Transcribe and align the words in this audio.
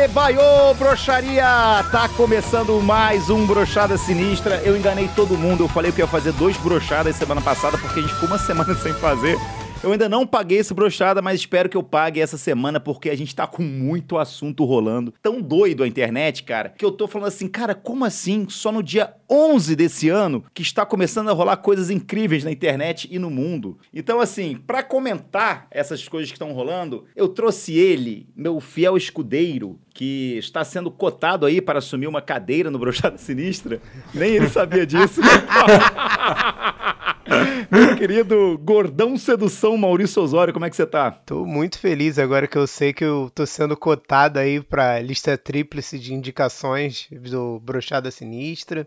Date 0.00 0.12
Baiô, 0.14 0.72
broxaria! 0.78 1.84
Tá 1.92 2.08
começando 2.16 2.80
mais 2.80 3.28
um 3.28 3.46
Brochada 3.46 3.98
Sinistra. 3.98 4.56
Eu 4.64 4.74
enganei 4.74 5.10
todo 5.14 5.36
mundo, 5.36 5.64
eu 5.64 5.68
falei 5.68 5.92
que 5.92 6.00
ia 6.00 6.06
fazer 6.06 6.32
dois 6.32 6.56
brochadas 6.56 7.16
semana 7.16 7.42
passada 7.42 7.76
porque 7.76 7.98
a 7.98 8.02
gente 8.02 8.14
ficou 8.14 8.28
uma 8.28 8.38
semana 8.38 8.74
sem 8.80 8.94
fazer. 8.94 9.36
Eu 9.82 9.92
ainda 9.92 10.10
não 10.10 10.26
paguei 10.26 10.58
esse 10.58 10.74
brochada, 10.74 11.22
mas 11.22 11.40
espero 11.40 11.66
que 11.66 11.76
eu 11.76 11.82
pague 11.82 12.20
essa 12.20 12.36
semana 12.36 12.78
porque 12.78 13.08
a 13.08 13.16
gente 13.16 13.34
tá 13.34 13.46
com 13.46 13.62
muito 13.62 14.18
assunto 14.18 14.62
rolando. 14.66 15.14
Tão 15.22 15.40
doido 15.40 15.82
a 15.82 15.88
internet, 15.88 16.42
cara, 16.42 16.68
que 16.68 16.84
eu 16.84 16.92
tô 16.92 17.08
falando 17.08 17.28
assim, 17.28 17.48
cara, 17.48 17.74
como 17.74 18.04
assim? 18.04 18.46
Só 18.50 18.70
no 18.70 18.82
dia 18.82 19.14
11 19.28 19.74
desse 19.74 20.10
ano 20.10 20.44
que 20.52 20.60
está 20.60 20.84
começando 20.84 21.30
a 21.30 21.32
rolar 21.32 21.56
coisas 21.56 21.88
incríveis 21.88 22.44
na 22.44 22.52
internet 22.52 23.08
e 23.10 23.18
no 23.18 23.30
mundo. 23.30 23.78
Então, 23.92 24.20
assim, 24.20 24.54
para 24.54 24.82
comentar 24.82 25.66
essas 25.70 26.06
coisas 26.06 26.30
que 26.30 26.36
estão 26.36 26.52
rolando, 26.52 27.06
eu 27.16 27.26
trouxe 27.26 27.72
ele, 27.72 28.28
meu 28.36 28.60
fiel 28.60 28.98
escudeiro, 28.98 29.80
que 29.94 30.36
está 30.36 30.62
sendo 30.62 30.90
cotado 30.90 31.46
aí 31.46 31.58
para 31.62 31.78
assumir 31.78 32.06
uma 32.06 32.20
cadeira 32.20 32.70
no 32.70 32.78
Brochada 32.78 33.16
Sinistra. 33.16 33.80
Nem 34.12 34.32
ele 34.32 34.48
sabia 34.50 34.84
disso. 34.84 35.22
Meu 37.70 37.96
querido 37.96 38.58
gordão 38.62 39.16
sedução 39.16 39.76
Maurício 39.76 40.22
Osório, 40.22 40.52
como 40.52 40.64
é 40.64 40.70
que 40.70 40.76
você 40.76 40.86
tá? 40.86 41.10
Tô 41.10 41.44
muito 41.44 41.78
feliz 41.78 42.18
agora 42.18 42.46
que 42.46 42.58
eu 42.58 42.66
sei 42.66 42.92
que 42.92 43.04
eu 43.04 43.30
tô 43.34 43.46
sendo 43.46 43.76
cotado 43.76 44.38
aí 44.38 44.60
pra 44.60 45.00
lista 45.00 45.36
tríplice 45.38 45.98
de 45.98 46.12
indicações 46.12 47.06
do 47.10 47.60
Brochada 47.60 48.10
Sinistra. 48.10 48.86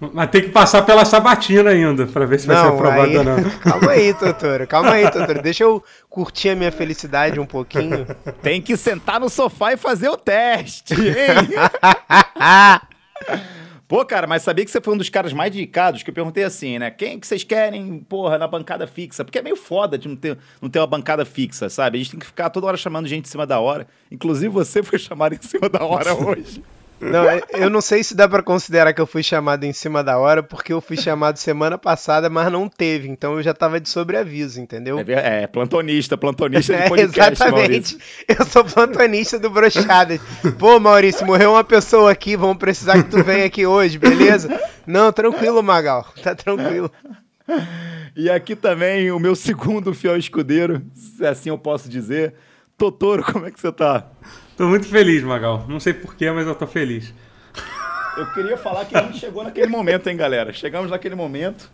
Mas 0.00 0.30
tem 0.30 0.42
que 0.42 0.48
passar 0.48 0.82
pela 0.82 1.04
sabatina 1.04 1.70
ainda, 1.70 2.06
pra 2.06 2.26
ver 2.26 2.40
se 2.40 2.46
vai 2.46 2.56
ser 2.56 2.66
aprovado 2.68 3.02
aí... 3.02 3.16
ou 3.16 3.24
não. 3.24 3.50
Calma 3.60 3.90
aí, 3.90 4.12
doutor. 4.12 4.66
Calma 4.66 4.92
aí, 4.92 5.10
doutor. 5.10 5.42
Deixa 5.42 5.64
eu 5.64 5.82
curtir 6.08 6.50
a 6.50 6.56
minha 6.56 6.72
felicidade 6.72 7.38
um 7.38 7.46
pouquinho. 7.46 8.06
Tem 8.42 8.60
que 8.60 8.76
sentar 8.76 9.20
no 9.20 9.28
sofá 9.28 9.72
e 9.72 9.76
fazer 9.76 10.08
o 10.08 10.16
teste, 10.16 10.94
hein? 10.94 11.54
Pô, 13.86 14.04
cara, 14.04 14.26
mas 14.26 14.42
sabia 14.42 14.64
que 14.64 14.70
você 14.70 14.80
foi 14.80 14.94
um 14.94 14.96
dos 14.96 15.10
caras 15.10 15.32
mais 15.32 15.52
dedicados 15.52 16.02
que 16.02 16.08
eu 16.08 16.14
perguntei 16.14 16.42
assim, 16.42 16.78
né? 16.78 16.90
Quem 16.90 17.20
que 17.20 17.26
vocês 17.26 17.44
querem, 17.44 17.98
porra, 17.98 18.38
na 18.38 18.48
bancada 18.48 18.86
fixa? 18.86 19.24
Porque 19.24 19.38
é 19.38 19.42
meio 19.42 19.56
foda 19.56 19.98
de 19.98 20.08
não 20.08 20.16
ter, 20.16 20.38
não 20.60 20.70
ter 20.70 20.78
uma 20.78 20.86
bancada 20.86 21.24
fixa, 21.26 21.68
sabe? 21.68 21.98
A 21.98 22.00
gente 22.00 22.12
tem 22.12 22.20
que 22.20 22.26
ficar 22.26 22.48
toda 22.48 22.66
hora 22.66 22.76
chamando 22.78 23.06
gente 23.06 23.26
em 23.26 23.28
cima 23.28 23.46
da 23.46 23.60
hora. 23.60 23.86
Inclusive 24.10 24.48
você 24.48 24.80
foi 24.82 24.98
chamado 24.98 25.34
em 25.34 25.42
cima 25.42 25.68
da 25.68 25.84
hora 25.84 26.14
hoje. 26.16 26.62
Não, 27.00 27.28
é, 27.28 27.42
eu 27.54 27.68
não 27.68 27.80
sei 27.80 28.02
se 28.02 28.14
dá 28.14 28.28
para 28.28 28.42
considerar 28.42 28.92
que 28.92 29.00
eu 29.00 29.06
fui 29.06 29.22
chamado 29.22 29.64
em 29.64 29.72
cima 29.72 30.02
da 30.02 30.18
hora, 30.18 30.42
porque 30.42 30.72
eu 30.72 30.80
fui 30.80 30.96
chamado 30.96 31.36
semana 31.36 31.76
passada, 31.76 32.30
mas 32.30 32.50
não 32.50 32.68
teve, 32.68 33.08
então 33.08 33.34
eu 33.34 33.42
já 33.42 33.52
tava 33.52 33.80
de 33.80 33.88
sobreaviso, 33.88 34.60
entendeu? 34.60 34.98
É, 34.98 35.42
é 35.42 35.46
plantonista, 35.46 36.16
plantonista 36.16 36.76
de 36.76 36.88
podcast, 36.88 37.42
é, 37.42 37.46
Exatamente, 37.46 37.96
Maurício. 37.96 37.98
eu 38.28 38.46
sou 38.46 38.64
plantonista 38.64 39.38
do 39.38 39.50
Brochadas. 39.50 40.20
Pô, 40.58 40.78
Maurício, 40.80 41.26
morreu 41.26 41.52
uma 41.52 41.64
pessoa 41.64 42.10
aqui, 42.10 42.36
vamos 42.36 42.58
precisar 42.58 43.02
que 43.02 43.10
tu 43.10 43.22
venha 43.22 43.44
aqui 43.44 43.66
hoje, 43.66 43.98
beleza? 43.98 44.48
Não, 44.86 45.12
tranquilo, 45.12 45.62
Magal, 45.62 46.06
tá 46.22 46.34
tranquilo. 46.34 46.90
E 48.16 48.30
aqui 48.30 48.54
também 48.54 49.10
o 49.10 49.18
meu 49.18 49.34
segundo 49.34 49.92
fiel 49.92 50.16
escudeiro, 50.16 50.80
se 50.94 51.26
assim 51.26 51.50
eu 51.50 51.58
posso 51.58 51.88
dizer. 51.88 52.32
Totoro, 52.78 53.22
como 53.24 53.44
é 53.46 53.50
que 53.50 53.60
você 53.60 53.70
tá? 53.70 54.06
Tô 54.56 54.66
muito 54.68 54.86
feliz, 54.86 55.22
Magal. 55.22 55.64
Não 55.68 55.80
sei 55.80 55.92
porquê, 55.92 56.30
mas 56.30 56.46
eu 56.46 56.54
tô 56.54 56.66
feliz. 56.66 57.12
Eu 58.16 58.26
queria 58.32 58.56
falar 58.56 58.84
que 58.84 58.96
a 58.96 59.02
gente 59.02 59.18
chegou 59.18 59.42
naquele 59.42 59.66
momento, 59.66 60.08
hein, 60.08 60.16
galera? 60.16 60.52
Chegamos 60.52 60.90
naquele 60.90 61.16
momento 61.16 61.70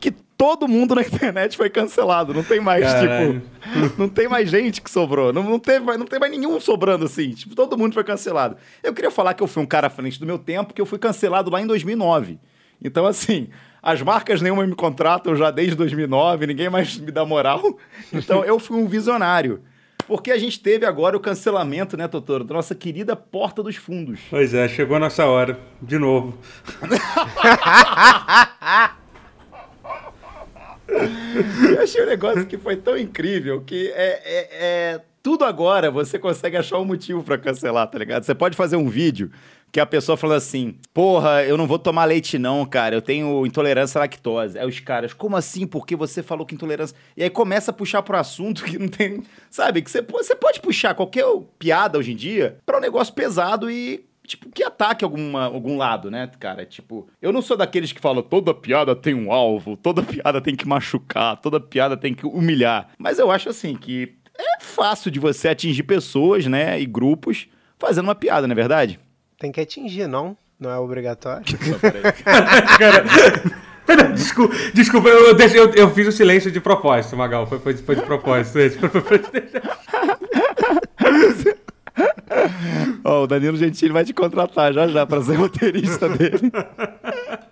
que 0.00 0.10
todo 0.10 0.66
mundo 0.66 0.94
na 0.94 1.02
internet 1.02 1.56
foi 1.56 1.70
cancelado. 1.70 2.34
Não 2.34 2.42
tem 2.42 2.60
mais, 2.60 2.84
Caralho. 2.84 3.40
tipo. 3.40 4.00
Não 4.00 4.08
tem 4.08 4.28
mais 4.28 4.50
gente 4.50 4.80
que 4.80 4.90
sobrou. 4.90 5.32
Não, 5.32 5.42
não, 5.42 5.58
teve, 5.58 5.84
não 5.96 6.06
tem 6.06 6.18
mais 6.18 6.32
nenhum 6.32 6.58
sobrando 6.60 7.04
assim. 7.04 7.30
Tipo, 7.30 7.54
todo 7.54 7.76
mundo 7.76 7.94
foi 7.94 8.04
cancelado. 8.04 8.56
Eu 8.82 8.92
queria 8.92 9.10
falar 9.10 9.34
que 9.34 9.42
eu 9.42 9.46
fui 9.46 9.62
um 9.62 9.66
cara 9.66 9.86
à 9.86 9.90
frente 9.90 10.18
do 10.18 10.26
meu 10.26 10.38
tempo, 10.38 10.74
que 10.74 10.80
eu 10.80 10.86
fui 10.86 10.98
cancelado 10.98 11.50
lá 11.50 11.60
em 11.60 11.66
2009. 11.66 12.38
Então, 12.82 13.06
assim, 13.06 13.48
as 13.82 14.00
marcas 14.00 14.40
nenhuma 14.40 14.66
me 14.66 14.74
contratam 14.74 15.36
já 15.36 15.50
desde 15.50 15.74
2009, 15.76 16.46
ninguém 16.46 16.70
mais 16.70 16.96
me 16.98 17.12
dá 17.12 17.24
moral. 17.24 17.78
Então, 18.12 18.42
eu 18.44 18.58
fui 18.58 18.78
um 18.78 18.86
visionário. 18.86 19.62
Porque 20.10 20.32
a 20.32 20.38
gente 20.38 20.58
teve 20.58 20.84
agora 20.84 21.16
o 21.16 21.20
cancelamento, 21.20 21.96
né, 21.96 22.08
Totoro, 22.08 22.42
da 22.42 22.52
nossa 22.52 22.74
querida 22.74 23.14
Porta 23.14 23.62
dos 23.62 23.76
Fundos. 23.76 24.18
Pois 24.28 24.52
é, 24.52 24.66
chegou 24.66 24.96
a 24.96 24.98
nossa 24.98 25.24
hora, 25.24 25.56
de 25.80 26.00
novo. 26.00 26.36
Eu 31.70 31.80
achei 31.80 32.02
um 32.02 32.06
negócio 32.06 32.44
que 32.44 32.58
foi 32.58 32.74
tão 32.74 32.98
incrível 32.98 33.60
que 33.60 33.92
é, 33.94 34.20
é, 34.24 34.48
é 34.50 35.00
tudo 35.22 35.44
agora 35.44 35.92
você 35.92 36.18
consegue 36.18 36.56
achar 36.56 36.80
um 36.80 36.84
motivo 36.84 37.22
para 37.22 37.38
cancelar, 37.38 37.86
tá 37.86 37.96
ligado? 37.96 38.24
Você 38.24 38.34
pode 38.34 38.56
fazer 38.56 38.74
um 38.74 38.88
vídeo 38.88 39.30
que 39.72 39.80
a 39.80 39.86
pessoa 39.86 40.16
fala 40.16 40.36
assim: 40.36 40.74
Porra, 40.92 41.44
eu 41.44 41.56
não 41.56 41.66
vou 41.66 41.78
tomar 41.78 42.04
leite, 42.04 42.38
não, 42.38 42.64
cara. 42.66 42.94
Eu 42.94 43.02
tenho 43.02 43.46
intolerância 43.46 43.98
à 43.98 44.00
lactose. 44.00 44.58
Aí 44.58 44.66
os 44.66 44.80
caras, 44.80 45.12
como 45.12 45.36
assim? 45.36 45.66
Porque 45.66 45.94
você 45.94 46.22
falou 46.22 46.46
que 46.46 46.54
intolerância. 46.54 46.96
E 47.16 47.22
aí 47.22 47.30
começa 47.30 47.70
a 47.70 47.74
puxar 47.74 48.02
pro 48.02 48.16
assunto 48.16 48.64
que 48.64 48.78
não 48.78 48.88
tem. 48.88 49.22
Sabe? 49.50 49.82
Que 49.82 49.90
você, 49.90 50.02
você 50.02 50.34
pode 50.34 50.60
puxar 50.60 50.94
qualquer 50.94 51.24
piada 51.58 51.98
hoje 51.98 52.12
em 52.12 52.16
dia 52.16 52.58
pra 52.66 52.78
um 52.78 52.80
negócio 52.80 53.14
pesado 53.14 53.70
e 53.70 54.04
tipo, 54.26 54.48
que 54.50 54.62
ataque 54.62 55.04
alguma, 55.04 55.44
algum 55.44 55.76
lado, 55.76 56.10
né, 56.10 56.30
cara? 56.38 56.64
Tipo, 56.64 57.08
eu 57.20 57.32
não 57.32 57.42
sou 57.42 57.56
daqueles 57.56 57.92
que 57.92 58.00
falam 58.00 58.22
toda 58.22 58.54
piada 58.54 58.94
tem 58.94 59.14
um 59.14 59.32
alvo, 59.32 59.76
toda 59.76 60.02
piada 60.02 60.40
tem 60.40 60.54
que 60.54 60.68
machucar, 60.68 61.36
toda 61.36 61.60
piada 61.60 61.96
tem 61.96 62.14
que 62.14 62.26
humilhar. 62.26 62.88
Mas 62.96 63.18
eu 63.18 63.30
acho 63.30 63.48
assim 63.48 63.74
que 63.74 64.14
é 64.38 64.60
fácil 64.60 65.10
de 65.10 65.18
você 65.18 65.48
atingir 65.48 65.82
pessoas, 65.82 66.46
né, 66.46 66.80
e 66.80 66.86
grupos 66.86 67.48
fazendo 67.78 68.04
uma 68.04 68.14
piada, 68.14 68.46
não 68.46 68.52
é 68.52 68.56
verdade? 68.56 69.00
Tem 69.40 69.50
que 69.50 69.60
atingir, 69.62 70.06
não? 70.06 70.36
Não 70.60 70.70
é 70.70 70.78
obrigatório. 70.78 71.42
Desculpa, 74.14 74.54
desculpa 74.72 75.08
eu, 75.08 75.36
eu, 75.36 75.74
eu, 75.74 75.90
fiz 75.90 76.06
o 76.06 76.12
silêncio 76.12 76.52
de 76.52 76.60
propósito, 76.60 77.16
Magal. 77.16 77.44
Foi, 77.48 77.58
foi, 77.58 77.76
foi 77.76 77.96
de 77.96 78.02
propósito. 78.02 78.56
oh, 83.02 83.22
o 83.22 83.26
Danilo 83.26 83.56
Gentili 83.56 83.92
vai 83.92 84.04
te 84.04 84.12
contratar 84.12 84.72
já 84.72 84.86
já 84.86 85.04
para 85.04 85.22
ser 85.22 85.34
roteirista 85.34 86.08
dele. 86.08 86.52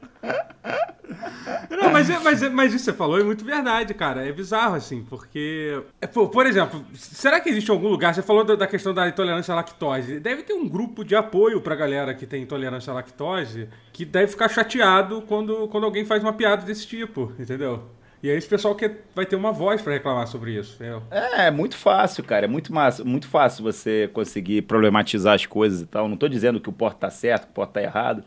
Não, 1.70 1.90
mas, 1.90 2.10
é, 2.10 2.18
mas, 2.18 2.42
é, 2.42 2.48
mas 2.48 2.74
isso 2.74 2.84
que 2.84 2.90
você 2.90 2.96
falou 2.96 3.18
é 3.18 3.24
muito 3.24 3.44
verdade, 3.44 3.94
cara. 3.94 4.26
É 4.26 4.32
bizarro, 4.32 4.74
assim, 4.74 5.04
porque. 5.08 5.82
É, 6.00 6.06
por, 6.06 6.28
por 6.28 6.46
exemplo, 6.46 6.84
será 6.94 7.40
que 7.40 7.48
existe 7.48 7.70
algum 7.70 7.88
lugar? 7.88 8.14
Você 8.14 8.22
falou 8.22 8.44
da, 8.44 8.66
questão 8.66 8.92
da 8.92 9.08
intolerância 9.08 9.52
à 9.52 9.56
lactose. 9.56 10.20
Deve 10.20 10.42
ter 10.42 10.54
um 10.54 10.68
grupo 10.68 11.04
de 11.04 11.14
apoio 11.14 11.60
pra 11.60 11.74
galera 11.74 12.14
que 12.14 12.26
tem 12.26 12.42
intolerância 12.42 12.90
à 12.90 12.94
lactose 12.94 13.68
que 13.92 14.04
deve 14.04 14.28
ficar 14.28 14.48
chateado 14.48 15.22
quando, 15.22 15.68
quando 15.68 15.84
alguém 15.84 16.04
faz 16.04 16.22
uma 16.22 16.32
piada 16.32 16.64
desse 16.64 16.86
tipo, 16.86 17.32
entendeu? 17.38 17.84
E 18.22 18.28
aí 18.28 18.36
esse 18.36 18.48
pessoal 18.48 18.74
que 18.74 18.90
vai 19.14 19.24
ter 19.24 19.36
uma 19.36 19.52
voz 19.52 19.80
para 19.80 19.92
reclamar 19.92 20.26
sobre 20.26 20.52
isso. 20.58 20.82
É, 21.10 21.46
é 21.46 21.50
muito 21.50 21.76
fácil, 21.76 22.24
cara. 22.24 22.46
É 22.46 22.48
muito, 22.48 22.72
massa, 22.72 23.04
muito 23.04 23.28
fácil 23.28 23.62
você 23.62 24.08
conseguir 24.12 24.62
problematizar 24.62 25.34
as 25.34 25.46
coisas 25.46 25.82
e 25.82 25.86
tal. 25.86 26.08
Não 26.08 26.16
tô 26.16 26.28
dizendo 26.28 26.60
que 26.60 26.68
o 26.68 26.72
porto 26.72 26.98
tá 26.98 27.10
certo, 27.10 27.44
que 27.44 27.50
o 27.50 27.54
porto 27.54 27.72
tá 27.72 27.82
errado. 27.82 28.24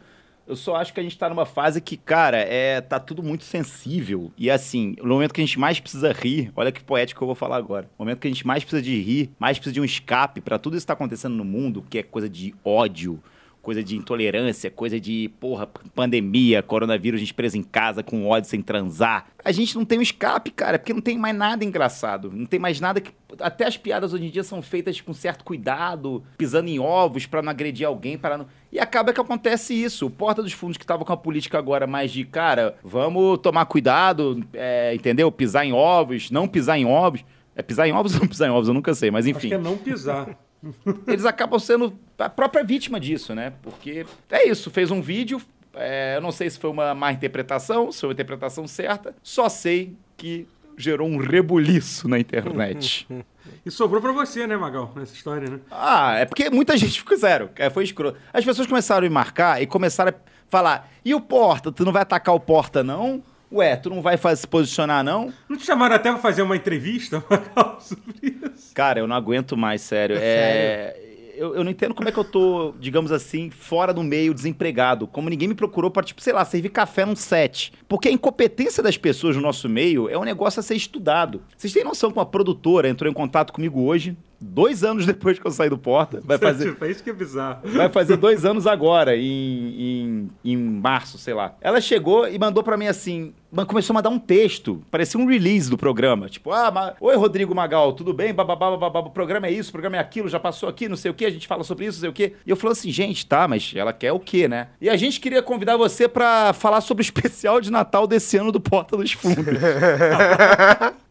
Eu 0.51 0.57
só 0.57 0.75
acho 0.75 0.93
que 0.93 0.99
a 0.99 1.03
gente 1.03 1.17
tá 1.17 1.29
numa 1.29 1.45
fase 1.45 1.79
que, 1.79 1.95
cara, 1.95 2.35
é, 2.35 2.81
tá 2.81 2.99
tudo 2.99 3.23
muito 3.23 3.45
sensível. 3.45 4.33
E 4.37 4.51
assim, 4.51 4.97
no 5.01 5.13
momento 5.13 5.33
que 5.33 5.39
a 5.39 5.45
gente 5.45 5.57
mais 5.57 5.79
precisa 5.79 6.11
rir, 6.11 6.51
olha 6.53 6.73
que 6.73 6.83
poético 6.83 7.19
que 7.19 7.23
eu 7.23 7.27
vou 7.27 7.35
falar 7.35 7.55
agora. 7.55 7.89
No 7.97 8.03
momento 8.03 8.19
que 8.19 8.27
a 8.27 8.31
gente 8.31 8.45
mais 8.45 8.61
precisa 8.61 8.81
de 8.81 9.01
rir, 9.01 9.31
mais 9.39 9.57
precisa 9.57 9.73
de 9.73 9.79
um 9.79 9.85
escape 9.85 10.41
para 10.41 10.59
tudo 10.59 10.75
isso 10.75 10.83
que 10.83 10.87
tá 10.87 10.93
acontecendo 10.93 11.35
no 11.35 11.45
mundo, 11.45 11.85
que 11.89 11.99
é 11.99 12.03
coisa 12.03 12.27
de 12.27 12.53
ódio, 12.65 13.23
coisa 13.61 13.83
de 13.83 13.95
intolerância, 13.95 14.71
coisa 14.71 14.99
de, 14.99 15.29
porra, 15.39 15.67
pandemia, 15.93 16.63
coronavírus, 16.63 17.19
a 17.19 17.21
gente 17.21 17.33
preso 17.33 17.57
em 17.57 17.63
casa 17.63 18.01
com 18.01 18.27
ódio 18.27 18.49
sem 18.49 18.61
transar. 18.61 19.27
A 19.43 19.51
gente 19.51 19.75
não 19.75 19.85
tem 19.85 19.99
um 19.99 20.01
escape, 20.01 20.51
cara, 20.51 20.79
porque 20.79 20.93
não 20.93 21.01
tem 21.01 21.17
mais 21.17 21.35
nada 21.35 21.63
engraçado. 21.63 22.31
Não 22.33 22.45
tem 22.45 22.59
mais 22.59 22.79
nada 22.79 22.99
que. 22.99 23.11
Até 23.39 23.65
as 23.65 23.77
piadas 23.77 24.13
hoje 24.13 24.25
em 24.25 24.29
dia 24.29 24.43
são 24.43 24.61
feitas 24.61 24.99
com 24.99 25.13
certo 25.13 25.43
cuidado, 25.43 26.23
pisando 26.37 26.69
em 26.69 26.79
ovos 26.79 27.25
para 27.25 27.41
não 27.41 27.49
agredir 27.49 27.87
alguém, 27.87 28.17
para 28.17 28.37
não. 28.37 28.47
E 28.71 28.79
acaba 28.79 29.13
que 29.13 29.21
acontece 29.21 29.73
isso. 29.73 30.07
O 30.07 30.09
Porta 30.09 30.41
dos 30.41 30.53
Fundos 30.53 30.77
que 30.77 30.85
tava 30.85 31.05
com 31.05 31.13
a 31.13 31.17
política 31.17 31.57
agora 31.57 31.87
mais 31.87 32.11
de, 32.11 32.25
cara, 32.25 32.75
vamos 32.83 33.39
tomar 33.39 33.65
cuidado, 33.65 34.43
é, 34.53 34.93
entendeu? 34.93 35.31
Pisar 35.31 35.65
em 35.65 35.73
ovos, 35.73 36.29
não 36.31 36.47
pisar 36.47 36.77
em 36.77 36.85
ovos. 36.85 37.23
É 37.55 37.61
pisar 37.61 37.87
em 37.87 37.91
ovos 37.91 38.13
ou 38.15 38.21
não 38.21 38.27
pisar 38.27 38.47
em 38.47 38.51
ovos? 38.51 38.67
Eu 38.67 38.73
nunca 38.73 38.93
sei, 38.93 39.11
mas 39.11 39.27
enfim. 39.27 39.39
Acho 39.39 39.47
que 39.47 39.53
é 39.53 39.57
não 39.57 39.77
pisar 39.77 40.37
eles 41.07 41.25
acabam 41.25 41.59
sendo 41.59 41.93
a 42.17 42.29
própria 42.29 42.63
vítima 42.63 42.99
disso, 42.99 43.33
né? 43.33 43.53
Porque 43.61 44.05
é 44.29 44.47
isso, 44.47 44.69
fez 44.69 44.91
um 44.91 45.01
vídeo, 45.01 45.41
é, 45.73 46.15
eu 46.17 46.21
não 46.21 46.31
sei 46.31 46.49
se 46.49 46.59
foi 46.59 46.69
uma 46.69 46.93
má 46.93 47.11
interpretação, 47.11 47.91
se 47.91 47.99
foi 48.01 48.09
uma 48.09 48.13
interpretação 48.13 48.67
certa, 48.67 49.15
só 49.23 49.49
sei 49.49 49.95
que 50.17 50.47
gerou 50.77 51.07
um 51.07 51.17
rebuliço 51.17 52.07
na 52.07 52.19
internet. 52.19 53.07
E 53.65 53.71
sobrou 53.71 53.99
pra 53.99 54.11
você, 54.11 54.45
né, 54.45 54.55
Magal, 54.55 54.93
nessa 54.95 55.13
história, 55.13 55.49
né? 55.49 55.59
Ah, 55.71 56.15
é 56.15 56.25
porque 56.25 56.49
muita 56.49 56.77
gente 56.77 56.99
ficou 56.99 57.17
zero, 57.17 57.49
é, 57.55 57.69
foi 57.69 57.83
escroto. 57.83 58.17
As 58.31 58.45
pessoas 58.45 58.67
começaram 58.67 59.05
a 59.05 59.09
me 59.09 59.13
marcar 59.13 59.61
e 59.61 59.65
começaram 59.65 60.11
a 60.11 60.15
falar, 60.47 60.91
e 61.03 61.13
o 61.13 61.19
Porta, 61.19 61.71
tu 61.71 61.83
não 61.83 61.91
vai 61.91 62.03
atacar 62.03 62.35
o 62.35 62.39
Porta, 62.39 62.83
não? 62.83 63.21
Ué, 63.51 63.75
tu 63.75 63.89
não 63.89 64.01
vai 64.01 64.17
fazer, 64.17 64.41
se 64.41 64.47
posicionar, 64.47 65.03
não? 65.03 65.33
Não 65.49 65.57
te 65.57 65.65
chamaram 65.65 65.95
até 65.95 66.09
pra 66.09 66.19
fazer 66.19 66.41
uma 66.41 66.55
entrevista 66.55 67.23
sobre 67.79 68.37
isso? 68.45 68.73
Cara, 68.73 68.99
eu 68.99 69.07
não 69.07 69.15
aguento 69.15 69.57
mais, 69.57 69.81
sério. 69.81 70.15
É. 70.17 70.21
é 70.21 71.11
eu, 71.41 71.55
eu 71.55 71.63
não 71.63 71.71
entendo 71.71 71.95
como 71.95 72.07
é 72.07 72.11
que 72.11 72.19
eu 72.19 72.23
tô, 72.23 72.75
digamos 72.79 73.11
assim, 73.11 73.49
fora 73.49 73.91
do 73.91 74.03
meio, 74.03 74.31
desempregado. 74.31 75.07
Como 75.07 75.27
ninguém 75.27 75.47
me 75.47 75.55
procurou 75.55 75.89
pra, 75.89 76.03
tipo, 76.03 76.21
sei 76.21 76.33
lá, 76.33 76.45
servir 76.45 76.69
café 76.69 77.03
num 77.03 77.15
set. 77.15 77.73
Porque 77.87 78.07
a 78.07 78.11
incompetência 78.11 78.83
das 78.83 78.95
pessoas 78.95 79.35
no 79.35 79.41
nosso 79.41 79.67
meio 79.67 80.07
é 80.07 80.15
um 80.15 80.23
negócio 80.23 80.59
a 80.59 80.63
ser 80.63 80.75
estudado. 80.75 81.41
Vocês 81.57 81.73
têm 81.73 81.83
noção 81.83 82.11
que 82.11 82.19
uma 82.19 82.25
produtora 82.27 82.87
entrou 82.87 83.09
em 83.09 83.13
contato 83.13 83.51
comigo 83.51 83.81
hoje, 83.81 84.15
dois 84.41 84.83
anos 84.83 85.05
depois 85.07 85.37
que 85.39 85.45
eu 85.45 85.51
saí 85.51 85.69
do 85.69 85.77
Porta. 85.77 86.21
Vai 86.23 86.37
fazer, 86.37 86.75
É 86.81 86.87
isso 86.89 87.03
que 87.03 87.09
é 87.09 87.13
bizarro. 87.13 87.61
vai 87.65 87.89
fazer 87.89 88.17
dois 88.17 88.43
anos 88.45 88.65
agora, 88.67 89.15
em, 89.15 89.21
em, 89.23 90.29
em 90.43 90.57
março, 90.57 91.17
sei 91.17 91.33
lá. 91.33 91.55
Ela 91.61 91.79
chegou 91.79 92.27
e 92.27 92.37
mandou 92.39 92.63
pra 92.63 92.75
mim 92.77 92.87
assim. 92.87 93.33
Começou 93.67 93.93
a 93.93 93.95
mandar 93.95 94.09
um 94.09 94.17
texto, 94.17 94.81
parecia 94.89 95.19
um 95.19 95.25
release 95.25 95.69
do 95.69 95.77
programa. 95.77 96.29
Tipo, 96.29 96.53
ah, 96.53 96.71
ma- 96.71 96.93
oi 97.01 97.17
Rodrigo 97.17 97.53
Magal, 97.53 97.91
tudo 97.91 98.13
bem? 98.13 98.33
Bababá, 98.33 98.71
bababá, 98.71 99.01
o 99.01 99.09
programa 99.11 99.47
é 99.47 99.51
isso, 99.51 99.67
o 99.69 99.71
programa 99.73 99.97
é 99.97 99.99
aquilo, 99.99 100.29
já 100.29 100.39
passou 100.39 100.69
aqui, 100.69 100.87
não 100.87 100.95
sei 100.95 101.11
o 101.11 101.13
que, 101.13 101.25
a 101.25 101.29
gente 101.29 101.47
fala 101.47 101.61
sobre 101.65 101.85
isso, 101.85 101.97
não 101.97 102.01
sei 102.01 102.09
o 102.09 102.13
que. 102.13 102.33
E 102.47 102.49
eu 102.49 102.55
falo 102.55 102.71
assim, 102.71 102.89
gente, 102.89 103.25
tá, 103.25 103.49
mas 103.49 103.73
ela 103.75 103.91
quer 103.91 104.13
o 104.13 104.19
quê, 104.21 104.47
né? 104.47 104.69
E 104.79 104.89
a 104.89 104.95
gente 104.95 105.19
queria 105.19 105.43
convidar 105.43 105.75
você 105.75 106.07
pra 106.07 106.53
falar 106.53 106.79
sobre 106.79 107.01
o 107.01 107.03
especial 107.03 107.59
de 107.59 107.69
Natal 107.69 108.07
desse 108.07 108.37
ano 108.37 108.53
do 108.53 108.61
Porta 108.61 108.95
dos 108.95 109.11
Fundos. 109.11 109.43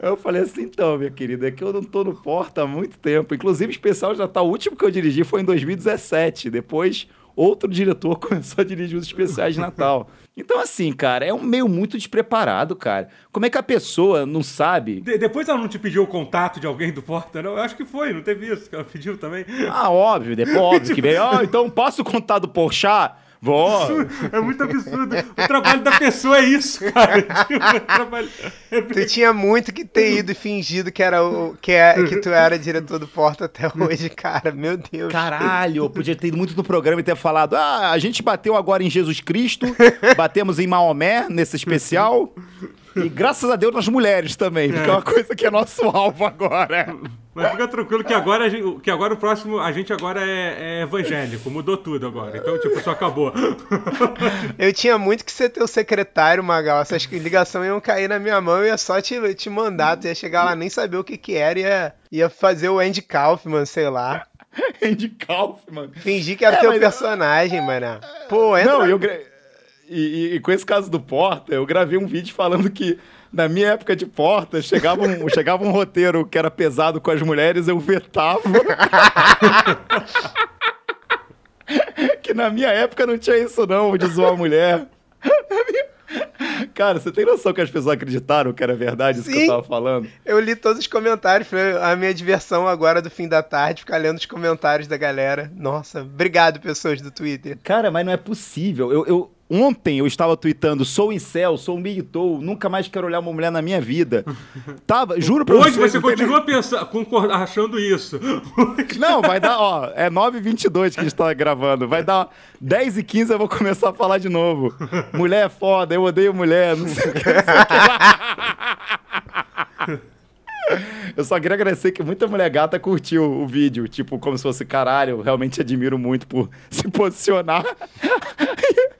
Eu 0.00 0.16
falei 0.16 0.42
assim, 0.42 0.62
então, 0.62 0.96
minha 0.98 1.10
querida, 1.10 1.48
é 1.48 1.50
que 1.50 1.62
eu 1.62 1.72
não 1.72 1.82
tô 1.82 2.04
no 2.04 2.14
Porta 2.14 2.62
há 2.62 2.66
muito 2.66 2.98
tempo. 2.98 3.34
Inclusive, 3.34 3.70
o 3.70 3.72
especial 3.72 4.12
de 4.12 4.18
Natal, 4.18 4.46
o 4.46 4.50
último 4.50 4.76
que 4.76 4.84
eu 4.84 4.90
dirigi 4.90 5.24
foi 5.24 5.40
em 5.40 5.44
2017. 5.44 6.50
Depois, 6.50 7.08
outro 7.34 7.68
diretor 7.70 8.16
começou 8.20 8.62
a 8.62 8.64
dirigir 8.64 8.98
os 8.98 9.06
especiais 9.06 9.54
de 9.54 9.60
Natal. 9.60 10.08
Então, 10.36 10.60
assim, 10.60 10.92
cara, 10.92 11.24
é 11.24 11.32
um 11.32 11.42
meio 11.42 11.66
muito 11.66 11.96
despreparado, 11.96 12.76
cara. 12.76 13.08
Como 13.32 13.46
é 13.46 13.50
que 13.50 13.56
a 13.56 13.62
pessoa 13.62 14.26
não 14.26 14.42
sabe? 14.42 15.00
De- 15.00 15.16
depois 15.16 15.48
ela 15.48 15.58
não 15.58 15.66
te 15.68 15.78
pediu 15.78 16.02
o 16.02 16.06
contato 16.06 16.60
de 16.60 16.66
alguém 16.66 16.92
do 16.92 17.00
Porta, 17.02 17.40
não? 17.42 17.52
Eu 17.52 17.62
acho 17.62 17.74
que 17.74 17.86
foi, 17.86 18.12
não 18.12 18.20
teve 18.22 18.52
isso 18.52 18.68
que 18.68 18.74
ela 18.74 18.84
pediu 18.84 19.16
também. 19.16 19.46
Ah, 19.70 19.90
óbvio, 19.90 20.36
depois 20.36 20.56
óbvio 20.58 20.94
que 20.94 21.00
veio. 21.00 21.22
Ah, 21.22 21.40
então 21.42 21.70
posso 21.70 22.04
contar 22.04 22.38
do 22.38 22.48
Porchat? 22.48 23.14
Vou. 23.40 23.88
É 24.32 24.40
muito 24.40 24.62
absurdo. 24.62 25.14
O 25.16 25.46
trabalho 25.46 25.80
da 25.82 25.92
pessoa 25.98 26.38
é 26.38 26.44
isso, 26.44 26.80
cara. 26.92 27.22
Tipo, 27.22 27.76
o 27.76 27.80
trabalho- 27.80 28.28
Tu 28.92 29.06
tinha 29.06 29.32
muito 29.32 29.72
que 29.72 29.84
ter 29.84 30.18
ido 30.18 30.32
e 30.32 30.34
fingido 30.34 30.90
que, 30.90 31.02
era 31.02 31.22
o, 31.24 31.56
que, 31.60 31.72
é, 31.72 31.94
que 32.04 32.16
tu 32.20 32.30
era 32.30 32.58
diretor 32.58 32.98
do 32.98 33.06
Porta 33.06 33.44
até 33.44 33.70
hoje, 33.78 34.08
cara. 34.10 34.52
Meu 34.52 34.76
Deus. 34.76 35.12
Caralho, 35.12 35.84
eu 35.84 35.90
podia 35.90 36.16
ter 36.16 36.28
ido 36.28 36.36
muito 36.36 36.56
no 36.56 36.64
programa 36.64 37.00
e 37.00 37.04
ter 37.04 37.16
falado: 37.16 37.54
ah, 37.56 37.90
a 37.90 37.98
gente 37.98 38.22
bateu 38.22 38.56
agora 38.56 38.82
em 38.82 38.90
Jesus 38.90 39.20
Cristo, 39.20 39.66
batemos 40.16 40.58
em 40.58 40.66
Maomé 40.66 41.26
nesse 41.28 41.56
especial. 41.56 42.34
E 42.96 43.08
graças 43.08 43.50
a 43.50 43.56
Deus 43.56 43.74
nas 43.74 43.88
mulheres 43.88 44.36
também, 44.36 44.72
porque 44.72 44.88
é 44.88 44.92
uma 44.92 45.02
coisa 45.02 45.34
que 45.34 45.44
é 45.46 45.50
nosso 45.50 45.84
alvo 45.84 46.24
agora. 46.24 46.96
Mas 47.36 47.50
fica 47.50 47.68
tranquilo 47.68 48.02
que 48.02 48.14
agora, 48.14 48.44
a 48.44 48.48
gente- 48.48 48.80
que 48.80 48.90
agora 48.90 49.12
o 49.14 49.16
próximo, 49.16 49.58
a 49.60 49.70
gente 49.70 49.92
agora 49.92 50.20
é, 50.22 50.78
é 50.78 50.82
evangélico, 50.82 51.50
mudou 51.50 51.76
tudo 51.76 52.06
agora. 52.06 52.36
Então, 52.38 52.58
tipo, 52.58 52.78
isso 52.78 52.88
acabou. 52.90 53.32
Eu 54.58 54.72
tinha 54.72 54.96
muito 54.98 55.24
que 55.24 55.32
ser 55.32 55.50
teu 55.50 55.66
secretário, 55.66 56.42
Magal. 56.42 56.80
Essas 56.80 57.02
ligações 57.04 57.66
iam 57.66 57.80
cair 57.80 58.08
na 58.08 58.18
minha 58.18 58.40
mão, 58.40 58.58
eu 58.58 58.66
ia 58.66 58.78
só 58.78 59.00
te, 59.00 59.34
te 59.34 59.50
mandar. 59.50 59.96
Tu 59.96 60.06
ia 60.06 60.14
chegar 60.14 60.44
lá, 60.44 60.54
nem 60.56 60.68
saber 60.68 60.96
o 60.96 61.04
que 61.04 61.16
que 61.16 61.34
era, 61.34 61.58
ia, 61.58 61.94
ia 62.10 62.28
fazer 62.30 62.68
o 62.68 62.78
Andy 62.78 63.02
Kaufman, 63.02 63.64
sei 63.66 63.88
lá. 63.88 64.26
Andy 64.82 65.08
Kaufman. 65.10 65.90
Fingir 65.96 66.36
que 66.38 66.44
era 66.44 66.56
É, 66.56 66.60
teu 66.60 66.78
personagem, 66.78 67.60
mano. 67.60 68.00
Pô, 68.28 68.56
entra. 68.56 68.72
Não, 68.72 68.86
eu. 68.86 68.98
E, 69.88 69.98
e- 69.98 70.34
e 70.36 70.40
com 70.40 70.50
esse 70.50 70.64
caso 70.66 70.90
do 70.90 70.98
Porta, 70.98 71.54
eu 71.54 71.64
gravei 71.66 71.98
um 71.98 72.06
vídeo 72.06 72.34
falando 72.34 72.70
que. 72.70 72.98
Na 73.36 73.50
minha 73.50 73.72
época 73.72 73.94
de 73.94 74.06
porta, 74.06 74.62
chegava 74.62 75.02
um, 75.02 75.28
chegava 75.28 75.62
um 75.62 75.70
roteiro 75.70 76.24
que 76.24 76.38
era 76.38 76.50
pesado 76.50 77.02
com 77.02 77.10
as 77.10 77.20
mulheres, 77.20 77.68
eu 77.68 77.78
vetava. 77.78 78.40
que 82.22 82.32
na 82.32 82.48
minha 82.48 82.68
época 82.70 83.06
não 83.06 83.18
tinha 83.18 83.36
isso 83.36 83.66
não, 83.66 83.94
de 83.94 84.06
zoar 84.06 84.32
a 84.32 84.36
mulher. 84.36 84.86
Cara, 86.72 86.98
você 86.98 87.12
tem 87.12 87.26
noção 87.26 87.52
que 87.52 87.60
as 87.60 87.70
pessoas 87.70 87.94
acreditaram 87.94 88.54
que 88.54 88.62
era 88.62 88.74
verdade 88.74 89.18
isso 89.18 89.28
que 89.28 89.34
Sim. 89.34 89.42
eu 89.42 89.48
tava 89.48 89.62
falando? 89.64 90.08
Eu 90.24 90.40
li 90.40 90.56
todos 90.56 90.78
os 90.78 90.86
comentários, 90.86 91.46
foi 91.46 91.76
a 91.76 91.94
minha 91.94 92.14
diversão 92.14 92.66
agora 92.66 93.02
do 93.02 93.10
fim 93.10 93.28
da 93.28 93.42
tarde, 93.42 93.80
ficar 93.80 93.98
lendo 93.98 94.16
os 94.16 94.24
comentários 94.24 94.88
da 94.88 94.96
galera. 94.96 95.52
Nossa, 95.54 96.00
obrigado, 96.00 96.58
pessoas 96.58 97.02
do 97.02 97.10
Twitter. 97.10 97.58
Cara, 97.62 97.90
mas 97.90 98.06
não 98.06 98.12
é 98.12 98.16
possível. 98.16 98.90
Eu, 98.90 99.04
eu- 99.06 99.30
ontem 99.48 99.98
eu 99.98 100.06
estava 100.06 100.36
tweetando, 100.36 100.84
sou 100.84 101.12
incel, 101.12 101.56
sou 101.56 101.76
um 101.76 101.80
migtou, 101.80 102.40
nunca 102.40 102.68
mais 102.68 102.88
quero 102.88 103.06
olhar 103.06 103.20
uma 103.20 103.32
mulher 103.32 103.50
na 103.50 103.62
minha 103.62 103.80
vida. 103.80 104.24
Tava, 104.86 105.20
juro 105.20 105.44
pra 105.44 105.54
Hoje 105.56 105.78
você 105.78 105.92
tem 105.92 106.00
continua 106.00 106.40
pensando, 106.42 106.84
concordando, 106.86 107.34
achando 107.42 107.78
isso. 107.78 108.18
nem- 108.20 108.86
Não, 108.98 109.20
vai 109.22 109.38
dar, 109.40 109.58
ó, 109.58 109.90
é 109.94 110.10
9h22 110.10 110.94
que 110.94 111.00
a 111.00 111.02
gente 111.04 111.14
tá 111.14 111.32
gravando. 111.32 111.86
Vai 111.88 112.02
dar 112.02 112.28
10h15 112.64 113.30
eu 113.30 113.38
vou 113.38 113.48
começar 113.48 113.90
a 113.90 113.94
falar 113.94 114.18
de 114.18 114.28
novo. 114.28 114.74
Mulher 115.12 115.46
é 115.46 115.48
foda, 115.48 115.94
eu 115.94 116.02
odeio 116.02 116.34
mulher, 116.34 116.76
não 116.76 116.88
sei 116.88 117.10
o 117.10 117.12
que. 117.14 117.24
Não 117.24 117.34
sei 117.44 117.54
o 117.54 117.66
que. 119.96 120.16
Eu 121.16 121.24
só 121.24 121.38
queria 121.40 121.54
agradecer 121.54 121.92
que 121.92 122.02
muita 122.02 122.26
mulher 122.26 122.50
gata 122.50 122.78
curtiu 122.78 123.22
o 123.22 123.46
vídeo, 123.46 123.86
tipo, 123.88 124.18
como 124.18 124.36
se 124.36 124.42
fosse 124.42 124.64
caralho, 124.64 125.10
eu 125.12 125.20
realmente 125.22 125.60
admiro 125.60 125.96
muito 125.96 126.26
por 126.26 126.50
se 126.68 126.88
posicionar, 126.90 127.64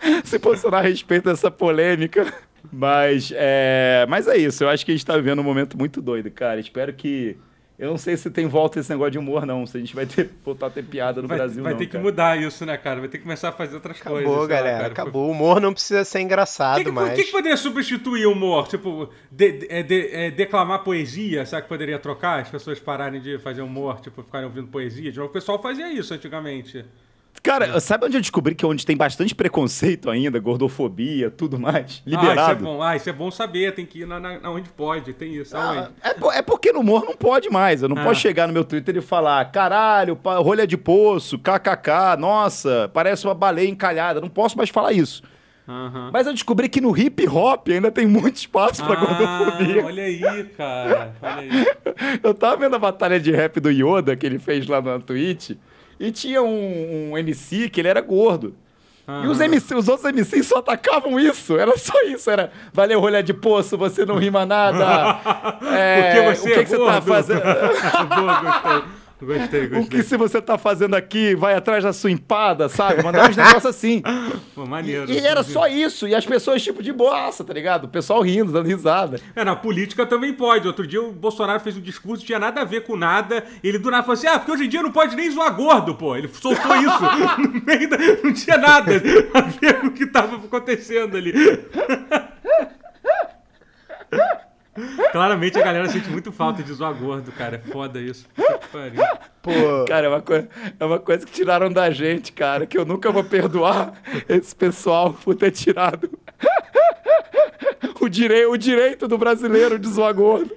se 0.25 0.39
posicionar 0.39 0.81
a 0.81 0.89
respeito 0.89 1.25
dessa 1.29 1.51
polêmica. 1.51 2.33
Mas 2.73 3.33
é, 3.35 4.05
mas 4.09 4.27
é 4.27 4.37
isso, 4.37 4.65
eu 4.65 4.69
acho 4.69 4.85
que 4.85 4.91
a 4.91 4.95
gente 4.95 5.07
tá 5.07 5.17
vivendo 5.17 5.39
um 5.39 5.45
momento 5.45 5.79
muito 5.79 6.03
doido, 6.03 6.31
cara. 6.31 6.59
Espero 6.61 6.93
que. 6.93 7.37
Eu 7.79 7.91
não 7.91 7.99
sei 7.99 8.17
se 8.17 8.31
tem 8.31 8.47
volta 8.47 8.81
esse 8.81 8.89
negócio 8.89 9.11
de 9.13 9.19
humor, 9.19 9.45
não. 9.45 9.67
Se 9.67 9.77
a 9.77 9.81
gente 9.81 9.95
vai 9.95 10.07
ter, 10.07 10.31
voltar 10.43 10.69
a 10.69 10.71
ter 10.71 10.83
piada 10.83 11.21
no 11.21 11.29
Vai, 11.29 11.37
Brasil, 11.37 11.63
vai 11.63 11.73
não. 11.73 11.79
ter 11.79 11.85
que 11.85 11.93
cara. 11.93 12.03
mudar 12.03 12.41
isso, 12.41 12.65
né, 12.65 12.75
cara? 12.79 13.01
Vai 13.01 13.09
ter 13.11 13.19
que 13.19 13.25
começar 13.25 13.51
a 13.51 13.53
fazer 13.53 13.75
outras 13.75 14.01
coisas. 14.01 14.23
Acabou, 14.23 14.47
sei 14.47 14.55
lá, 14.57 14.61
galera, 14.63 14.79
cara. 14.79 14.93
acabou. 14.93 15.27
O 15.29 15.31
humor 15.31 15.61
não 15.61 15.75
precisa 15.75 16.03
ser 16.03 16.19
O 16.19 16.21
engraçado 16.23 16.79
que, 16.79 16.85
que, 16.85 16.91
mais. 16.91 17.13
que 17.13 17.25
que 17.25 17.31
poderia 17.31 17.57
substituir 17.57 18.25
o 18.27 18.33
humor? 18.33 18.67
Tipo, 18.67 19.11
de- 19.31 19.53
de- 19.53 19.67
é, 19.69 19.83
de- 19.83 20.09
é, 20.11 20.31
declamar 20.31 20.83
poesia? 20.85 21.45
Será 21.45 21.61
que 21.61 21.69
poderia 21.69 21.99
trocar? 21.99 22.41
As 22.41 22.49
pessoas 22.49 22.81
pararem 22.81 23.21
de 23.21 23.39
fazer 23.41 23.61
humor, 23.61 24.01
tipo, 24.01 24.23
ficarem 24.23 24.47
ouvindo 24.47 24.69
poesia? 24.69 25.13
De 25.13 25.19
novo, 25.19 25.29
o 25.29 25.33
pessoal 25.35 25.61
fazia 25.61 25.93
isso 25.93 26.15
antigamente. 26.15 26.83
Cara, 27.43 27.79
sabe 27.81 28.07
onde 28.07 28.17
eu 28.17 28.21
descobri 28.21 28.55
que 28.55 28.65
é 28.65 28.69
onde 28.69 28.85
tem 28.85 28.97
bastante 28.97 29.35
preconceito 29.35 30.11
ainda, 30.11 30.39
gordofobia, 30.41 31.31
tudo 31.31 31.59
mais? 31.59 31.75
Ah, 31.77 31.85
isso 31.85 32.03
é 32.05 32.11
Liberado. 32.11 32.65
bom. 32.65 32.83
Ah, 32.83 32.97
isso 32.97 33.09
é 33.09 33.13
bom 33.13 33.31
saber. 33.31 33.73
Tem 33.75 33.87
que 33.87 34.01
ir 34.01 34.07
na, 34.07 34.19
na- 34.19 34.51
onde 34.51 34.69
pode. 34.71 35.13
Tem 35.13 35.35
isso. 35.35 35.57
Ah, 35.57 35.91
é, 36.03 36.39
é 36.39 36.43
porque 36.43 36.73
no 36.73 36.81
humor 36.81 37.05
não 37.05 37.15
pode 37.15 37.49
mais. 37.49 37.83
Eu 37.83 37.89
não 37.89 37.99
Ah. 37.99 38.05
posso 38.05 38.21
chegar 38.21 38.47
no 38.49 38.53
meu 38.53 38.65
Twitter 38.65 38.97
e 38.97 39.01
falar, 39.01 39.45
caralho, 39.53 40.19
rolha 40.25 40.67
de 40.67 40.77
poço, 40.77 41.39
kkk, 41.39 42.17
nossa, 42.19 42.91
parece 42.93 43.25
uma 43.27 43.35
baleia 43.35 43.69
encalhada. 43.69 44.21
Não 44.21 44.29
posso 44.29 44.57
mais 44.57 44.69
falar 44.71 44.93
isso. 44.93 45.23
Aham. 45.69 46.11
Mas 46.13 46.27
eu 46.29 46.33
descobri 46.33 46.69
que 46.69 46.81
no 46.81 46.97
hip 46.97 47.29
hop 47.29 47.69
ainda 47.69 47.91
tem 47.91 48.07
muito 48.07 48.37
espaço 48.37 48.85
pra 48.85 48.95
gordofobia. 48.95 49.83
Ah, 49.83 49.87
olha 49.87 50.03
aí, 50.05 50.45
cara. 50.57 51.13
Olha 51.21 51.35
aí. 51.39 51.51
Eu 52.23 52.33
tava 52.35 52.57
vendo 52.59 52.77
a 52.77 52.79
batalha 52.79 53.19
de 53.19 53.33
rap 53.33 53.59
do 53.59 53.69
Yoda 53.71 54.15
que 54.15 54.25
ele 54.25 54.39
fez 54.39 54.67
lá 54.69 54.81
na 54.81 55.01
Twitch. 55.01 55.53
E 55.99 56.11
tinha 56.11 56.43
um, 56.43 57.13
um 57.13 57.19
MC 57.19 57.69
que 57.71 57.81
ele 57.81 57.89
era 57.89 58.01
gordo. 58.01 58.55
E 59.25 59.29
os. 59.29 59.39
MC, 59.41 59.75
os 59.75 59.89
outros 59.89 60.13
MCs 60.13 60.47
só 60.47 60.59
atacavam 60.59 61.19
isso. 61.19 61.57
Era 61.57 61.77
só 61.79 61.95
isso. 62.03 62.29
Era 62.29 62.51
valeu, 62.73 63.01
rolha 63.01 63.23
de 63.23 63.33
poço, 63.33 63.79
você 63.79 64.05
não 64.05 64.17
rima 64.17 64.45
nada. 64.45 65.21
É, 65.77 66.03
Porque 66.03 66.37
você 66.37 66.51
o 66.51 66.55
que, 66.55 66.61
é 66.61 66.65
que 66.65 66.71
você 66.71 66.79
tá 66.79 67.03
fazendo? 67.03 67.43
Boa, 68.09 68.41
gostei. 68.41 68.83
Gostei, 69.19 69.65
O 69.65 69.71
gostei. 69.71 69.89
que 69.89 70.03
se 70.03 70.15
você 70.17 70.43
tá 70.43 70.59
fazendo 70.59 70.95
aqui, 70.95 71.35
vai 71.35 71.55
atrás 71.55 71.83
da 71.83 71.93
sua 71.95 72.11
empada, 72.11 72.69
sabe? 72.69 73.03
Mandar 73.03 73.31
uns 73.31 73.37
negócios 73.37 73.65
assim. 73.65 74.03
Pô, 74.55 74.67
maneiro. 74.67 75.11
E 75.11 75.17
era 75.19 75.43
só 75.43 75.67
isso. 75.67 76.07
E 76.07 76.15
as 76.15 76.27
pessoas, 76.27 76.63
tipo, 76.63 76.83
de 76.83 76.93
boaça, 76.93 77.43
tá 77.43 77.55
ligado? 77.55 77.85
O 77.85 77.89
pessoal 77.89 78.21
rindo, 78.21 78.53
dando 78.53 78.67
risada. 78.67 79.19
É, 79.35 79.43
na 79.43 79.57
política 79.57 80.05
também 80.05 80.35
pode. 80.35 80.67
Outro 80.67 80.87
dia 80.87 81.03
o 81.03 81.13
Bolsonaro 81.13 81.61
fez 81.61 81.79
um 81.79 81.81
discurso 81.81 82.27
tinha 82.27 82.39
nada 82.39 82.61
a 82.61 82.65
ver 82.65 82.83
com 82.83 82.95
nada. 82.95 83.43
E 83.63 83.69
ele 83.69 83.79
do 83.79 83.91
nada 83.91 84.03
falou 84.03 84.19
assim: 84.19 84.27
ah, 84.27 84.39
porque 84.39 84.53
hoje 84.53 84.67
em 84.67 84.69
dia 84.69 84.83
não 84.83 84.93
pode 84.93 85.17
nem 85.17 85.31
zoar 85.31 85.55
gordo, 85.57 85.95
pô. 85.95 86.15
Ele 86.15 86.29
soltou 86.29 86.77
isso 86.77 87.01
no 87.41 87.65
meio 87.65 87.89
da. 87.89 87.97
Não 88.23 88.35
tinha 88.35 88.59
nada 88.59 88.93
a 89.33 89.41
ver 89.41 89.81
com 89.81 89.87
o 89.87 89.93
que 89.93 90.07
tava 90.07 90.37
acontecendo 90.37 91.17
ali. 91.17 91.33
Claramente 95.13 95.59
a 95.59 95.63
galera 95.63 95.89
sente 95.89 96.09
muito 96.11 96.31
falta 96.33 96.63
de 96.63 96.73
zoar 96.73 96.93
gordo, 96.95 97.33
cara. 97.33 97.63
É 97.65 97.71
foda 97.71 98.01
isso. 98.01 98.27
Puta 98.35 98.59
que 98.59 98.69
pariu. 98.69 99.03
Pô, 99.43 99.85
Cara, 99.89 100.07
é 100.07 100.09
uma, 100.09 100.21
coi- 100.21 100.49
é 100.79 100.85
uma 100.85 100.99
coisa 100.99 101.25
que 101.25 101.33
tiraram 101.33 101.71
da 101.73 101.91
gente, 101.91 102.33
cara, 102.33 102.67
que 102.67 102.77
eu 102.77 102.85
nunca 102.85 103.11
vou 103.11 103.25
perdoar 103.25 103.93
esse 104.29 104.55
pessoal 104.55 105.13
por 105.15 105.35
ter 105.35 105.51
tirado 105.53 106.11
o, 108.01 108.09
direi 108.09 108.47
o 108.47 108.57
direito 108.57 109.07
do 109.09 109.17
brasileiro 109.19 109.79
de 109.79 109.89
zoar 109.89 110.13
gordo. 110.15 110.55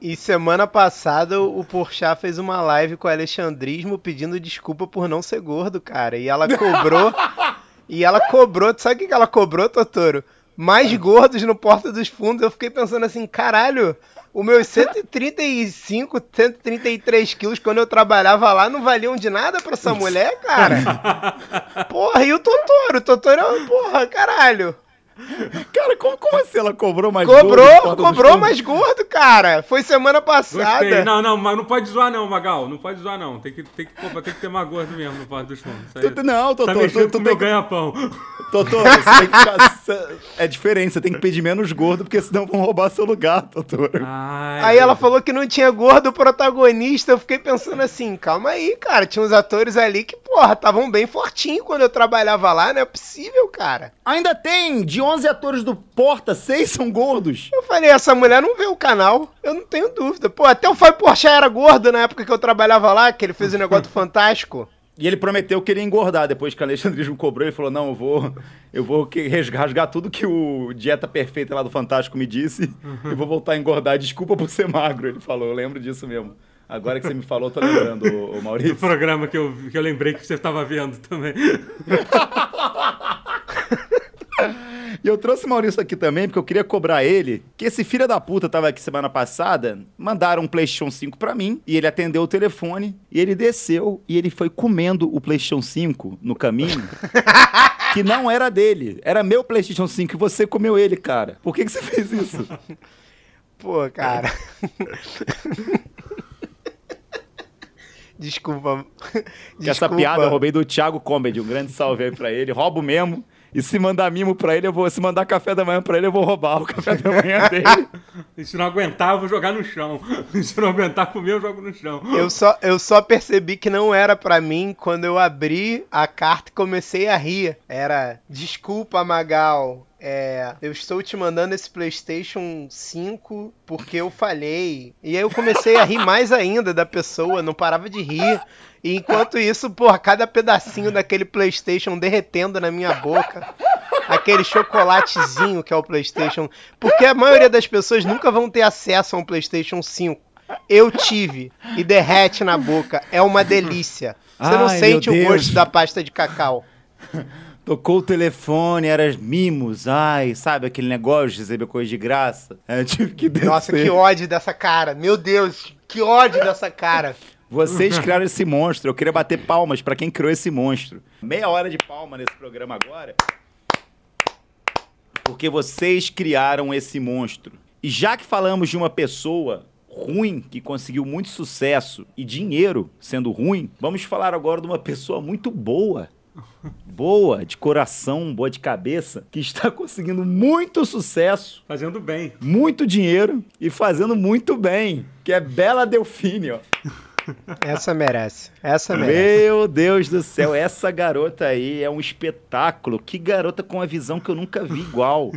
e 0.00 0.14
semana 0.16 0.66
passada 0.66 1.40
o 1.40 1.64
Porchat 1.64 2.20
fez 2.20 2.38
uma 2.38 2.60
live 2.60 2.96
com 2.96 3.08
o 3.08 3.10
Alexandrismo 3.10 3.98
pedindo 3.98 4.38
desculpa 4.38 4.86
por 4.86 5.08
não 5.08 5.20
ser 5.22 5.40
gordo, 5.40 5.80
cara. 5.80 6.16
E 6.16 6.28
ela 6.28 6.46
cobrou. 6.48 7.12
e 7.88 8.04
ela 8.04 8.20
cobrou. 8.20 8.74
Sabe 8.78 8.94
o 8.94 8.98
que 8.98 9.06
que 9.08 9.14
ela 9.14 9.26
cobrou, 9.26 9.68
Totoro? 9.68 10.22
Mais 10.56 10.92
gordos 10.94 11.42
no 11.42 11.54
Porta 11.54 11.92
dos 11.92 12.08
Fundos. 12.08 12.42
Eu 12.42 12.50
fiquei 12.50 12.70
pensando 12.70 13.04
assim, 13.04 13.26
caralho, 13.26 13.96
os 14.32 14.44
meus 14.44 14.66
135, 14.66 16.20
133 16.32 17.34
quilos 17.34 17.58
quando 17.58 17.78
eu 17.78 17.86
trabalhava 17.86 18.52
lá 18.52 18.68
não 18.68 18.82
valiam 18.82 19.16
de 19.16 19.30
nada 19.30 19.60
pra 19.60 19.74
essa 19.74 19.94
mulher, 19.94 20.40
cara. 20.40 21.36
Porra, 21.88 22.24
e 22.24 22.32
o 22.32 22.38
Totoro? 22.38 22.98
O 22.98 23.00
Totoro 23.00 23.40
é 23.40 23.44
uma 23.44 23.66
porra, 23.66 24.06
caralho. 24.06 24.74
Cara, 25.72 25.96
como, 25.96 26.16
como 26.18 26.42
assim 26.42 26.58
ela 26.58 26.74
cobrou 26.74 27.10
mais 27.10 27.26
cobrou, 27.26 27.66
gordo? 27.66 27.82
Cobrou, 27.82 28.06
cobrou 28.06 28.38
mais 28.38 28.60
gordo, 28.60 29.04
cara. 29.06 29.62
Foi 29.62 29.82
semana 29.82 30.20
passada. 30.20 30.84
Gostei. 30.84 31.04
Não, 31.04 31.22
não, 31.22 31.36
mas 31.36 31.56
não 31.56 31.64
pode 31.64 31.88
zoar 31.88 32.10
não, 32.10 32.28
Magal. 32.28 32.68
Não 32.68 32.76
pode 32.76 33.00
zoar 33.00 33.18
não. 33.18 33.40
Tem 33.40 33.52
que, 33.52 33.62
tem 33.62 33.86
que, 33.86 33.92
tem 33.94 34.22
que 34.22 34.40
ter 34.40 34.48
mais 34.48 34.68
gordo 34.68 34.94
mesmo 34.94 35.18
no 35.18 35.26
Porto 35.26 35.48
dos 35.48 35.60
Fundos. 35.60 36.24
Não, 36.24 36.54
Totô. 36.54 36.66
Tá 36.66 36.74
mexendo 36.74 37.04
tu, 37.04 37.12
tu, 37.12 37.18
com 37.18 37.24
meu 37.24 37.36
ganha-pão. 37.36 37.94
Totô, 38.52 38.78
você 38.78 39.18
tem 39.18 39.28
que 39.28 39.38
ficar, 39.38 39.80
É 40.36 40.46
diferente, 40.46 40.92
você 40.92 41.00
tem 41.00 41.12
que 41.12 41.18
pedir 41.18 41.42
menos 41.42 41.72
gordo, 41.72 42.04
porque 42.04 42.20
senão 42.20 42.46
vão 42.46 42.60
roubar 42.60 42.90
seu 42.90 43.04
lugar, 43.04 43.42
Totô. 43.42 43.88
Aí 44.62 44.76
ela 44.76 44.94
falou 44.94 45.22
que 45.22 45.32
não 45.32 45.46
tinha 45.46 45.70
gordo 45.70 46.12
protagonista. 46.12 47.12
Eu 47.12 47.18
fiquei 47.18 47.38
pensando 47.38 47.80
assim, 47.82 48.16
calma 48.16 48.50
aí, 48.50 48.76
cara. 48.76 49.06
Tinha 49.06 49.24
uns 49.24 49.32
atores 49.32 49.76
ali 49.76 50.04
que, 50.04 50.16
porra, 50.16 50.52
estavam 50.52 50.90
bem 50.90 51.06
fortinhos 51.06 51.64
quando 51.64 51.82
eu 51.82 51.88
trabalhava 51.88 52.52
lá. 52.52 52.72
Não 52.72 52.82
é 52.82 52.84
possível, 52.84 53.48
cara. 53.48 53.92
Ainda 54.04 54.34
tem 54.34 54.84
de 54.84 55.00
11 55.06 55.28
atores 55.28 55.64
do 55.64 55.74
Porta, 55.74 56.34
6 56.34 56.70
são 56.70 56.90
gordos. 56.90 57.48
Eu 57.52 57.62
falei, 57.62 57.90
essa 57.90 58.14
mulher 58.14 58.42
não 58.42 58.56
vê 58.56 58.66
o 58.66 58.76
canal. 58.76 59.32
Eu 59.42 59.54
não 59.54 59.64
tenho 59.64 59.88
dúvida. 59.94 60.28
Pô, 60.28 60.44
até 60.44 60.68
o 60.68 60.74
Fábio 60.74 60.98
Porchat 60.98 61.34
era 61.34 61.48
gordo 61.48 61.92
na 61.92 62.00
época 62.00 62.24
que 62.24 62.32
eu 62.32 62.38
trabalhava 62.38 62.92
lá, 62.92 63.12
que 63.12 63.24
ele 63.24 63.32
fez 63.32 63.52
o 63.52 63.56
um 63.56 63.60
negócio 63.60 63.90
fantástico. 63.90 64.68
E 64.98 65.06
ele 65.06 65.16
prometeu 65.16 65.60
que 65.60 65.70
ele 65.70 65.80
ia 65.80 65.86
engordar 65.86 66.26
depois 66.26 66.54
que 66.54 66.62
o 66.62 66.64
Alexandrismo 66.64 67.16
cobrou. 67.16 67.46
Ele 67.46 67.54
falou: 67.54 67.70
Não, 67.70 67.88
eu 67.88 67.94
vou, 67.94 68.34
eu 68.72 68.82
vou 68.82 69.08
rasgar 69.52 69.90
tudo 69.90 70.10
que 70.10 70.24
o 70.24 70.72
Dieta 70.74 71.06
Perfeita 71.06 71.54
lá 71.54 71.62
do 71.62 71.68
Fantástico 71.68 72.16
me 72.16 72.26
disse 72.26 72.72
uhum. 72.82 73.12
e 73.12 73.14
vou 73.14 73.26
voltar 73.26 73.52
a 73.52 73.56
engordar. 73.58 73.98
Desculpa 73.98 74.34
por 74.34 74.48
ser 74.48 74.66
magro. 74.66 75.08
Ele 75.08 75.20
falou: 75.20 75.48
Eu 75.48 75.54
lembro 75.54 75.78
disso 75.78 76.06
mesmo. 76.06 76.34
Agora 76.68 76.98
que 76.98 77.06
você 77.06 77.14
me 77.14 77.22
falou, 77.22 77.48
eu 77.48 77.52
tô 77.52 77.60
lembrando, 77.60 78.04
o 78.06 78.42
Maurício. 78.42 78.74
Do 78.74 78.80
programa 78.80 79.28
que 79.28 79.38
eu, 79.38 79.54
que 79.70 79.78
eu 79.78 79.82
lembrei 79.82 80.14
que 80.14 80.26
você 80.26 80.34
estava 80.34 80.64
vendo 80.64 80.98
também. 80.98 81.32
E 85.06 85.08
eu 85.08 85.16
trouxe 85.16 85.46
o 85.46 85.48
Maurício 85.48 85.80
aqui 85.80 85.94
também, 85.94 86.26
porque 86.26 86.36
eu 86.36 86.42
queria 86.42 86.64
cobrar 86.64 87.04
ele, 87.04 87.44
que 87.56 87.64
esse 87.64 87.84
filho 87.84 88.08
da 88.08 88.20
puta 88.20 88.48
tava 88.48 88.66
aqui 88.66 88.80
semana 88.80 89.08
passada, 89.08 89.78
mandaram 89.96 90.42
um 90.42 90.48
PlayStation 90.48 90.90
5 90.90 91.16
para 91.16 91.32
mim, 91.32 91.62
e 91.64 91.76
ele 91.76 91.86
atendeu 91.86 92.22
o 92.22 92.26
telefone, 92.26 92.98
e 93.08 93.20
ele 93.20 93.36
desceu, 93.36 94.02
e 94.08 94.18
ele 94.18 94.30
foi 94.30 94.50
comendo 94.50 95.08
o 95.14 95.20
PlayStation 95.20 95.62
5 95.62 96.18
no 96.20 96.34
caminho. 96.34 96.82
que 97.94 98.02
não 98.02 98.28
era 98.28 98.50
dele, 98.50 98.98
era 99.04 99.22
meu 99.22 99.44
PlayStation 99.44 99.86
5 99.86 100.12
e 100.12 100.18
você 100.18 100.44
comeu 100.44 100.76
ele, 100.76 100.96
cara. 100.96 101.38
Por 101.40 101.54
que, 101.54 101.64
que 101.64 101.70
você 101.70 101.82
fez 101.82 102.10
isso? 102.10 102.44
Pô, 103.58 103.88
cara. 103.88 104.28
Desculpa. 108.18 108.84
Desculpa. 109.56 109.70
Essa 109.70 109.88
piada 109.88 110.24
eu 110.24 110.30
roubei 110.30 110.50
do 110.50 110.64
Thiago 110.64 110.98
Comedy. 110.98 111.40
Um 111.40 111.46
grande 111.46 111.70
salve 111.70 112.02
aí 112.02 112.10
pra 112.10 112.32
ele. 112.32 112.50
Roubo 112.50 112.82
mesmo. 112.82 113.24
E 113.56 113.62
se 113.62 113.78
mandar 113.78 114.10
mimo 114.10 114.34
pra 114.34 114.54
ele, 114.54 114.66
eu 114.66 114.72
vou. 114.72 114.88
Se 114.90 115.00
mandar 115.00 115.24
café 115.24 115.54
da 115.54 115.64
manhã 115.64 115.80
pra 115.80 115.96
ele, 115.96 116.06
eu 116.06 116.12
vou 116.12 116.22
roubar 116.22 116.60
o 116.60 116.66
café 116.66 116.94
da 116.94 117.10
manhã 117.10 117.48
dele. 117.48 117.88
e 118.36 118.44
se 118.44 118.54
não 118.54 118.66
aguentar, 118.66 119.14
eu 119.14 119.20
vou 119.20 119.28
jogar 119.30 119.54
no 119.54 119.64
chão. 119.64 119.98
E 120.34 120.42
se 120.44 120.60
não 120.60 120.68
aguentar 120.68 121.10
comer, 121.10 121.32
eu 121.32 121.40
jogo 121.40 121.62
no 121.62 121.72
chão. 121.72 122.02
Eu 122.14 122.28
só, 122.28 122.58
eu 122.60 122.78
só 122.78 123.00
percebi 123.00 123.56
que 123.56 123.70
não 123.70 123.94
era 123.94 124.14
pra 124.14 124.42
mim 124.42 124.76
quando 124.78 125.06
eu 125.06 125.18
abri 125.18 125.86
a 125.90 126.06
carta 126.06 126.50
e 126.50 126.52
comecei 126.52 127.08
a 127.08 127.16
rir. 127.16 127.56
Era 127.66 128.20
desculpa, 128.28 129.02
Magal. 129.02 129.85
É, 129.98 130.54
eu 130.60 130.72
estou 130.72 131.02
te 131.02 131.16
mandando 131.16 131.54
esse 131.54 131.70
PlayStation 131.70 132.66
5 132.68 133.52
porque 133.64 133.96
eu 133.96 134.10
falhei. 134.10 134.94
E 135.02 135.16
aí 135.16 135.22
eu 135.22 135.30
comecei 135.30 135.76
a 135.76 135.84
rir 135.84 135.98
mais 136.04 136.32
ainda 136.32 136.74
da 136.74 136.84
pessoa, 136.84 137.42
não 137.42 137.54
parava 137.54 137.88
de 137.88 138.02
rir. 138.02 138.40
E 138.84 138.94
enquanto 138.94 139.38
isso, 139.38 139.70
porra, 139.70 139.98
cada 139.98 140.26
pedacinho 140.26 140.92
daquele 140.92 141.24
PlayStation 141.24 141.98
derretendo 141.98 142.60
na 142.60 142.70
minha 142.70 142.92
boca. 142.94 143.54
Aquele 144.06 144.44
chocolatezinho 144.44 145.64
que 145.64 145.72
é 145.72 145.76
o 145.76 145.82
PlayStation. 145.82 146.48
Porque 146.78 147.04
a 147.04 147.14
maioria 147.14 147.48
das 147.48 147.66
pessoas 147.66 148.04
nunca 148.04 148.30
vão 148.30 148.48
ter 148.48 148.62
acesso 148.62 149.16
a 149.16 149.18
um 149.18 149.24
PlayStation 149.24 149.82
5. 149.82 150.20
Eu 150.68 150.92
tive 150.92 151.50
e 151.76 151.82
derrete 151.82 152.44
na 152.44 152.56
boca. 152.56 153.02
É 153.10 153.20
uma 153.20 153.42
delícia. 153.42 154.14
Você 154.38 154.54
Ai, 154.54 154.58
não 154.58 154.68
sente 154.68 155.10
o 155.10 155.24
gosto 155.24 155.52
da 155.52 155.66
pasta 155.66 156.04
de 156.04 156.12
cacau. 156.12 156.64
Tocou 157.66 157.98
o 157.98 158.02
telefone, 158.02 158.86
era 158.86 159.12
mimos. 159.18 159.88
Ai, 159.88 160.36
sabe 160.36 160.68
aquele 160.68 160.86
negócio 160.86 161.30
de 161.30 161.38
receber 161.40 161.66
coisa 161.66 161.90
de 161.90 161.98
graça? 161.98 162.56
É, 162.68 162.84
tive 162.84 163.12
que 163.12 163.28
descer. 163.28 163.48
Nossa, 163.48 163.72
que 163.72 163.90
ódio 163.90 164.28
dessa 164.28 164.54
cara. 164.54 164.94
Meu 164.94 165.16
Deus, 165.16 165.74
que 165.88 166.00
ódio 166.00 166.38
dessa 166.44 166.70
cara. 166.70 167.16
Vocês 167.50 167.98
criaram 167.98 168.24
esse 168.24 168.44
monstro. 168.44 168.90
Eu 168.90 168.94
queria 168.94 169.12
bater 169.12 169.38
palmas 169.38 169.82
para 169.82 169.96
quem 169.96 170.12
criou 170.12 170.30
esse 170.30 170.48
monstro. 170.48 171.02
Meia 171.20 171.48
hora 171.48 171.68
de 171.68 171.76
palma 171.76 172.16
nesse 172.16 172.36
programa 172.36 172.78
agora. 172.80 173.16
Porque 175.24 175.50
vocês 175.50 176.08
criaram 176.08 176.72
esse 176.72 177.00
monstro. 177.00 177.52
E 177.82 177.90
já 177.90 178.16
que 178.16 178.24
falamos 178.24 178.68
de 178.68 178.76
uma 178.76 178.88
pessoa 178.88 179.66
ruim 179.88 180.40
que 180.40 180.60
conseguiu 180.60 181.04
muito 181.04 181.30
sucesso 181.30 182.06
e 182.16 182.24
dinheiro 182.24 182.88
sendo 183.00 183.32
ruim, 183.32 183.68
vamos 183.80 184.04
falar 184.04 184.34
agora 184.34 184.60
de 184.60 184.68
uma 184.68 184.78
pessoa 184.78 185.20
muito 185.20 185.50
boa. 185.50 186.08
Boa, 186.84 187.44
de 187.44 187.56
coração, 187.56 188.34
boa 188.34 188.50
de 188.50 188.58
cabeça, 188.58 189.24
que 189.30 189.40
está 189.40 189.70
conseguindo 189.72 190.24
muito 190.24 190.84
sucesso. 190.84 191.62
Fazendo 191.66 192.00
bem. 192.00 192.32
Muito 192.40 192.86
dinheiro 192.86 193.44
e 193.60 193.70
fazendo 193.70 194.16
muito 194.16 194.56
bem. 194.56 195.06
Que 195.22 195.32
é 195.32 195.40
Bela 195.40 195.86
Delfine, 195.86 196.52
ó. 196.52 196.58
Essa 197.60 197.92
merece. 197.92 198.50
Essa 198.62 198.96
merece. 198.96 199.42
Meu 199.42 199.66
Deus 199.66 200.08
do 200.08 200.22
céu, 200.22 200.54
essa 200.54 200.90
garota 200.92 201.46
aí 201.46 201.82
é 201.82 201.90
um 201.90 201.98
espetáculo. 201.98 203.00
Que 203.00 203.18
garota 203.18 203.62
com 203.62 203.78
uma 203.78 203.86
visão 203.86 204.20
que 204.20 204.30
eu 204.30 204.34
nunca 204.34 204.64
vi 204.64 204.80
igual. 204.80 205.32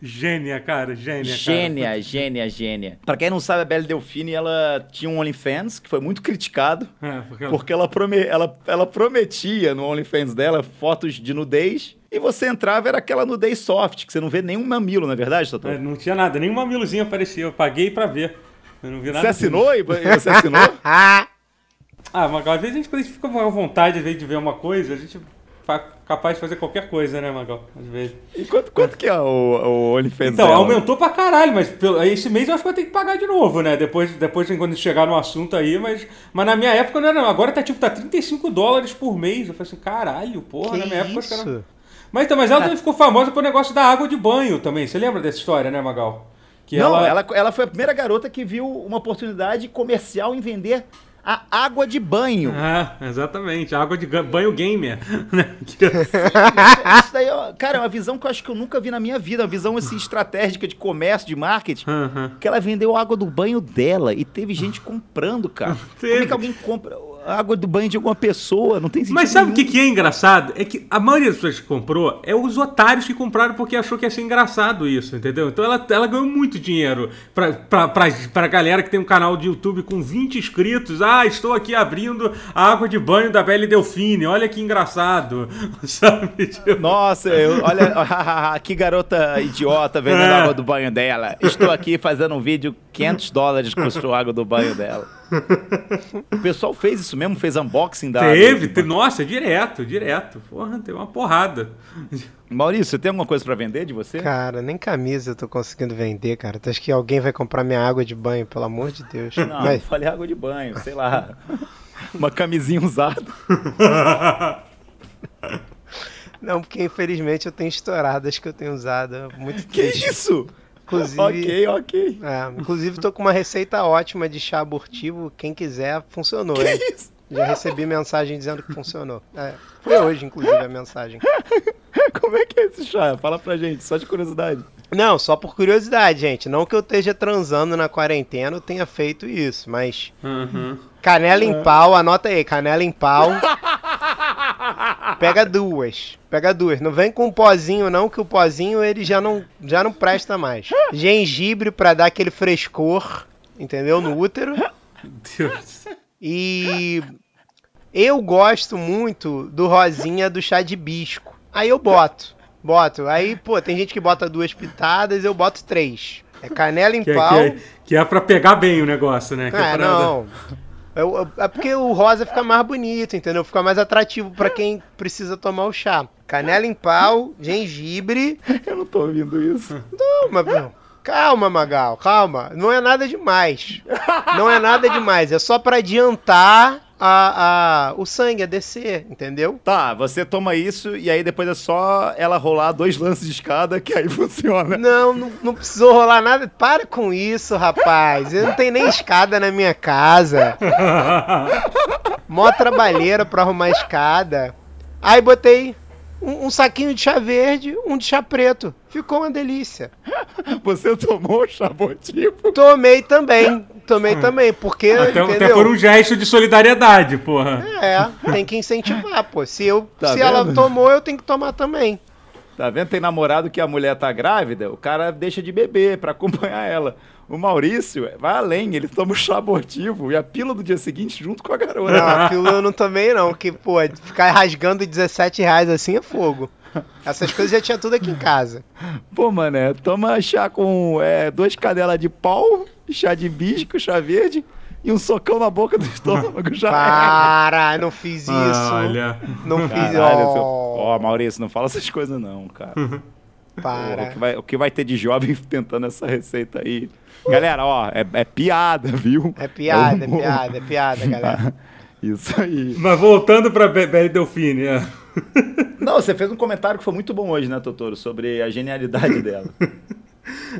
Gênia, 0.00 0.60
cara, 0.60 0.94
gênia. 0.94 1.24
Gênia, 1.24 1.84
cara. 1.84 2.02
gênia, 2.02 2.48
gênia. 2.48 2.98
Pra 3.04 3.16
quem 3.16 3.30
não 3.30 3.40
sabe, 3.40 3.62
a 3.62 3.64
Belle 3.64 3.86
Delfine, 3.86 4.32
ela 4.32 4.86
tinha 4.90 5.10
um 5.10 5.18
OnlyFans 5.18 5.78
que 5.78 5.88
foi 5.88 6.00
muito 6.00 6.22
criticado. 6.22 6.88
É, 7.00 7.20
porque, 7.22 7.44
ela... 7.44 7.52
porque 7.52 7.72
ela, 7.72 7.88
prome... 7.88 8.18
ela, 8.18 8.58
ela 8.66 8.86
prometia 8.86 9.74
no 9.74 9.84
OnlyFans 9.84 10.34
dela 10.34 10.62
fotos 10.62 11.14
de 11.14 11.32
nudez. 11.34 11.96
E 12.10 12.18
você 12.18 12.46
entrava, 12.46 12.88
era 12.88 12.98
aquela 12.98 13.24
nudez 13.24 13.58
soft, 13.58 14.04
que 14.04 14.12
você 14.12 14.20
não 14.20 14.28
vê 14.28 14.42
nenhum 14.42 14.66
mamilo, 14.66 15.06
na 15.06 15.14
é 15.14 15.16
verdade, 15.16 15.50
doutor? 15.50 15.72
É, 15.72 15.78
não 15.78 15.96
tinha 15.96 16.14
nada, 16.14 16.38
nenhum 16.38 16.52
mamilozinho 16.52 17.04
aparecia. 17.04 17.44
Eu 17.44 17.52
paguei 17.52 17.90
pra 17.90 18.06
ver. 18.06 18.36
Eu 18.82 18.90
não 18.90 19.00
vi 19.00 19.06
nada. 19.06 19.20
Você 19.20 19.28
assinou 19.28 19.74
e 19.74 19.82
você 19.82 20.28
assinou? 20.28 20.60
ah, 20.84 21.26
mas 22.12 22.46
às 22.46 22.60
vezes 22.60 22.74
a 22.74 22.76
gente, 22.76 22.88
quando 22.88 23.00
a 23.00 23.04
gente 23.04 23.14
fica 23.14 23.28
com 23.28 23.50
vontade, 23.50 23.98
às 23.98 24.04
vezes, 24.04 24.18
de 24.18 24.26
ver 24.26 24.36
uma 24.36 24.54
coisa, 24.54 24.92
a 24.92 24.96
gente 24.96 25.18
capaz 26.06 26.36
de 26.36 26.40
fazer 26.40 26.56
qualquer 26.56 26.88
coisa, 26.90 27.20
né, 27.20 27.30
Magal? 27.30 27.64
Às 27.78 27.86
vezes. 27.86 28.16
E 28.36 28.44
quanto, 28.44 28.72
quanto 28.72 28.96
que 28.96 29.06
é 29.06 29.18
o, 29.18 29.24
o 29.24 29.96
OnlyFans 29.96 30.34
Então, 30.34 30.46
dela? 30.46 30.58
aumentou 30.58 30.96
pra 30.96 31.10
caralho, 31.10 31.52
mas 31.52 31.68
pelo, 31.68 32.02
esse 32.02 32.28
mês 32.28 32.48
eu 32.48 32.54
acho 32.54 32.62
que 32.62 32.68
vai 32.68 32.74
ter 32.74 32.84
que 32.84 32.90
pagar 32.90 33.16
de 33.16 33.26
novo, 33.26 33.62
né? 33.62 33.76
Depois, 33.76 34.10
depois 34.12 34.48
quando 34.56 34.76
chegar 34.76 35.06
no 35.06 35.16
assunto 35.16 35.56
aí, 35.56 35.78
mas, 35.78 36.06
mas 36.32 36.46
na 36.46 36.56
minha 36.56 36.72
época 36.72 37.00
não 37.00 37.08
era 37.08 37.22
não. 37.22 37.28
Agora 37.28 37.52
tá 37.52 37.62
tipo, 37.62 37.78
tá 37.78 37.90
35 37.90 38.50
dólares 38.50 38.92
por 38.92 39.16
mês. 39.16 39.48
Eu 39.48 39.54
falei 39.54 39.72
assim, 39.72 39.82
caralho, 39.82 40.42
porra, 40.42 40.72
que 40.72 40.78
na 40.78 40.86
minha 40.86 41.04
isso? 41.04 41.34
época 41.34 41.50
era... 41.50 41.64
Mas, 42.12 42.24
então, 42.24 42.36
mas 42.36 42.50
ela 42.50 42.60
ah. 42.60 42.62
também 42.64 42.76
ficou 42.76 42.92
famosa 42.92 43.30
pelo 43.30 43.42
negócio 43.42 43.74
da 43.74 43.84
água 43.84 44.06
de 44.06 44.16
banho 44.16 44.58
também. 44.58 44.86
Você 44.86 44.98
lembra 44.98 45.20
dessa 45.20 45.38
história, 45.38 45.70
né, 45.70 45.80
Magal? 45.80 46.30
Que 46.66 46.76
não, 46.78 46.94
ela... 46.96 47.08
ela... 47.08 47.26
Ela, 47.32 47.52
foi 47.52 47.64
a 47.64 47.68
primeira 47.68 47.92
garota 47.92 48.28
que 48.28 48.44
viu 48.44 48.66
uma 48.68 48.98
oportunidade 48.98 49.66
comercial 49.68 50.34
em 50.34 50.40
vender 50.40 50.84
a 51.24 51.42
água 51.50 51.86
de 51.86 52.00
banho. 52.00 52.52
Ah, 52.54 52.96
exatamente. 53.00 53.74
A 53.74 53.80
água 53.80 53.96
de 53.96 54.06
banho 54.06 54.52
gamer. 54.52 54.98
Né? 55.32 55.56
Isso 55.62 57.12
daí, 57.12 57.26
cara, 57.58 57.78
é 57.78 57.80
uma 57.80 57.88
visão 57.88 58.18
que 58.18 58.26
eu 58.26 58.30
acho 58.30 58.42
que 58.42 58.50
eu 58.50 58.54
nunca 58.54 58.80
vi 58.80 58.90
na 58.90 59.00
minha 59.00 59.18
vida. 59.18 59.42
Uma 59.42 59.48
visão 59.48 59.76
assim, 59.76 59.96
estratégica 59.96 60.66
de 60.68 60.74
comércio, 60.74 61.26
de 61.26 61.36
marketing. 61.36 61.86
Que 62.38 62.46
ela 62.48 62.60
vendeu 62.60 62.96
a 62.96 63.00
água 63.00 63.16
do 63.16 63.24
banho 63.24 63.60
dela 63.60 64.12
e 64.12 64.24
teve 64.24 64.52
gente 64.52 64.80
comprando, 64.80 65.48
cara. 65.48 65.76
Teve. 66.00 66.12
Como 66.12 66.24
é 66.24 66.26
que 66.26 66.32
alguém 66.32 66.52
compra? 66.52 66.98
Água 67.26 67.56
do 67.56 67.66
banho 67.66 67.88
de 67.88 67.96
alguma 67.96 68.14
pessoa, 68.14 68.80
não 68.80 68.88
tem 68.88 69.02
sentido. 69.02 69.14
Mas 69.14 69.30
sabe 69.30 69.50
o 69.50 69.54
que, 69.54 69.64
que 69.64 69.78
é 69.78 69.86
engraçado? 69.86 70.52
É 70.56 70.64
que 70.64 70.86
a 70.90 70.98
maioria 70.98 71.28
das 71.28 71.36
pessoas 71.36 71.60
que 71.60 71.66
comprou 71.66 72.20
é 72.24 72.34
os 72.34 72.58
otários 72.58 73.06
que 73.06 73.14
compraram 73.14 73.54
porque 73.54 73.76
achou 73.76 73.98
que 73.98 74.04
ia 74.04 74.10
ser 74.10 74.22
engraçado 74.22 74.86
isso, 74.88 75.16
entendeu? 75.16 75.48
Então 75.48 75.64
ela, 75.64 75.84
ela 75.90 76.06
ganhou 76.06 76.26
muito 76.26 76.58
dinheiro 76.58 77.10
pra, 77.34 77.52
pra, 77.52 77.88
pra, 77.88 78.06
pra 78.32 78.46
galera 78.46 78.82
que 78.82 78.90
tem 78.90 79.00
um 79.00 79.04
canal 79.04 79.36
de 79.36 79.46
YouTube 79.46 79.82
com 79.82 80.02
20 80.02 80.38
inscritos. 80.38 81.02
Ah, 81.02 81.26
estou 81.26 81.52
aqui 81.52 81.74
abrindo 81.74 82.32
a 82.54 82.72
água 82.72 82.88
de 82.88 82.98
banho 82.98 83.30
da 83.30 83.42
Belle 83.42 83.66
Delfine, 83.66 84.26
olha 84.26 84.48
que 84.48 84.60
engraçado. 84.60 85.48
Sabe? 85.84 86.46
Tipo... 86.46 86.80
Nossa, 86.80 87.30
eu, 87.30 87.62
olha 87.62 87.92
que 88.62 88.74
garota 88.74 89.40
idiota 89.40 90.00
vendendo 90.00 90.22
é. 90.22 90.40
água 90.40 90.54
do 90.54 90.62
banho 90.62 90.90
dela. 90.90 91.36
Estou 91.40 91.70
aqui 91.70 91.98
fazendo 91.98 92.34
um 92.34 92.40
vídeo, 92.40 92.74
500 92.92 93.30
dólares 93.30 93.74
custou 93.74 94.14
a 94.14 94.18
água 94.18 94.32
do 94.32 94.44
banho 94.44 94.74
dela. 94.74 95.21
o 96.30 96.38
pessoal 96.38 96.74
fez 96.74 97.00
isso 97.00 97.16
mesmo, 97.16 97.36
fez 97.36 97.56
unboxing 97.56 98.10
da. 98.10 98.20
Teve, 98.20 98.68
teve 98.68 98.86
nossa, 98.86 99.24
direto, 99.24 99.84
direto. 99.84 100.40
Porra, 100.50 100.78
teve 100.78 100.92
uma 100.92 101.06
porrada. 101.06 101.70
Maurício, 102.50 102.84
você 102.84 102.98
tem 102.98 103.08
alguma 103.08 103.26
coisa 103.26 103.42
para 103.42 103.54
vender 103.54 103.86
de 103.86 103.94
você? 103.94 104.20
Cara, 104.20 104.60
nem 104.60 104.76
camisa 104.76 105.30
eu 105.30 105.34
tô 105.34 105.48
conseguindo 105.48 105.94
vender, 105.94 106.36
cara. 106.36 106.58
Tu 106.58 106.68
acha 106.68 106.80
que 106.80 106.92
alguém 106.92 107.18
vai 107.18 107.32
comprar 107.32 107.64
minha 107.64 107.80
água 107.80 108.04
de 108.04 108.14
banho, 108.14 108.44
pelo 108.44 108.66
amor 108.66 108.92
de 108.92 109.02
Deus? 109.04 109.34
Não, 109.36 109.62
Mas... 109.62 109.80
não 109.80 109.88
falei 109.88 110.08
água 110.08 110.26
de 110.26 110.34
banho, 110.34 110.78
sei 110.80 110.92
lá. 110.92 111.36
uma 112.12 112.30
camisinha 112.30 112.80
usada. 112.80 113.24
Não, 116.42 116.60
porque 116.60 116.82
infelizmente 116.82 117.46
eu 117.46 117.52
tenho 117.52 117.68
estouradas 117.68 118.38
que 118.38 118.48
eu 118.48 118.52
tenho 118.52 118.74
usado. 118.74 119.32
Muito 119.38 119.66
que 119.68 119.80
triste. 119.80 120.10
isso? 120.10 120.46
Inclusive, 120.96 121.20
ok, 121.20 121.66
ok. 121.68 122.18
É, 122.22 122.60
inclusive, 122.60 123.00
tô 123.00 123.12
com 123.12 123.22
uma 123.22 123.32
receita 123.32 123.82
ótima 123.84 124.28
de 124.28 124.38
chá 124.38 124.60
abortivo. 124.60 125.32
Quem 125.36 125.54
quiser, 125.54 126.02
funcionou. 126.08 126.56
Que 126.56 126.62
hein? 126.62 126.78
isso? 126.92 127.12
Já 127.30 127.46
recebi 127.46 127.86
mensagem 127.86 128.36
dizendo 128.36 128.62
que 128.62 128.74
funcionou. 128.74 129.22
É, 129.34 129.54
foi 129.80 129.98
hoje, 129.98 130.26
inclusive, 130.26 130.54
a 130.54 130.68
mensagem. 130.68 131.18
Como 132.20 132.36
é 132.36 132.44
que 132.44 132.60
é 132.60 132.64
esse 132.66 132.84
chá? 132.84 133.16
Fala 133.16 133.38
pra 133.38 133.56
gente, 133.56 133.82
só 133.82 133.96
de 133.96 134.04
curiosidade. 134.04 134.62
Não, 134.94 135.18
só 135.18 135.34
por 135.34 135.56
curiosidade, 135.56 136.20
gente. 136.20 136.50
Não 136.50 136.66
que 136.66 136.74
eu 136.74 136.80
esteja 136.80 137.14
transando 137.14 137.74
na 137.76 137.88
quarentena, 137.88 138.58
eu 138.58 138.60
tenha 138.60 138.84
feito 138.84 139.26
isso, 139.26 139.70
mas. 139.70 140.12
Uhum. 140.22 140.78
Canela 141.00 141.42
em 141.42 141.62
pau, 141.62 141.94
anota 141.94 142.28
aí, 142.28 142.44
canela 142.44 142.84
em 142.84 142.92
pau. 142.92 143.30
Pega 145.22 145.46
duas. 145.46 146.18
Pega 146.28 146.52
duas. 146.52 146.80
Não 146.80 146.90
vem 146.90 147.12
com 147.12 147.26
um 147.26 147.32
pozinho, 147.32 147.88
não, 147.88 148.08
que 148.08 148.20
o 148.20 148.24
pozinho 148.24 148.82
ele 148.82 149.04
já 149.04 149.20
não, 149.20 149.44
já 149.62 149.84
não 149.84 149.92
presta 149.92 150.36
mais. 150.36 150.68
Gengibre 150.92 151.70
pra 151.70 151.94
dar 151.94 152.06
aquele 152.06 152.30
frescor, 152.30 153.24
entendeu? 153.58 154.00
No 154.00 154.18
útero. 154.18 154.54
Deus. 155.38 155.84
E 156.20 157.02
eu 157.94 158.20
gosto 158.20 158.76
muito 158.76 159.48
do 159.52 159.68
rosinha 159.68 160.28
do 160.28 160.42
chá 160.42 160.60
de 160.60 160.74
bisco. 160.74 161.38
Aí 161.52 161.68
eu 161.68 161.78
boto. 161.78 162.34
Boto. 162.62 163.06
Aí, 163.06 163.36
pô, 163.36 163.60
tem 163.60 163.76
gente 163.76 163.92
que 163.92 164.00
bota 164.00 164.28
duas 164.28 164.52
pitadas, 164.52 165.24
eu 165.24 165.34
boto 165.34 165.62
três. 165.64 166.24
É 166.42 166.48
canela 166.48 166.96
em 166.96 167.04
que, 167.04 167.14
pau. 167.14 167.34
Que 167.34 167.40
é, 167.40 167.56
que 167.84 167.96
é 167.96 168.04
pra 168.04 168.20
pegar 168.20 168.56
bem 168.56 168.82
o 168.82 168.86
negócio, 168.86 169.36
né? 169.36 169.50
Que 169.50 169.56
é, 169.56 169.72
é 169.72 169.78
não. 169.78 170.26
É, 170.94 171.44
é 171.44 171.48
porque 171.48 171.74
o 171.74 171.92
rosa 171.92 172.26
fica 172.26 172.42
mais 172.42 172.62
bonito, 172.66 173.16
entendeu? 173.16 173.44
Fica 173.44 173.62
mais 173.62 173.78
atrativo 173.78 174.30
para 174.30 174.50
quem 174.50 174.82
precisa 174.96 175.36
tomar 175.36 175.66
o 175.66 175.72
chá. 175.72 176.06
Canela 176.26 176.66
em 176.66 176.74
pau, 176.74 177.32
gengibre. 177.40 178.38
Eu 178.66 178.76
não 178.76 178.86
tô 178.86 179.00
ouvindo 179.00 179.42
isso. 179.42 179.82
Não, 179.92 180.30
mas. 180.30 180.46
Calma, 181.02 181.50
Magal, 181.50 181.96
calma. 181.96 182.52
Não 182.54 182.70
é 182.70 182.80
nada 182.80 183.08
demais. 183.08 183.82
Não 184.36 184.48
é 184.50 184.58
nada 184.58 184.88
demais. 184.88 185.32
É 185.32 185.38
só 185.38 185.58
para 185.58 185.78
adiantar 185.78 186.80
a, 187.04 187.88
a, 187.90 187.94
o 187.96 188.06
sangue 188.06 188.44
a 188.44 188.46
descer, 188.46 189.04
entendeu? 189.10 189.58
Tá, 189.64 189.92
você 189.92 190.24
toma 190.24 190.54
isso 190.54 190.96
e 190.96 191.10
aí 191.10 191.24
depois 191.24 191.48
é 191.48 191.54
só 191.54 192.14
ela 192.16 192.36
rolar 192.36 192.70
dois 192.70 192.96
lances 192.96 193.26
de 193.26 193.32
escada 193.32 193.80
que 193.80 193.92
aí 193.92 194.06
funciona. 194.08 194.78
Não, 194.78 195.12
não, 195.12 195.32
não 195.42 195.54
precisou 195.54 195.92
rolar 195.92 196.22
nada. 196.22 196.46
Para 196.46 196.86
com 196.86 197.12
isso, 197.12 197.56
rapaz. 197.56 198.32
Eu 198.32 198.46
não 198.46 198.52
tenho 198.52 198.72
nem 198.72 198.86
escada 198.86 199.40
na 199.40 199.50
minha 199.50 199.74
casa. 199.74 200.56
Mó 202.28 202.52
trabalheira 202.52 203.26
pra 203.26 203.42
arrumar 203.42 203.70
escada. 203.70 204.54
Aí 205.02 205.20
botei 205.20 205.74
um, 206.22 206.46
um, 206.46 206.50
saquinho 206.50 206.94
de 206.94 207.00
chá 207.00 207.18
verde, 207.18 207.76
um 207.84 207.98
de 207.98 208.04
chá 208.04 208.22
preto. 208.22 208.74
Ficou 208.88 209.18
uma 209.18 209.30
delícia. 209.30 209.90
Você 210.62 210.96
tomou 210.96 211.46
chá 211.48 211.68
botivo? 211.68 212.52
Tomei 212.52 213.02
também. 213.02 213.66
Tomei 213.86 214.14
também, 214.16 214.52
porque. 214.52 214.90
Até, 214.90 215.20
até 215.20 215.48
por 215.48 215.66
um 215.66 215.76
gesto 215.76 216.16
de 216.16 216.24
solidariedade, 216.24 217.18
porra. 217.18 217.66
É, 217.82 218.08
tem 218.30 218.44
que 218.44 218.56
incentivar, 218.56 219.24
pô. 219.24 219.44
Se, 219.44 219.64
eu, 219.64 219.88
tá 219.98 220.12
se 220.14 220.20
ela 220.20 220.52
tomou, 220.54 220.88
eu 220.88 221.00
tenho 221.00 221.18
que 221.18 221.24
tomar 221.24 221.52
também. 221.52 221.98
Tá 222.56 222.68
vendo? 222.70 222.88
Tem 222.88 223.00
namorado 223.00 223.50
que 223.50 223.60
a 223.60 223.66
mulher 223.66 223.96
tá 223.96 224.12
grávida, 224.12 224.70
o 224.70 224.76
cara 224.76 225.10
deixa 225.10 225.42
de 225.42 225.50
beber 225.50 225.98
para 225.98 226.12
acompanhar 226.12 226.66
ela. 226.68 226.96
O 227.28 227.38
Maurício 227.38 228.10
vai 228.18 228.34
além, 228.34 228.74
ele 228.74 228.88
toma 228.88 229.12
o 229.12 229.14
chá 229.14 229.38
abortivo 229.38 230.12
e 230.12 230.16
a 230.16 230.22
pílula 230.22 230.54
do 230.54 230.62
dia 230.62 230.76
seguinte 230.76 231.22
junto 231.22 231.42
com 231.42 231.52
a 231.52 231.56
garota. 231.56 231.92
Não, 231.92 232.08
a 232.08 232.28
pílula 232.28 232.50
eu 232.50 232.62
não 232.62 232.72
tomei 232.72 233.14
não, 233.14 233.32
que, 233.32 233.50
pô, 233.50 233.76
ficar 234.02 234.30
rasgando 234.32 234.86
17 234.86 235.40
reais 235.40 235.68
assim 235.70 235.96
é 235.96 236.02
fogo. 236.02 236.50
Essas 237.04 237.32
coisas 237.32 237.52
já 237.52 237.60
tinha 237.60 237.78
tudo 237.78 237.96
aqui 237.96 238.10
em 238.10 238.14
casa. 238.14 238.62
Pô, 239.14 239.30
mané, 239.30 239.72
toma 239.74 240.20
chá 240.20 240.50
com 240.50 241.00
é, 241.02 241.30
duas 241.30 241.56
cadelas 241.56 241.98
de 241.98 242.08
pau, 242.08 242.66
chá 242.90 243.14
de 243.14 243.28
bisco, 243.28 243.78
chá 243.78 243.98
verde 244.00 244.44
e 244.84 244.90
um 244.90 244.98
socão 244.98 245.38
na 245.38 245.48
boca 245.48 245.78
do 245.78 245.84
estômago 245.84 246.54
já. 246.54 246.70
Para, 246.70 247.78
não 247.78 247.90
fiz 247.90 248.22
isso. 248.22 248.72
Olha. 248.72 249.18
Não 249.44 249.68
fiz 249.68 249.90
isso. 249.90 250.00
Ó, 250.00 250.96
oh, 250.96 250.98
Maurício, 250.98 251.40
não 251.40 251.48
fala 251.48 251.66
essas 251.66 251.88
coisas 251.88 252.20
não, 252.20 252.48
cara. 252.48 252.74
Para. 253.60 254.04
O 254.04 254.10
que, 254.10 254.18
vai, 254.18 254.36
o 254.36 254.42
que 254.42 254.56
vai 254.56 254.70
ter 254.70 254.84
de 254.84 254.96
jovem 254.96 255.34
tentando 255.48 255.86
essa 255.86 256.06
receita 256.06 256.62
aí? 256.64 256.88
Galera, 257.28 257.64
ó, 257.64 257.88
é, 257.88 258.04
é 258.14 258.24
piada, 258.24 258.88
viu? 258.88 259.34
É 259.38 259.46
piada, 259.46 260.04
é, 260.04 260.08
é 260.08 260.10
piada, 260.10 260.56
é 260.56 260.60
piada, 260.60 261.06
galera. 261.06 261.54
Isso 262.02 262.40
aí. 262.40 262.74
Mas 262.78 262.98
voltando 262.98 263.50
pra 263.50 263.68
Belle 263.68 264.08
Delfine, 264.08 264.64
é. 264.64 264.84
Não, 265.78 265.94
você 265.94 266.14
fez 266.14 266.32
um 266.32 266.36
comentário 266.36 266.78
que 266.78 266.84
foi 266.84 266.92
muito 266.92 267.14
bom 267.14 267.28
hoje, 267.30 267.48
né, 267.48 267.60
Totoro? 267.60 267.94
Sobre 267.94 268.42
a 268.42 268.50
genialidade 268.50 269.22
dela. 269.22 269.46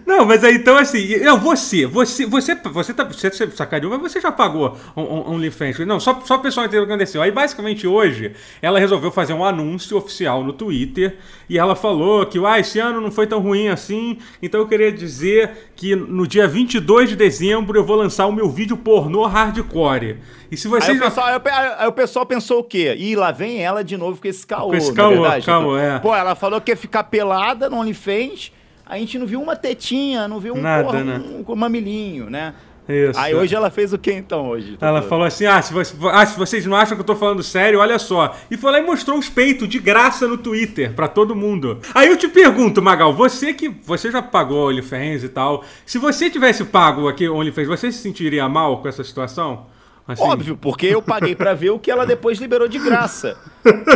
Não, 0.05 0.25
mas 0.25 0.43
aí 0.43 0.57
então 0.57 0.77
assim, 0.77 1.17
não, 1.19 1.39
você, 1.39 1.87
você, 1.87 2.27
você, 2.27 2.55
você 2.55 2.95
tá, 2.95 3.05
você 3.05 3.31
sacaneou, 3.31 3.93
mas 3.93 4.13
você 4.13 4.21
já 4.21 4.33
pagou 4.33 4.77
um, 4.97 5.03
um 5.03 5.35
OnlyFans. 5.35 5.79
Não, 5.81 6.01
só, 6.01 6.21
só 6.25 6.37
o 6.37 6.39
pessoal 6.41 6.67
entendeu 6.67 6.83
o 6.83 6.87
que 6.87 6.93
aconteceu. 6.93 7.23
Aí 7.23 7.31
basicamente 7.31 7.87
hoje 7.87 8.33
ela 8.61 8.81
resolveu 8.81 9.13
fazer 9.13 9.35
um 9.35 9.45
anúncio 9.45 9.97
oficial 9.97 10.43
no 10.43 10.53
Twitter 10.53 11.17
e 11.49 11.59
ela 11.59 11.77
falou 11.77 12.27
que 12.27 12.45
ah, 12.45 12.59
esse 12.59 12.81
ano 12.81 13.01
não 13.01 13.11
foi 13.11 13.27
tão 13.27 13.39
ruim 13.39 13.69
assim, 13.69 14.19
então 14.43 14.61
eu 14.61 14.67
queria 14.67 14.91
dizer 14.91 15.71
que 15.77 15.95
no 15.95 16.27
dia 16.27 16.49
22 16.49 17.11
de 17.11 17.17
dezembro 17.17 17.79
eu 17.79 17.85
vou 17.85 17.97
lançar 17.97 18.27
o 18.27 18.33
meu 18.33 18.49
vídeo 18.51 18.77
pornô 18.77 19.25
hardcore. 19.27 20.19
E 20.51 20.57
se 20.57 20.67
vocês. 20.67 20.91
Aí 20.91 20.97
o, 20.97 21.01
pessoal, 21.01 21.27
aí, 21.29 21.41
aí 21.79 21.89
o 21.89 21.93
pessoal 21.93 22.27
pensou 22.27 22.61
o 22.61 22.65
quê? 22.65 22.95
Ih, 22.99 23.15
lá 23.15 23.31
vem 23.31 23.63
ela 23.63 23.85
de 23.85 23.97
novo 23.97 24.21
com 24.21 24.27
esse 24.27 24.47
caô. 24.47 24.71
Com 24.71 24.77
esse 24.77 24.93
caô, 24.93 25.11
verdade, 25.11 25.47
caô, 25.47 25.79
é. 25.79 25.99
Pô, 26.01 26.15
ela 26.15 26.35
falou 26.35 26.61
que 26.61 26.73
ia 26.73 26.77
ficar 26.77 27.05
pelada 27.05 27.71
no 27.71 27.77
OnlyFans 27.79 28.53
a 28.93 28.99
gente 28.99 29.19
não 29.19 29.27
viu 29.27 29.41
uma 29.41 29.57
tetinha, 29.57 30.29
não 30.29 30.39
viu 30.39 30.53
um, 30.53 30.61
Nada, 30.61 30.85
porra, 30.85 31.03
né? 31.03 31.19
um, 31.19 31.51
um 31.51 31.57
mamilinho, 31.57 32.29
né? 32.29 32.53
Isso. 32.87 33.19
Aí 33.19 33.35
hoje 33.35 33.55
ela 33.55 33.71
fez 33.71 33.91
o 33.95 33.97
que 33.97 34.13
então 34.13 34.51
hoje? 34.51 34.77
Ela 34.79 35.01
falou 35.01 35.25
assim: 35.25 35.47
ah 35.47 35.63
se, 35.63 35.73
você, 35.73 35.97
ah, 36.13 36.27
se 36.27 36.39
vocês 36.39 36.67
não 36.67 36.77
acham 36.77 36.95
que 36.95 37.01
eu 37.01 37.07
tô 37.07 37.17
falando 37.17 37.43
sério, 37.43 37.79
olha 37.79 37.99
só. 37.99 38.37
E 38.51 38.57
foi 38.59 38.71
lá 38.71 38.81
e 38.81 38.83
mostrou 38.83 39.17
os 39.19 39.31
peitos 39.31 39.67
de 39.67 39.79
graça 39.79 40.29
no 40.29 40.37
Twitter 40.37 40.93
para 40.93 41.09
todo 41.09 41.35
mundo. 41.35 41.79
Aí 41.95 42.09
eu 42.09 42.19
te 42.19 42.29
pergunto, 42.29 42.83
Magal, 42.83 43.15
você 43.15 43.55
que 43.55 43.71
você 43.71 44.11
já 44.11 44.21
pagou 44.21 44.69
OnlyFans 44.69 45.25
e 45.25 45.31
tal, 45.31 45.65
se 45.87 45.97
você 45.97 46.29
tivesse 46.29 46.63
pago 46.67 47.09
aqui 47.09 47.27
OnlyFans, 47.27 47.69
você 47.69 47.91
se 47.91 47.99
sentiria 47.99 48.47
mal 48.47 48.83
com 48.83 48.89
essa 48.89 49.03
situação? 49.03 49.65
Assim. 50.07 50.23
Óbvio, 50.23 50.57
porque 50.57 50.87
eu 50.87 51.01
paguei 51.01 51.37
para 51.37 51.55
ver 51.55 51.71
o 51.71 51.79
que 51.79 51.91
ela 51.91 52.05
depois 52.05 52.39
liberou 52.39 52.67
de 52.67 52.79
graça. 52.79 53.37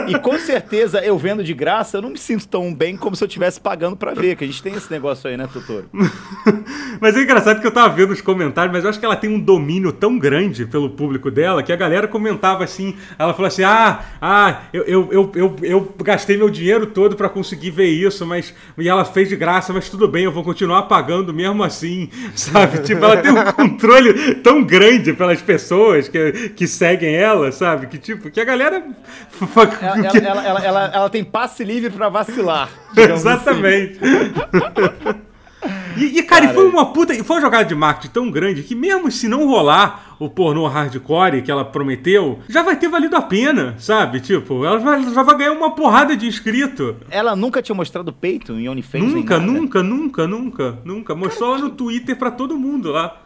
E 0.06 0.16
com 0.20 0.38
certeza, 0.38 1.00
eu 1.00 1.18
vendo 1.18 1.42
de 1.42 1.52
graça, 1.52 1.96
eu 1.96 2.02
não 2.02 2.10
me 2.10 2.18
sinto 2.18 2.46
tão 2.46 2.72
bem 2.72 2.96
como 2.96 3.16
se 3.16 3.24
eu 3.24 3.26
estivesse 3.26 3.60
pagando 3.60 3.96
para 3.96 4.14
ver, 4.14 4.36
que 4.36 4.44
a 4.44 4.46
gente 4.46 4.62
tem 4.62 4.74
esse 4.74 4.88
negócio 4.88 5.28
aí, 5.28 5.36
né, 5.36 5.48
Totoro? 5.52 5.86
mas 7.00 7.16
é 7.16 7.22
engraçado 7.22 7.60
que 7.60 7.66
eu 7.66 7.72
tava 7.72 7.92
vendo 7.92 8.12
os 8.12 8.20
comentários, 8.20 8.72
mas 8.72 8.84
eu 8.84 8.90
acho 8.90 9.00
que 9.00 9.04
ela 9.04 9.16
tem 9.16 9.28
um 9.28 9.40
domínio 9.40 9.92
tão 9.92 10.16
grande 10.16 10.64
pelo 10.64 10.90
público 10.90 11.28
dela 11.28 11.60
que 11.64 11.72
a 11.72 11.76
galera 11.76 12.06
comentava 12.06 12.62
assim, 12.62 12.96
ela 13.18 13.34
falou 13.34 13.48
assim: 13.48 13.64
ah, 13.64 14.04
ah, 14.22 14.60
eu, 14.72 14.84
eu, 14.84 15.08
eu, 15.12 15.32
eu, 15.34 15.56
eu 15.62 15.94
gastei 16.04 16.36
meu 16.36 16.48
dinheiro 16.48 16.86
todo 16.86 17.16
para 17.16 17.28
conseguir 17.28 17.70
ver 17.70 17.88
isso, 17.88 18.24
mas. 18.24 18.54
E 18.78 18.88
ela 18.88 19.04
fez 19.04 19.28
de 19.28 19.34
graça, 19.34 19.72
mas 19.72 19.88
tudo 19.88 20.06
bem, 20.06 20.24
eu 20.24 20.32
vou 20.32 20.44
continuar 20.44 20.82
pagando 20.82 21.34
mesmo 21.34 21.64
assim, 21.64 22.08
sabe? 22.36 22.78
tipo, 22.78 23.04
ela 23.04 23.16
tem 23.16 23.32
um 23.32 23.52
controle 23.52 24.36
tão 24.36 24.62
grande 24.62 25.12
pelas 25.12 25.42
pessoas 25.42 25.95
pessoas 25.96 26.08
que, 26.08 26.48
que 26.50 26.66
seguem 26.66 27.14
ela, 27.14 27.50
sabe? 27.52 27.86
Que 27.86 27.98
tipo, 27.98 28.30
que 28.30 28.40
a 28.40 28.44
galera. 28.44 28.82
Ela, 29.82 30.06
ela, 30.18 30.46
ela, 30.46 30.64
ela, 30.64 30.90
ela 30.94 31.10
tem 31.10 31.24
passe 31.24 31.64
livre 31.64 31.90
para 31.90 32.08
vacilar. 32.08 32.68
Assim. 32.92 33.12
Exatamente. 33.12 33.98
Assim. 33.98 35.26
E, 35.96 36.18
e 36.18 36.22
cara, 36.22 36.42
cara, 36.42 36.54
foi 36.54 36.68
uma 36.68 36.92
puta. 36.92 37.14
Foi 37.24 37.36
uma 37.36 37.42
jogada 37.42 37.64
de 37.64 37.74
marketing 37.74 38.12
tão 38.12 38.30
grande 38.30 38.62
que, 38.62 38.74
mesmo 38.74 39.10
se 39.10 39.26
não 39.26 39.48
rolar 39.48 40.14
o 40.20 40.28
pornô 40.28 40.66
hardcore 40.66 41.42
que 41.42 41.50
ela 41.50 41.64
prometeu, 41.64 42.38
já 42.48 42.62
vai 42.62 42.76
ter 42.76 42.88
valido 42.88 43.16
a 43.16 43.22
pena, 43.22 43.74
sabe? 43.78 44.20
Tipo, 44.20 44.64
ela 44.64 44.78
já, 44.78 45.10
já 45.10 45.22
vai 45.22 45.36
ganhar 45.36 45.52
uma 45.52 45.74
porrada 45.74 46.14
de 46.14 46.26
inscrito. 46.26 46.96
Ela 47.10 47.34
nunca 47.34 47.62
tinha 47.62 47.74
mostrado 47.74 48.12
peito 48.12 48.52
em 48.52 48.68
OnlyFans? 48.68 49.12
Nunca, 49.12 49.38
nunca, 49.38 49.82
nunca, 49.82 50.26
nunca, 50.26 50.78
nunca. 50.84 51.14
Mostrou 51.14 51.54
cara, 51.54 51.64
no 51.64 51.70
Twitter 51.70 52.14
pra 52.14 52.30
todo 52.30 52.58
mundo 52.58 52.92
lá. 52.92 53.22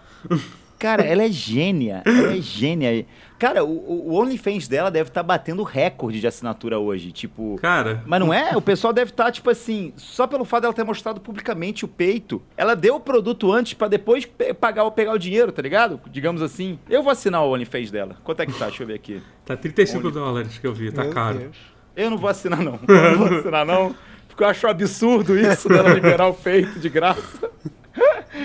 Cara, 0.81 1.03
ela 1.03 1.23
é 1.23 1.31
gênia. 1.31 2.03
Ela 2.07 2.37
é 2.37 2.41
gênia. 2.41 3.05
Cara, 3.39 3.63
o, 3.63 4.09
o 4.11 4.15
OnlyFans 4.15 4.67
dela 4.67 4.91
deve 4.91 5.11
estar 5.11 5.21
tá 5.21 5.27
batendo 5.27 5.63
recorde 5.63 6.19
de 6.19 6.27
assinatura 6.27 6.79
hoje. 6.79 7.13
Tipo. 7.13 7.59
Cara. 7.61 8.03
Mas 8.07 8.19
não 8.19 8.33
é? 8.33 8.57
O 8.57 8.63
pessoal 8.63 8.91
deve 8.91 9.11
estar, 9.11 9.25
tá, 9.25 9.31
tipo 9.31 9.51
assim, 9.51 9.93
só 9.97 10.27
pelo 10.27 10.43
fato 10.43 10.63
dela 10.63 10.73
ter 10.73 10.83
mostrado 10.83 11.21
publicamente 11.21 11.85
o 11.85 11.89
peito. 11.89 12.41
Ela 12.57 12.75
deu 12.75 12.97
o 12.97 13.01
produto 13.01 13.53
antes 13.53 13.75
para 13.75 13.89
depois 13.89 14.27
pagar 14.59 14.85
ou 14.85 14.91
pegar 14.91 15.13
o 15.13 15.19
dinheiro, 15.19 15.53
tá 15.53 15.61
ligado? 15.61 16.01
Digamos 16.11 16.41
assim. 16.41 16.79
Eu 16.89 17.03
vou 17.03 17.13
assinar 17.13 17.45
o 17.45 17.53
OnlyFans 17.53 17.91
dela. 17.91 18.17
Quanto 18.25 18.41
é 18.41 18.47
que 18.47 18.53
tá? 18.55 18.67
Deixa 18.67 18.83
eu 18.83 18.87
ver 18.87 18.95
aqui. 18.95 19.23
Tá 19.45 19.59
35 19.59 20.03
Only... 20.03 20.15
dólares 20.15 20.57
que 20.57 20.67
eu 20.67 20.73
vi, 20.73 20.91
tá 20.91 21.05
Meu 21.05 21.13
caro. 21.13 21.39
Deus. 21.41 21.57
Eu 21.95 22.09
não 22.09 22.17
vou 22.17 22.31
assinar, 22.31 22.61
não. 22.61 22.81
Eu 22.89 23.19
não 23.19 23.29
vou 23.29 23.39
assinar, 23.39 23.67
não. 23.67 23.95
Porque 24.29 24.43
eu 24.43 24.49
acho 24.49 24.67
absurdo 24.67 25.39
isso 25.39 25.69
dela 25.69 25.91
liberar 25.91 26.27
o 26.27 26.33
peito 26.33 26.81
de 26.81 26.89
graça. 26.89 27.50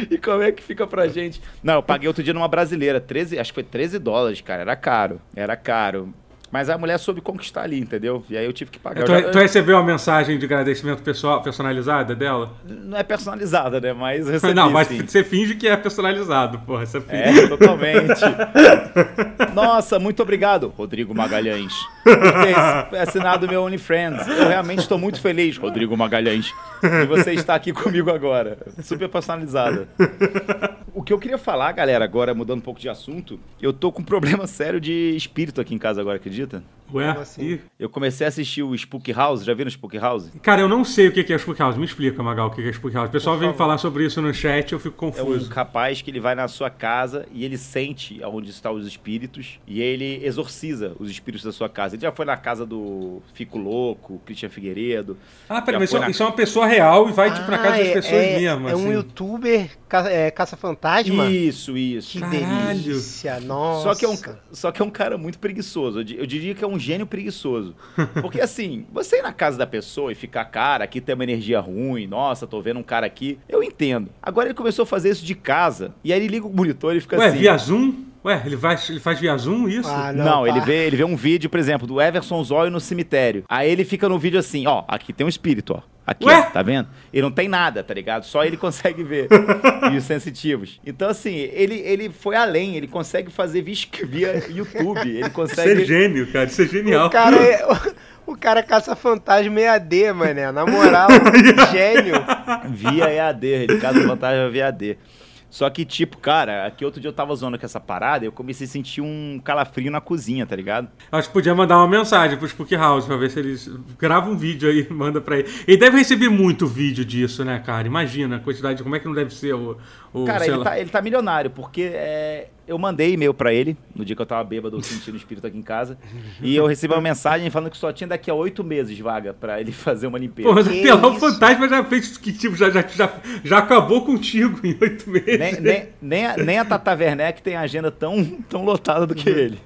e 0.10 0.18
como 0.18 0.42
é 0.42 0.52
que 0.52 0.62
fica 0.62 0.86
pra 0.86 1.08
gente? 1.08 1.42
Não, 1.64 1.76
eu 1.76 1.84
paguei 1.84 2.08
outro 2.08 2.24
dia 2.24 2.34
numa 2.34 2.48
brasileira, 2.48 3.00
13, 3.00 3.40
acho 3.40 3.52
que 3.52 3.56
foi 3.56 3.64
13 3.64 4.00
dólares, 4.00 4.42
cara. 4.42 4.62
Era 4.62 4.76
caro. 4.76 5.22
Era 5.36 5.56
caro. 5.56 6.14
Mas 6.52 6.70
a 6.70 6.78
mulher 6.78 6.98
soube 7.00 7.20
conquistar 7.20 7.64
ali, 7.64 7.80
entendeu? 7.80 8.24
E 8.30 8.38
aí 8.38 8.46
eu 8.46 8.54
tive 8.54 8.72
que 8.72 8.80
pagar. 8.80 9.04
Tu, 9.04 9.12
já... 9.12 9.30
tu 9.30 9.38
recebeu 9.38 9.76
uma 9.76 9.84
mensagem 9.84 10.38
de 10.38 10.46
agradecimento 10.46 11.04
pessoal, 11.04 11.42
personalizada 11.42 12.16
dela? 12.16 12.54
Não 12.64 12.98
é 12.98 13.04
personalizada, 13.04 13.82
né? 13.82 13.92
Mas 13.92 14.26
recebi, 14.30 14.54
Não, 14.54 14.70
mas 14.72 14.88
sim. 14.88 15.06
você 15.06 15.22
finge 15.22 15.56
que 15.56 15.68
é 15.68 15.76
personalizado, 15.76 16.60
porra. 16.60 16.86
Você 16.86 17.02
finge. 17.02 17.40
É, 17.40 17.48
totalmente. 17.48 18.22
Nossa, 19.56 19.98
muito 19.98 20.22
obrigado, 20.22 20.74
Rodrigo 20.76 21.16
Magalhães, 21.16 21.74
por 22.04 22.92
ter 22.92 23.00
assinado 23.00 23.48
meu 23.48 23.64
OnlyFriends. 23.64 24.28
Eu 24.28 24.50
realmente 24.50 24.80
estou 24.80 24.98
muito 24.98 25.20
feliz, 25.22 25.58
Rodrigo 25.58 25.96
Magalhães, 25.96 26.54
de 26.82 27.06
você 27.08 27.34
estar 27.34 27.56
aqui 27.56 27.72
comigo 27.72 28.12
agora. 28.12 28.58
Super 28.84 29.10
personalizada. 29.10 29.88
O 30.94 31.02
que 31.02 31.12
eu 31.14 31.20
queria 31.20 31.38
falar, 31.38 31.72
galera, 31.72 32.04
agora 32.04 32.34
mudando 32.34 32.60
um 32.60 32.62
pouco 32.62 32.80
de 32.80 32.90
assunto, 32.90 33.40
eu 33.62 33.74
tô 33.74 33.92
com 33.92 34.02
um 34.02 34.06
problema 34.06 34.46
sério 34.48 34.80
de 34.80 35.16
espírito 35.16 35.62
aqui 35.62 35.74
em 35.74 35.78
casa 35.78 36.02
agora, 36.02 36.18
acredita? 36.18 36.64
Ué? 36.94 37.10
Assim? 37.10 37.60
Eu 37.80 37.90
comecei 37.90 38.26
a 38.26 38.30
assistir 38.30 38.64
o 38.64 38.74
Spook 38.76 39.12
House, 39.12 39.44
já 39.44 39.54
viram 39.54 39.68
o 39.68 39.72
Spook 39.72 39.98
House? 39.98 40.32
Cara, 40.42 40.62
eu 40.62 40.70
não 40.70 40.84
sei 40.84 41.08
o 41.08 41.12
que 41.12 41.32
é 41.32 41.36
o 41.36 41.40
Spook 41.40 41.60
House. 41.60 41.78
Me 41.78 41.86
explica, 41.86 42.22
Magal, 42.22 42.48
o 42.48 42.52
que 42.52 42.62
é 42.62 42.66
o 42.66 42.70
Spook 42.70 42.96
House. 42.96 43.10
O 43.10 43.12
pessoal 43.12 43.38
vem 43.38 43.54
falar 43.54 43.78
sobre 43.78 44.06
isso 44.06 44.22
no 44.22 44.34
chat, 44.34 44.72
eu 44.72 44.80
fico 44.80 44.96
confuso. 44.96 45.48
É 45.48 45.52
um 45.52 45.54
rapaz 45.54 46.02
que 46.02 46.12
ele 46.12 46.20
vai 46.20 46.36
na 46.36 46.48
sua 46.48 46.70
casa 46.70 47.26
e 47.34 47.44
ele 47.44 47.58
sente 47.58 48.22
onde 48.24 48.50
estão 48.50 48.74
os 48.74 48.88
espíritos 48.88 49.60
e 49.68 49.82
ele 49.82 50.22
exorciza 50.24 50.96
os 51.00 51.10
espíritos 51.10 51.44
da 51.46 51.52
sua 51.52 51.68
casa. 51.68 51.96
Ele 51.96 52.02
já 52.04 52.12
foi 52.12 52.26
na 52.26 52.38
casa 52.38 52.66
do 52.66 53.22
Fico 53.34 53.58
Louco, 53.58 54.22
Christian 54.26 54.50
Figueiredo. 54.50 55.18
Ah, 55.50 55.62
peraí, 55.62 55.80
mas 55.80 55.90
isso, 55.90 56.00
na... 56.00 56.10
isso, 56.10 56.24
é 56.24 56.26
uma 56.26 56.32
pessoa 56.32 56.66
real 56.66 57.10
e 57.10 57.12
vai 57.12 57.34
tipo, 57.34 57.48
ah, 57.48 57.52
na 57.52 57.58
casa 57.58 57.78
é, 57.78 57.84
das 57.84 57.94
pessoas 57.94 58.24
é, 58.24 58.40
mesmo. 58.40 58.70
É 58.70 58.72
assim. 58.74 58.88
um 58.88 58.94
youtuber 58.94 59.70
ca 59.88 60.10
é, 60.10 60.32
caça-fantasma? 60.32 61.30
Isso, 61.30 61.78
isso. 61.78 62.14
Que 62.14 62.20
Caralho. 62.20 62.80
delícia, 62.80 63.40
nossa. 63.40 63.84
Só 63.84 63.96
que, 63.96 64.06
é 64.06 64.10
um, 64.10 64.18
só 64.52 64.72
que 64.72 64.82
é 64.82 64.86
um 64.86 64.90
cara 64.90 65.18
muito 65.18 65.40
preguiçoso. 65.40 66.00
Eu 66.00 66.26
diria 66.26 66.54
que 66.54 66.64
é 66.64 66.68
um 66.68 66.75
gênio 66.80 67.06
preguiçoso. 67.08 67.76
Porque 68.22 68.42
assim, 68.42 68.86
você 68.92 69.20
ir 69.20 69.22
na 69.22 69.34
casa 69.34 69.58
da 69.58 69.68
pessoa 69.68 70.12
e 70.12 70.16
ficar, 70.16 70.46
cara, 70.46 70.84
aqui 70.84 71.02
tem 71.02 71.16
uma 71.16 71.24
energia 71.24 71.60
ruim, 71.60 72.08
nossa, 72.08 72.48
tô 72.48 72.62
vendo 72.62 72.80
um 72.80 72.84
cara 72.84 73.06
aqui, 73.06 73.38
eu 73.48 73.64
entendo. 73.64 74.10
Agora 74.22 74.48
ele 74.48 74.54
começou 74.56 74.84
a 74.84 74.86
fazer 74.86 75.10
isso 75.10 75.26
de 75.26 75.36
casa, 75.36 75.94
e 76.04 76.12
aí 76.14 76.20
ele 76.20 76.28
liga 76.28 76.48
o 76.48 76.54
monitor 76.56 76.96
e 76.96 77.02
fica 77.02 77.18
Ué, 77.18 77.28
assim. 77.28 77.38
via 77.38 77.58
Zoom? 77.58 77.94
Ué, 78.26 78.42
ele 78.44 78.58
faz, 78.58 78.90
ele 78.90 79.00
faz 79.00 79.20
via 79.20 79.38
Zoom 79.38 79.68
isso? 79.70 79.88
Ah, 79.88 80.12
não, 80.12 80.26
não 80.26 80.48
ele, 80.48 80.60
vê, 80.62 80.88
ele 80.88 80.98
vê 80.98 81.04
um 81.04 81.16
vídeo, 81.16 81.48
por 81.48 81.60
exemplo, 81.60 81.86
do 81.86 82.02
Everson 82.02 82.44
Zóio 82.44 82.72
no 82.72 82.80
cemitério. 82.80 83.44
Aí 83.48 83.70
ele 83.70 83.86
fica 83.86 84.10
no 84.10 84.18
vídeo 84.18 84.40
assim, 84.40 84.66
ó, 84.66 84.84
aqui 84.88 85.14
tem 85.14 85.24
um 85.24 85.30
espírito, 85.30 85.76
ó. 85.76 85.82
Aqui, 86.08 86.26
ó, 86.28 86.42
tá 86.44 86.62
vendo? 86.62 86.88
Ele 87.12 87.22
não 87.22 87.32
tem 87.32 87.48
nada, 87.48 87.84
tá 87.84 87.94
ligado? 87.94 88.26
Só 88.26 88.44
ele 88.44 88.58
consegue 88.58 89.04
ver. 89.04 89.28
e 89.94 89.98
os 89.98 90.04
sensitivos. 90.04 90.80
Então, 90.84 91.08
assim, 91.08 91.36
ele, 91.36 91.76
ele 91.76 92.10
foi 92.10 92.36
além, 92.36 92.76
ele 92.76 92.88
consegue 92.88 93.32
fazer 93.32 93.62
via 93.62 94.44
YouTube. 94.50 95.08
Ele 95.08 95.30
consegue. 95.30 95.82
Isso 95.82 95.82
é 95.82 95.86
gênio, 95.86 96.32
cara. 96.32 96.46
Isso 96.46 96.62
é 96.64 96.68
genial. 96.68 97.08
O 97.08 97.10
cara 97.12 97.36
é. 97.38 97.64
O 98.28 98.36
cara 98.36 98.64
caça 98.64 98.96
fantasma 98.96 99.60
EAD, 99.62 100.12
mané. 100.14 100.52
Na 100.52 100.66
moral, 100.66 101.10
gênio. 101.72 102.16
Via 102.72 103.14
EAD, 103.14 103.46
ele 103.46 103.78
caça 103.80 104.02
fantasma 104.02 104.50
via 104.50 104.66
EAD. 104.66 104.98
Só 105.56 105.70
que, 105.70 105.86
tipo, 105.86 106.18
cara, 106.18 106.66
aqui 106.66 106.84
outro 106.84 107.00
dia 107.00 107.08
eu 107.08 107.14
tava 107.14 107.34
zoando 107.34 107.58
com 107.58 107.66
essa 107.66 107.80
parada 107.80 108.26
e 108.26 108.28
eu 108.28 108.32
comecei 108.34 108.68
a 108.68 108.70
sentir 108.70 109.00
um 109.00 109.40
calafrio 109.42 109.90
na 109.90 110.02
cozinha, 110.02 110.46
tá 110.46 110.54
ligado? 110.54 110.90
Acho 111.10 111.30
que 111.30 111.34
podia 111.34 111.56
mandar 111.56 111.78
uma 111.78 111.88
mensagem 111.88 112.38
pro 112.38 112.46
Spook 112.46 112.76
House 112.76 113.06
pra 113.06 113.16
ver 113.16 113.30
se 113.30 113.40
eles 113.40 113.72
gravam 113.98 114.34
um 114.34 114.38
vídeo 114.38 114.70
aí 114.70 114.86
manda 114.92 115.22
pra 115.22 115.40
ele. 115.40 115.50
Ele 115.66 115.78
deve 115.78 115.96
receber 115.98 116.28
muito 116.28 116.68
vídeo 116.68 117.06
disso, 117.06 117.46
né, 117.46 117.58
cara? 117.60 117.88
Imagina 117.88 118.36
a 118.36 118.40
quantidade, 118.40 118.84
como 118.84 118.98
é 118.98 119.00
que 119.00 119.06
não 119.06 119.14
deve 119.14 119.34
ser 119.34 119.56
o. 119.56 119.78
o 120.22 120.26
cara, 120.26 120.46
ele 120.46 120.64
tá, 120.64 120.80
ele 120.80 120.90
tá 120.90 121.02
milionário, 121.02 121.52
porque 121.52 121.92
é, 121.94 122.48
eu 122.68 122.78
mandei 122.80 123.14
e-mail 123.14 123.34
para 123.34 123.54
ele, 123.54 123.78
no 123.96 124.04
dia 124.04 124.16
que 124.16 124.22
eu 124.22 124.26
tava 124.26 124.44
bêbado, 124.44 124.82
sentindo 124.82 125.14
o 125.14 125.18
espírito 125.18 125.46
aqui 125.46 125.58
em 125.58 125.62
casa. 125.62 125.98
e 126.42 126.56
eu 126.56 126.66
recebi 126.66 126.94
uma 126.94 127.02
mensagem 127.02 127.50
falando 127.50 127.70
que 127.70 127.78
só 127.78 127.92
tinha 127.94 128.08
daqui 128.08 128.30
a 128.30 128.34
oito 128.34 128.64
meses 128.64 128.98
vaga 129.00 129.34
para 129.34 129.60
ele 129.62 129.72
fazer 129.74 130.08
uma 130.08 130.18
limpeza. 130.18 130.52
Pô, 130.52 130.60
até 130.60 130.94
lá 130.94 131.08
o 131.08 131.20
fantasma 131.20 131.70
já 131.70 131.84
fez 131.84 132.18
que 132.18 132.34
tipo, 132.34 132.56
já, 132.56 132.70
já, 132.70 132.82
já, 132.88 133.14
já 133.44 133.58
acabou 133.60 134.04
contigo 134.04 134.60
em 134.66 134.76
oito 134.82 135.10
meses. 135.10 135.38
Nem, 135.40 135.62
nem, 135.62 135.90
nem, 136.02 136.26
a, 136.26 136.38
nem 136.38 136.58
a 136.58 136.66
Tata 136.66 136.94
Werneck 136.94 137.42
tem 137.42 137.56
agenda 137.56 137.92
tão, 137.92 138.24
tão 138.50 138.66
lotada 138.66 139.06
do 139.06 139.14
que 139.14 139.30
ele. 139.30 139.60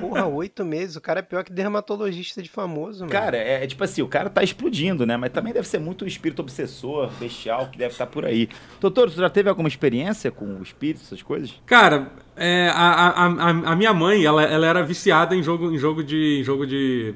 Porra, 0.00 0.26
oito 0.26 0.64
meses. 0.64 0.96
O 0.96 1.00
cara 1.00 1.20
é 1.20 1.22
pior 1.22 1.42
que 1.42 1.52
dermatologista 1.52 2.40
de 2.42 2.48
famoso, 2.48 3.00
mano. 3.00 3.12
Cara, 3.12 3.36
é, 3.36 3.64
é, 3.64 3.66
tipo 3.66 3.82
assim, 3.82 4.02
o 4.02 4.08
cara 4.08 4.30
tá 4.30 4.42
explodindo, 4.42 5.04
né? 5.04 5.16
Mas 5.16 5.32
também 5.32 5.52
deve 5.52 5.66
ser 5.66 5.78
muito 5.78 6.04
o 6.04 6.08
espírito 6.08 6.40
obsessor, 6.40 7.10
bestial, 7.18 7.68
que 7.68 7.78
deve 7.78 7.92
estar 7.92 8.06
tá 8.06 8.12
por 8.12 8.24
aí. 8.24 8.48
Doutor, 8.82 9.10
você 9.10 9.20
já 9.20 9.30
teve 9.30 9.48
alguma 9.48 9.68
experiência 9.68 10.32
com 10.32 10.44
o 10.44 10.62
espírito, 10.62 11.02
essas 11.04 11.22
coisas? 11.22 11.54
Cara, 11.64 12.10
é, 12.34 12.68
a, 12.74 12.90
a, 12.90 13.26
a, 13.26 13.48
a, 13.72 13.76
minha 13.76 13.94
mãe, 13.94 14.24
ela, 14.24 14.42
ela 14.42 14.66
era 14.66 14.82
viciada 14.82 15.36
em 15.36 15.42
jogo, 15.42 15.70
em 15.70 15.78
jogo 15.78 16.02
de. 16.02 16.40
Em 16.40 16.42
jogo 16.42 16.66
de 16.66 17.14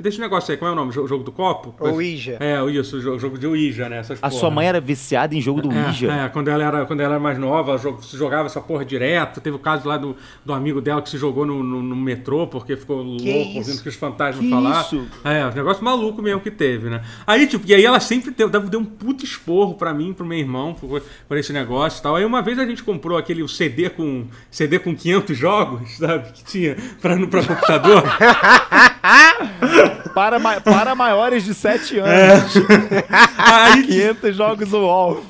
e 0.00 0.02
deixa 0.02 0.16
o 0.16 0.22
negócio 0.22 0.50
aí, 0.50 0.56
como 0.56 0.70
é 0.70 0.72
o 0.72 0.74
nome? 0.74 0.98
O 0.98 1.06
jogo 1.06 1.22
do 1.22 1.30
copo? 1.30 1.74
O 1.78 1.90
Ouija. 1.90 2.38
É, 2.40 2.58
isso, 2.70 2.96
o 2.96 3.18
jogo 3.18 3.38
de 3.38 3.46
Ouija, 3.46 3.86
né? 3.86 3.98
Essas 3.98 4.18
a 4.18 4.30
porra, 4.30 4.40
sua 4.40 4.50
mãe 4.50 4.66
era 4.66 4.80
viciada 4.80 5.34
em 5.34 5.42
jogo 5.42 5.60
do 5.60 5.70
é, 5.70 5.84
Ouija? 5.84 6.10
É, 6.10 6.28
quando 6.30 6.48
ela 6.48 6.64
era, 6.64 6.86
quando 6.86 7.00
ela 7.00 7.16
era 7.16 7.22
mais 7.22 7.38
nova, 7.38 7.76
se 7.78 8.16
jogava 8.16 8.46
essa 8.46 8.62
porra 8.62 8.82
direto. 8.82 9.42
Teve 9.42 9.56
o 9.56 9.58
caso 9.58 9.86
lá 9.86 9.98
do, 9.98 10.16
do 10.42 10.54
amigo 10.54 10.80
dela 10.80 11.02
que 11.02 11.10
se 11.10 11.18
jogou 11.18 11.44
no, 11.44 11.62
no, 11.62 11.82
no 11.82 11.94
metrô 11.94 12.46
porque 12.46 12.78
ficou 12.78 13.04
que 13.04 13.30
louco 13.30 13.50
isso? 13.50 13.58
ouvindo 13.58 13.82
que 13.82 13.88
os 13.90 13.94
fantasmas 13.94 14.42
que 14.42 14.50
falar. 14.50 14.80
Isso? 14.80 15.06
É, 15.22 15.44
um 15.44 15.52
negócio 15.52 15.84
maluco 15.84 16.22
mesmo 16.22 16.40
que 16.40 16.50
teve, 16.50 16.88
né? 16.88 17.02
Aí, 17.26 17.46
tipo, 17.46 17.66
e 17.68 17.74
aí 17.74 17.84
ela 17.84 18.00
sempre 18.00 18.30
deu, 18.30 18.48
deu 18.48 18.80
um 18.80 18.84
puto 18.84 19.22
esporro 19.22 19.74
pra 19.74 19.92
mim, 19.92 20.14
pro 20.14 20.24
meu 20.24 20.38
irmão, 20.38 20.72
por, 20.72 21.02
por 21.28 21.36
esse 21.36 21.52
negócio 21.52 21.98
e 21.98 22.02
tal. 22.02 22.16
Aí 22.16 22.24
uma 22.24 22.40
vez 22.40 22.58
a 22.58 22.64
gente 22.64 22.82
comprou 22.82 23.18
aquele 23.18 23.46
CD 23.48 23.90
com 23.90 24.24
CD 24.50 24.78
com 24.78 24.96
500 24.96 25.36
jogos, 25.36 25.90
sabe? 26.00 26.32
Que 26.32 26.42
tinha 26.42 26.76
pra, 27.02 27.18
pra 27.26 27.44
computador. 27.44 28.02
para, 30.14 30.40
para 30.60 30.94
maiores 30.94 31.44
de 31.44 31.54
7 31.54 31.98
anos. 31.98 32.56
É. 32.56 33.04
Aí, 33.38 33.82
500 33.82 34.36
jogos 34.36 34.70
no 34.70 34.78
UOL. 34.78 35.24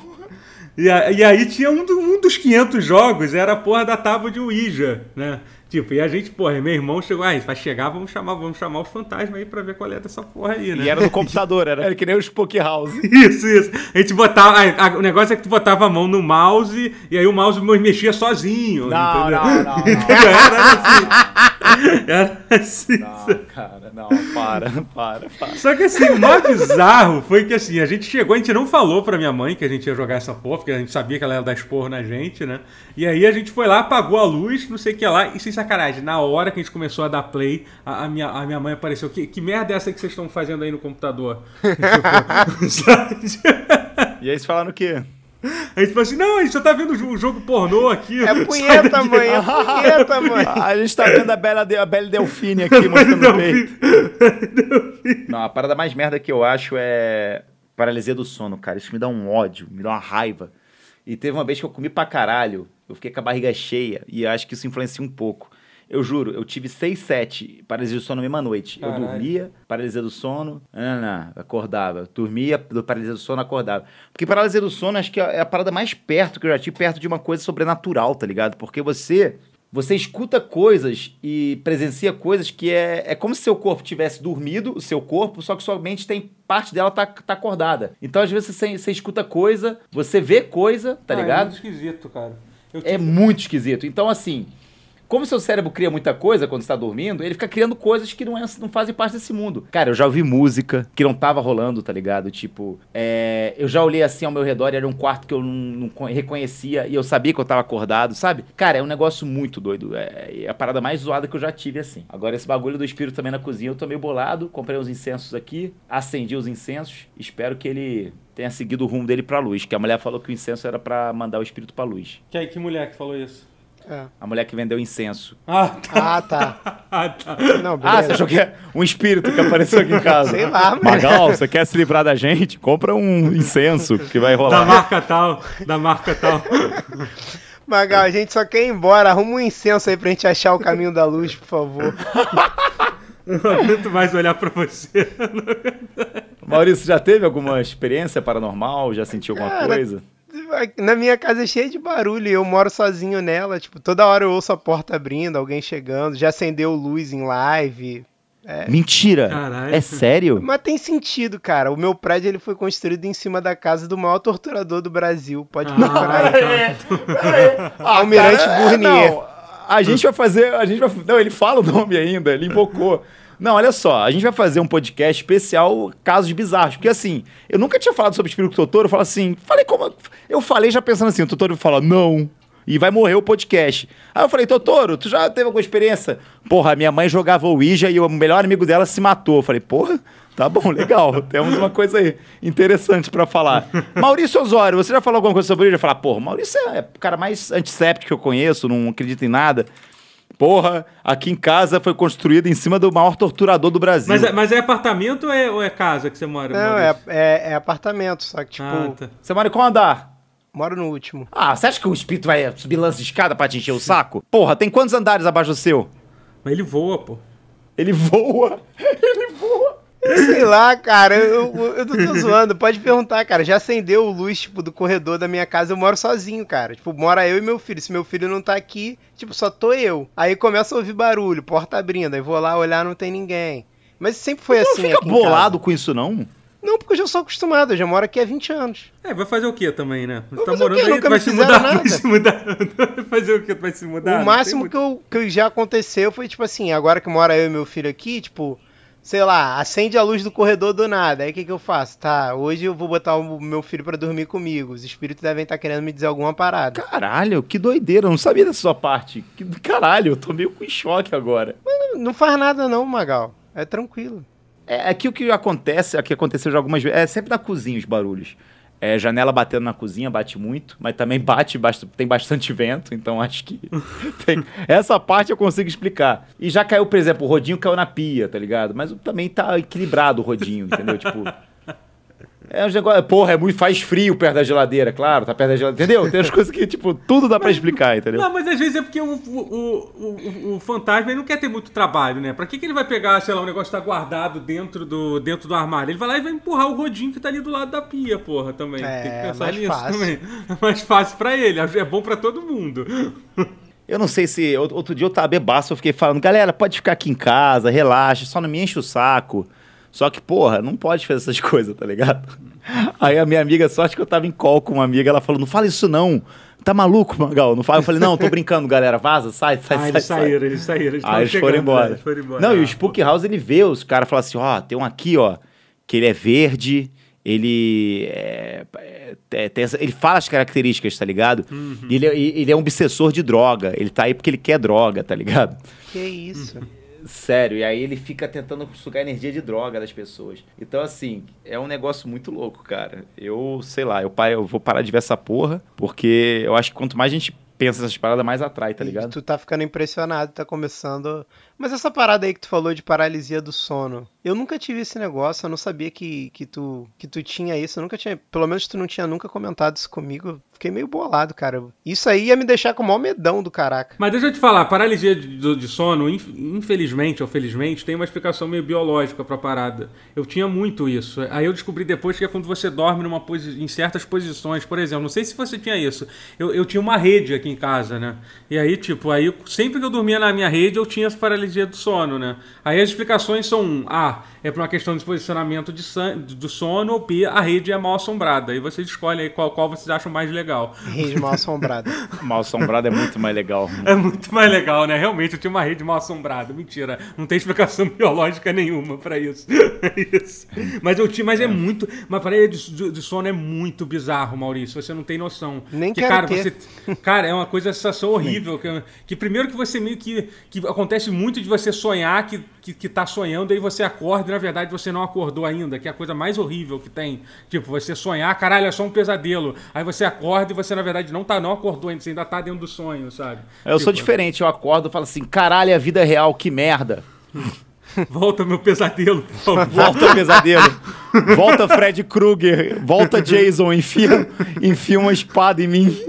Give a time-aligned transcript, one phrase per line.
[0.77, 4.31] E, e aí tinha um, do, um, dos 500 jogos, era a porra da tábua
[4.31, 5.41] de Ouija, né?
[5.71, 8.81] Tipo, e a gente, porra, meu irmão chegou, ah, vai chegar, vamos chamar, vamos chamar
[8.81, 10.83] os fantasmas aí pra ver qual é dessa porra aí, né?
[10.83, 12.93] E era no computador, era, era que nem o Spook House.
[13.01, 13.71] Isso, isso.
[13.93, 16.93] A gente botava, a, a, o negócio é que tu botava a mão no mouse
[17.09, 18.87] e aí o mouse mexia sozinho.
[18.87, 19.39] Não, entendeu?
[19.39, 19.87] não, não, não.
[20.09, 21.07] Era assim.
[22.07, 22.97] Era assim.
[22.97, 25.55] Não, cara, não, para, para, para.
[25.55, 28.67] Só que assim, o mais bizarro foi que assim, a gente chegou, a gente não
[28.67, 31.17] falou pra minha mãe que a gente ia jogar essa porra, porque a gente sabia
[31.17, 32.59] que ela ia dar esporro na gente, né?
[32.95, 35.39] E aí a gente foi lá, apagou a luz, não sei o que lá, e
[35.39, 38.45] sem sacanagem, na hora que a gente começou a dar play, a, a minha, a
[38.45, 39.09] minha mãe apareceu.
[39.09, 41.43] Que, que merda é essa que vocês estão fazendo aí no computador?
[44.21, 45.03] e aí eles falaram o quê?
[45.75, 48.23] A gente falou assim, não, a gente só tá vendo o jogo pornô aqui.
[48.23, 50.45] É punheta, mãe, é punheta, mãe.
[50.61, 55.27] A gente tá vendo a Bela, a Bela Delfine aqui mostrando o peito.
[55.29, 57.43] Não, a parada mais merda que eu acho é
[57.75, 58.77] paralisia do sono, cara.
[58.77, 60.51] Isso me dá um ódio, me dá uma raiva.
[61.05, 64.03] E teve uma vez que eu comi pra caralho, eu fiquei com a barriga cheia,
[64.07, 65.49] e acho que isso influencia um pouco.
[65.91, 68.79] Eu juro, eu tive 6, 7 paralisia do sono na mesma noite.
[68.79, 69.03] Caralho.
[69.03, 72.07] Eu dormia, paralisia do sono, não, não, não, acordava.
[72.15, 73.83] Dormia, do paralisia do sono, acordava.
[74.13, 76.77] Porque paralisia do sono acho que é a parada mais perto que eu já tive,
[76.77, 78.55] perto de uma coisa sobrenatural, tá ligado?
[78.55, 79.35] Porque você
[79.73, 84.73] você escuta coisas e presencia coisas que é, é como se seu corpo tivesse dormido,
[84.75, 87.93] o seu corpo, só que sua mente tem parte dela tá, tá acordada.
[88.01, 91.47] Então, às vezes, você, você escuta coisa, você vê coisa, tá Ah, É ligado?
[91.51, 92.37] muito esquisito, cara.
[92.73, 93.85] Eu É muito esquisito.
[93.85, 94.45] Então, assim,
[95.11, 98.37] como seu cérebro cria muita coisa quando está dormindo, ele fica criando coisas que não,
[98.37, 99.67] é- não fazem parte desse mundo.
[99.69, 102.31] Cara, eu já ouvi música que não tava rolando, tá ligado?
[102.31, 105.41] Tipo, é, eu já olhei assim ao meu redor e era um quarto que eu
[105.41, 108.45] não, não co- reconhecia e eu sabia que eu tava acordado, sabe?
[108.55, 109.97] Cara, é um negócio muito doido.
[109.97, 112.05] É, é a parada mais zoada que eu já tive, assim.
[112.07, 114.47] Agora, esse bagulho do espírito também na cozinha, eu tô meio bolado.
[114.47, 117.07] Comprei uns incensos aqui, acendi os incensos.
[117.17, 120.29] Espero que ele tenha seguido o rumo dele pra luz, que a mulher falou que
[120.29, 122.21] o incenso era pra mandar o espírito pra luz.
[122.29, 123.50] Que, que mulher que falou isso?
[123.89, 124.03] É.
[124.19, 125.37] A mulher que vendeu incenso.
[125.47, 126.17] Ah, tá.
[126.17, 126.57] Ah, tá.
[126.93, 127.37] Ah, tá.
[127.63, 130.31] Não, Ah, você achou que é um espírito que apareceu aqui em casa?
[130.31, 130.81] Sei lá, mano.
[130.83, 132.59] Magal, você quer se livrar da gente?
[132.59, 134.65] Compra um incenso que vai Da rolar.
[134.65, 136.43] marca tal, da marca tal.
[137.65, 139.09] Magal, a gente só quer ir embora.
[139.11, 141.95] Arruma um incenso aí pra gente achar o caminho da luz, por favor.
[143.25, 145.07] Não aguento mais olhar pra você.
[146.45, 148.93] Maurício, já teve alguma experiência paranormal?
[148.93, 150.03] Já sentiu alguma Cara, coisa?
[150.77, 153.59] Na minha casa é cheia de barulho e eu moro sozinho nela.
[153.59, 156.15] Tipo, toda hora eu ouço a porta abrindo, alguém chegando.
[156.15, 158.05] Já acendeu luz em live.
[158.67, 159.29] Mentira!
[159.29, 159.75] Caralho.
[159.75, 160.39] É sério?
[160.41, 161.71] Mas tem sentido, cara.
[161.71, 165.47] O meu prédio ele foi construído em cima da casa do maior torturador do Brasil.
[165.51, 166.75] Pode procurar aí.
[167.77, 169.11] Almirante Cara, é, Burnier.
[169.11, 169.23] não,
[169.67, 170.53] a gente vai fazer.
[170.55, 173.03] A gente vai, não, ele fala o nome ainda, ele invocou.
[173.41, 176.75] Não, olha só, a gente vai fazer um podcast especial casos bizarros.
[176.75, 178.85] Porque assim, eu nunca tinha falado sobre o espírito Totoro.
[178.85, 179.91] Eu falo assim, falei como.
[180.29, 182.29] Eu falei já pensando assim, o Totoro fala, não.
[182.67, 183.89] E vai morrer o podcast.
[184.13, 186.19] Aí eu falei, Totoro, tu já teve alguma experiência?
[186.47, 189.37] Porra, minha mãe jogava Ouija e o melhor amigo dela se matou.
[189.37, 189.99] Eu falei, porra,
[190.35, 191.19] tá bom, legal.
[191.23, 193.67] Temos uma coisa aí interessante pra falar.
[193.99, 195.77] Maurício Osório, você já falou alguma coisa sobre ele?
[195.77, 199.29] Eu falar, porra, Maurício é o cara mais antisséptico que eu conheço, não acredita em
[199.29, 199.65] nada.
[200.41, 204.07] Porra, aqui em casa foi construído em cima do maior torturador do Brasil.
[204.11, 206.51] Mas, é- mas é apartamento ou é, ou é casa que você mora?
[206.51, 209.09] Não, é, é, é apartamento, só que, tipo, Ah, tá.
[209.21, 210.11] Você mora em qual andar?
[210.51, 211.27] moro no último.
[211.31, 213.79] Ah, você acha que o espírito vai subir lance de escada pra te encher o
[213.79, 214.23] saco?
[214.31, 215.87] Porra, tem quantos andares abaixo do seu?
[216.43, 217.19] Mas ele voa, pô.
[217.77, 218.59] Ele voa.
[220.03, 222.55] Sei lá, cara, eu, eu, tô zoando.
[222.55, 223.45] Pode perguntar, cara.
[223.45, 225.73] Já acendeu luz, tipo, do corredor da minha casa.
[225.73, 226.75] Eu moro sozinho, cara.
[226.75, 227.81] Tipo, mora eu e meu filho.
[227.81, 230.09] Se meu filho não tá aqui, tipo, só tô eu.
[230.17, 232.15] Aí começa a ouvir barulho, porta abrindo.
[232.15, 233.65] Aí vou lá olhar, não tem ninguém.
[233.99, 234.81] Mas sempre foi Você assim.
[234.81, 236.25] não fica bolado com isso, não?
[236.63, 237.73] Não, porque eu já sou acostumado.
[237.73, 238.91] Eu já moro aqui há 20 anos.
[239.03, 240.23] É, vai fazer o quê também, né?
[240.31, 241.89] Você tá morando aí, vai se mudar, vai nada.
[241.89, 242.43] se mudar.
[242.43, 243.53] Vai fazer o quê?
[243.53, 244.21] Tu vai se mudar?
[244.21, 247.49] O máximo que, eu, que já aconteceu foi, tipo assim, agora que mora eu e
[247.49, 248.59] meu filho aqui, tipo,
[249.01, 251.23] sei lá, acende a luz do corredor do nada.
[251.23, 251.97] Aí o que, que eu faço?
[251.97, 254.73] Tá, hoje eu vou botar o meu filho pra dormir comigo.
[254.73, 256.81] Os espíritos devem estar querendo me dizer alguma parada.
[256.81, 258.07] Caralho, que doideira.
[258.07, 259.23] Eu não sabia dessa sua parte.
[259.35, 261.55] Que, caralho, eu tô meio com choque agora.
[261.95, 263.33] Não faz nada não, Magal.
[263.55, 264.25] É tranquilo.
[264.65, 267.77] É, aqui o que acontece, o que aconteceu já algumas vezes, é sempre na cozinha
[267.77, 268.37] os barulhos.
[268.83, 273.21] É, janela batendo na cozinha bate muito, mas também bate, basta- tem bastante vento, então
[273.21, 273.59] acho que
[274.25, 276.27] tem- essa parte eu consigo explicar.
[276.39, 278.73] E já caiu, por exemplo, o rodinho caiu na pia, tá ligado?
[278.73, 280.97] Mas também tá equilibrado o rodinho, entendeu?
[280.97, 281.23] Tipo,
[282.53, 285.55] é um negócio, porra, é muito, faz frio perto da geladeira, claro, tá perto da
[285.55, 286.11] geladeira, entendeu?
[286.11, 288.19] Tem as coisas que, tipo, tudo dá pra explicar, entendeu?
[288.19, 291.47] Não, mas às vezes é porque o, o, o, o- fantasma ele não quer ter
[291.47, 292.33] muito trabalho, né?
[292.33, 295.19] Pra que, que ele vai pegar, sei lá, um negócio que tá guardado dentro do,
[295.19, 295.91] dentro do armário?
[295.91, 298.19] Ele vai lá e vai empurrar o rodinho que tá ali do lado da pia,
[298.19, 298.83] porra, também.
[298.83, 299.93] É, Tem que pensar mais nisso fácil.
[299.99, 300.19] também.
[300.49, 302.85] É mais fácil pra ele, é bom pra todo mundo.
[303.87, 304.55] Eu não sei se.
[304.55, 307.69] out- Outro dia eu tava bebaço, eu fiquei falando, galera, pode ficar aqui em casa,
[307.69, 309.45] relaxa, só não me enche o saco.
[309.91, 312.27] Só que, porra, não pode fazer essas coisas, tá ligado?
[312.99, 315.39] Aí a minha amiga, acho que eu tava em call com uma amiga, ela falou,
[315.39, 316.21] não fala isso não.
[316.63, 317.55] Tá maluco, Magal?
[317.55, 317.79] Não fala.
[317.79, 319.89] Eu falei, não, tô brincando, galera, vaza, sai, sai, ah, sai.
[319.89, 320.19] eles sai.
[320.21, 320.85] saíram, eles saíram.
[320.93, 321.83] Eles Aí tavam eles foram embora.
[321.85, 321.89] né?
[321.91, 322.41] Eles foram embora.
[322.41, 324.83] Não, e o Ah, Spook House, ele vê os caras falam assim, ó, tem um
[324.85, 325.37] aqui, ó,
[325.87, 326.91] que ele é verde,
[327.25, 331.43] ele é, é, é, tem essa- ele fala as características, tá ligado?
[331.51, 331.77] Uhum.
[331.89, 334.59] E ele, é- ele é um obsessor de droga, ele tá aí porque ele quer
[334.59, 335.57] droga, tá ligado?
[335.91, 336.59] Que isso?
[337.05, 340.43] Sério, e aí ele fica tentando sugar energia de droga das pessoas.
[340.59, 343.05] Então, assim, é um negócio muito louco, cara.
[343.17, 346.77] Eu, sei lá, eu, eu vou parar de ver essa porra, porque eu acho que
[346.77, 349.11] quanto mais a gente pensa nessas paradas, mais atrai, tá E ligado?
[349.11, 351.23] Tu tá ficando impressionado, tá começando.
[351.55, 354.99] Mas essa parada aí que tu falou de paralisia do sono, Eu nunca tive esse
[354.99, 357.79] negócio, eu não sabia que, que, tu, que tu tinha isso.
[357.79, 358.19] Eu nunca tinha.
[358.31, 360.39] Pelo menos tu não tinha nunca comentado isso comigo.
[360.53, 361.63] Fiquei meio bolado, cara.
[361.83, 363.95] Isso aí ia me deixar com o maior medão do caraca.
[363.97, 368.47] Mas deixa eu te falar, paralisia de, de sono, infelizmente ou felizmente, tem uma explicação
[368.47, 369.89] meio biológica pra parada.
[370.15, 371.21] Eu tinha muito isso.
[371.31, 373.23] Aí eu descobri depois que é quando você dorme numa
[373.57, 374.65] em certas posições.
[374.65, 376.07] Por exemplo, não sei se você tinha isso.
[376.37, 378.17] Eu, eu tinha uma rede aqui em casa, né?
[378.47, 381.65] E aí, tipo, aí sempre que eu dormia na minha rede, eu tinha essa paralisia
[381.65, 382.35] do sono, né?
[382.63, 385.81] Aí as explicações são: A, é por uma questão de posicionamento de
[386.35, 388.51] do sono, ou B, a rede é mal assombrada.
[388.51, 390.75] Aí você escolhe aí qual, qual vocês acham mais legal legal.
[390.85, 391.89] Rede mal assombrada.
[392.21, 393.69] mal assombrada é muito mais legal.
[393.85, 394.97] É muito mais legal, né?
[394.97, 396.53] Realmente, eu tinha uma rede mal assombrada.
[396.53, 396.99] Mentira.
[397.17, 399.47] Não tem explicação biológica nenhuma para isso.
[399.49, 400.47] É isso.
[400.81, 401.87] Mas eu tinha, mas é, é muito.
[402.07, 404.81] Mas para de, de sono é muito bizarro, Maurício.
[404.81, 405.63] Você não tem noção.
[405.71, 406.55] Nem que, cara, ter.
[406.85, 406.95] você.
[406.95, 408.59] Cara, é uma coisa sensação horrível.
[408.59, 410.29] Que, que primeiro que você meio que.
[410.49, 414.31] que acontece muito de você sonhar que, que, que tá sonhando, aí você acorda e
[414.31, 417.21] na verdade você não acordou ainda, que é a coisa mais horrível que tem.
[417.49, 419.55] Tipo, você sonhar, caralho, é só um pesadelo.
[419.73, 422.25] Aí você acorda acorda e você, na verdade, não tá, não acordou ainda, você ainda
[422.25, 423.41] tá dentro do sonho, sabe?
[423.65, 426.49] Eu tipo, sou diferente, eu acordo e falo assim, caralho, a vida é real, que
[426.49, 427.03] merda.
[428.09, 429.67] Volta meu pesadelo, por favor.
[429.67, 430.79] Volta pesadelo.
[431.35, 432.79] Volta Fred Krueger.
[432.85, 433.73] Volta Jason.
[433.73, 434.29] Enfia,
[434.61, 435.93] enfia uma espada em mim.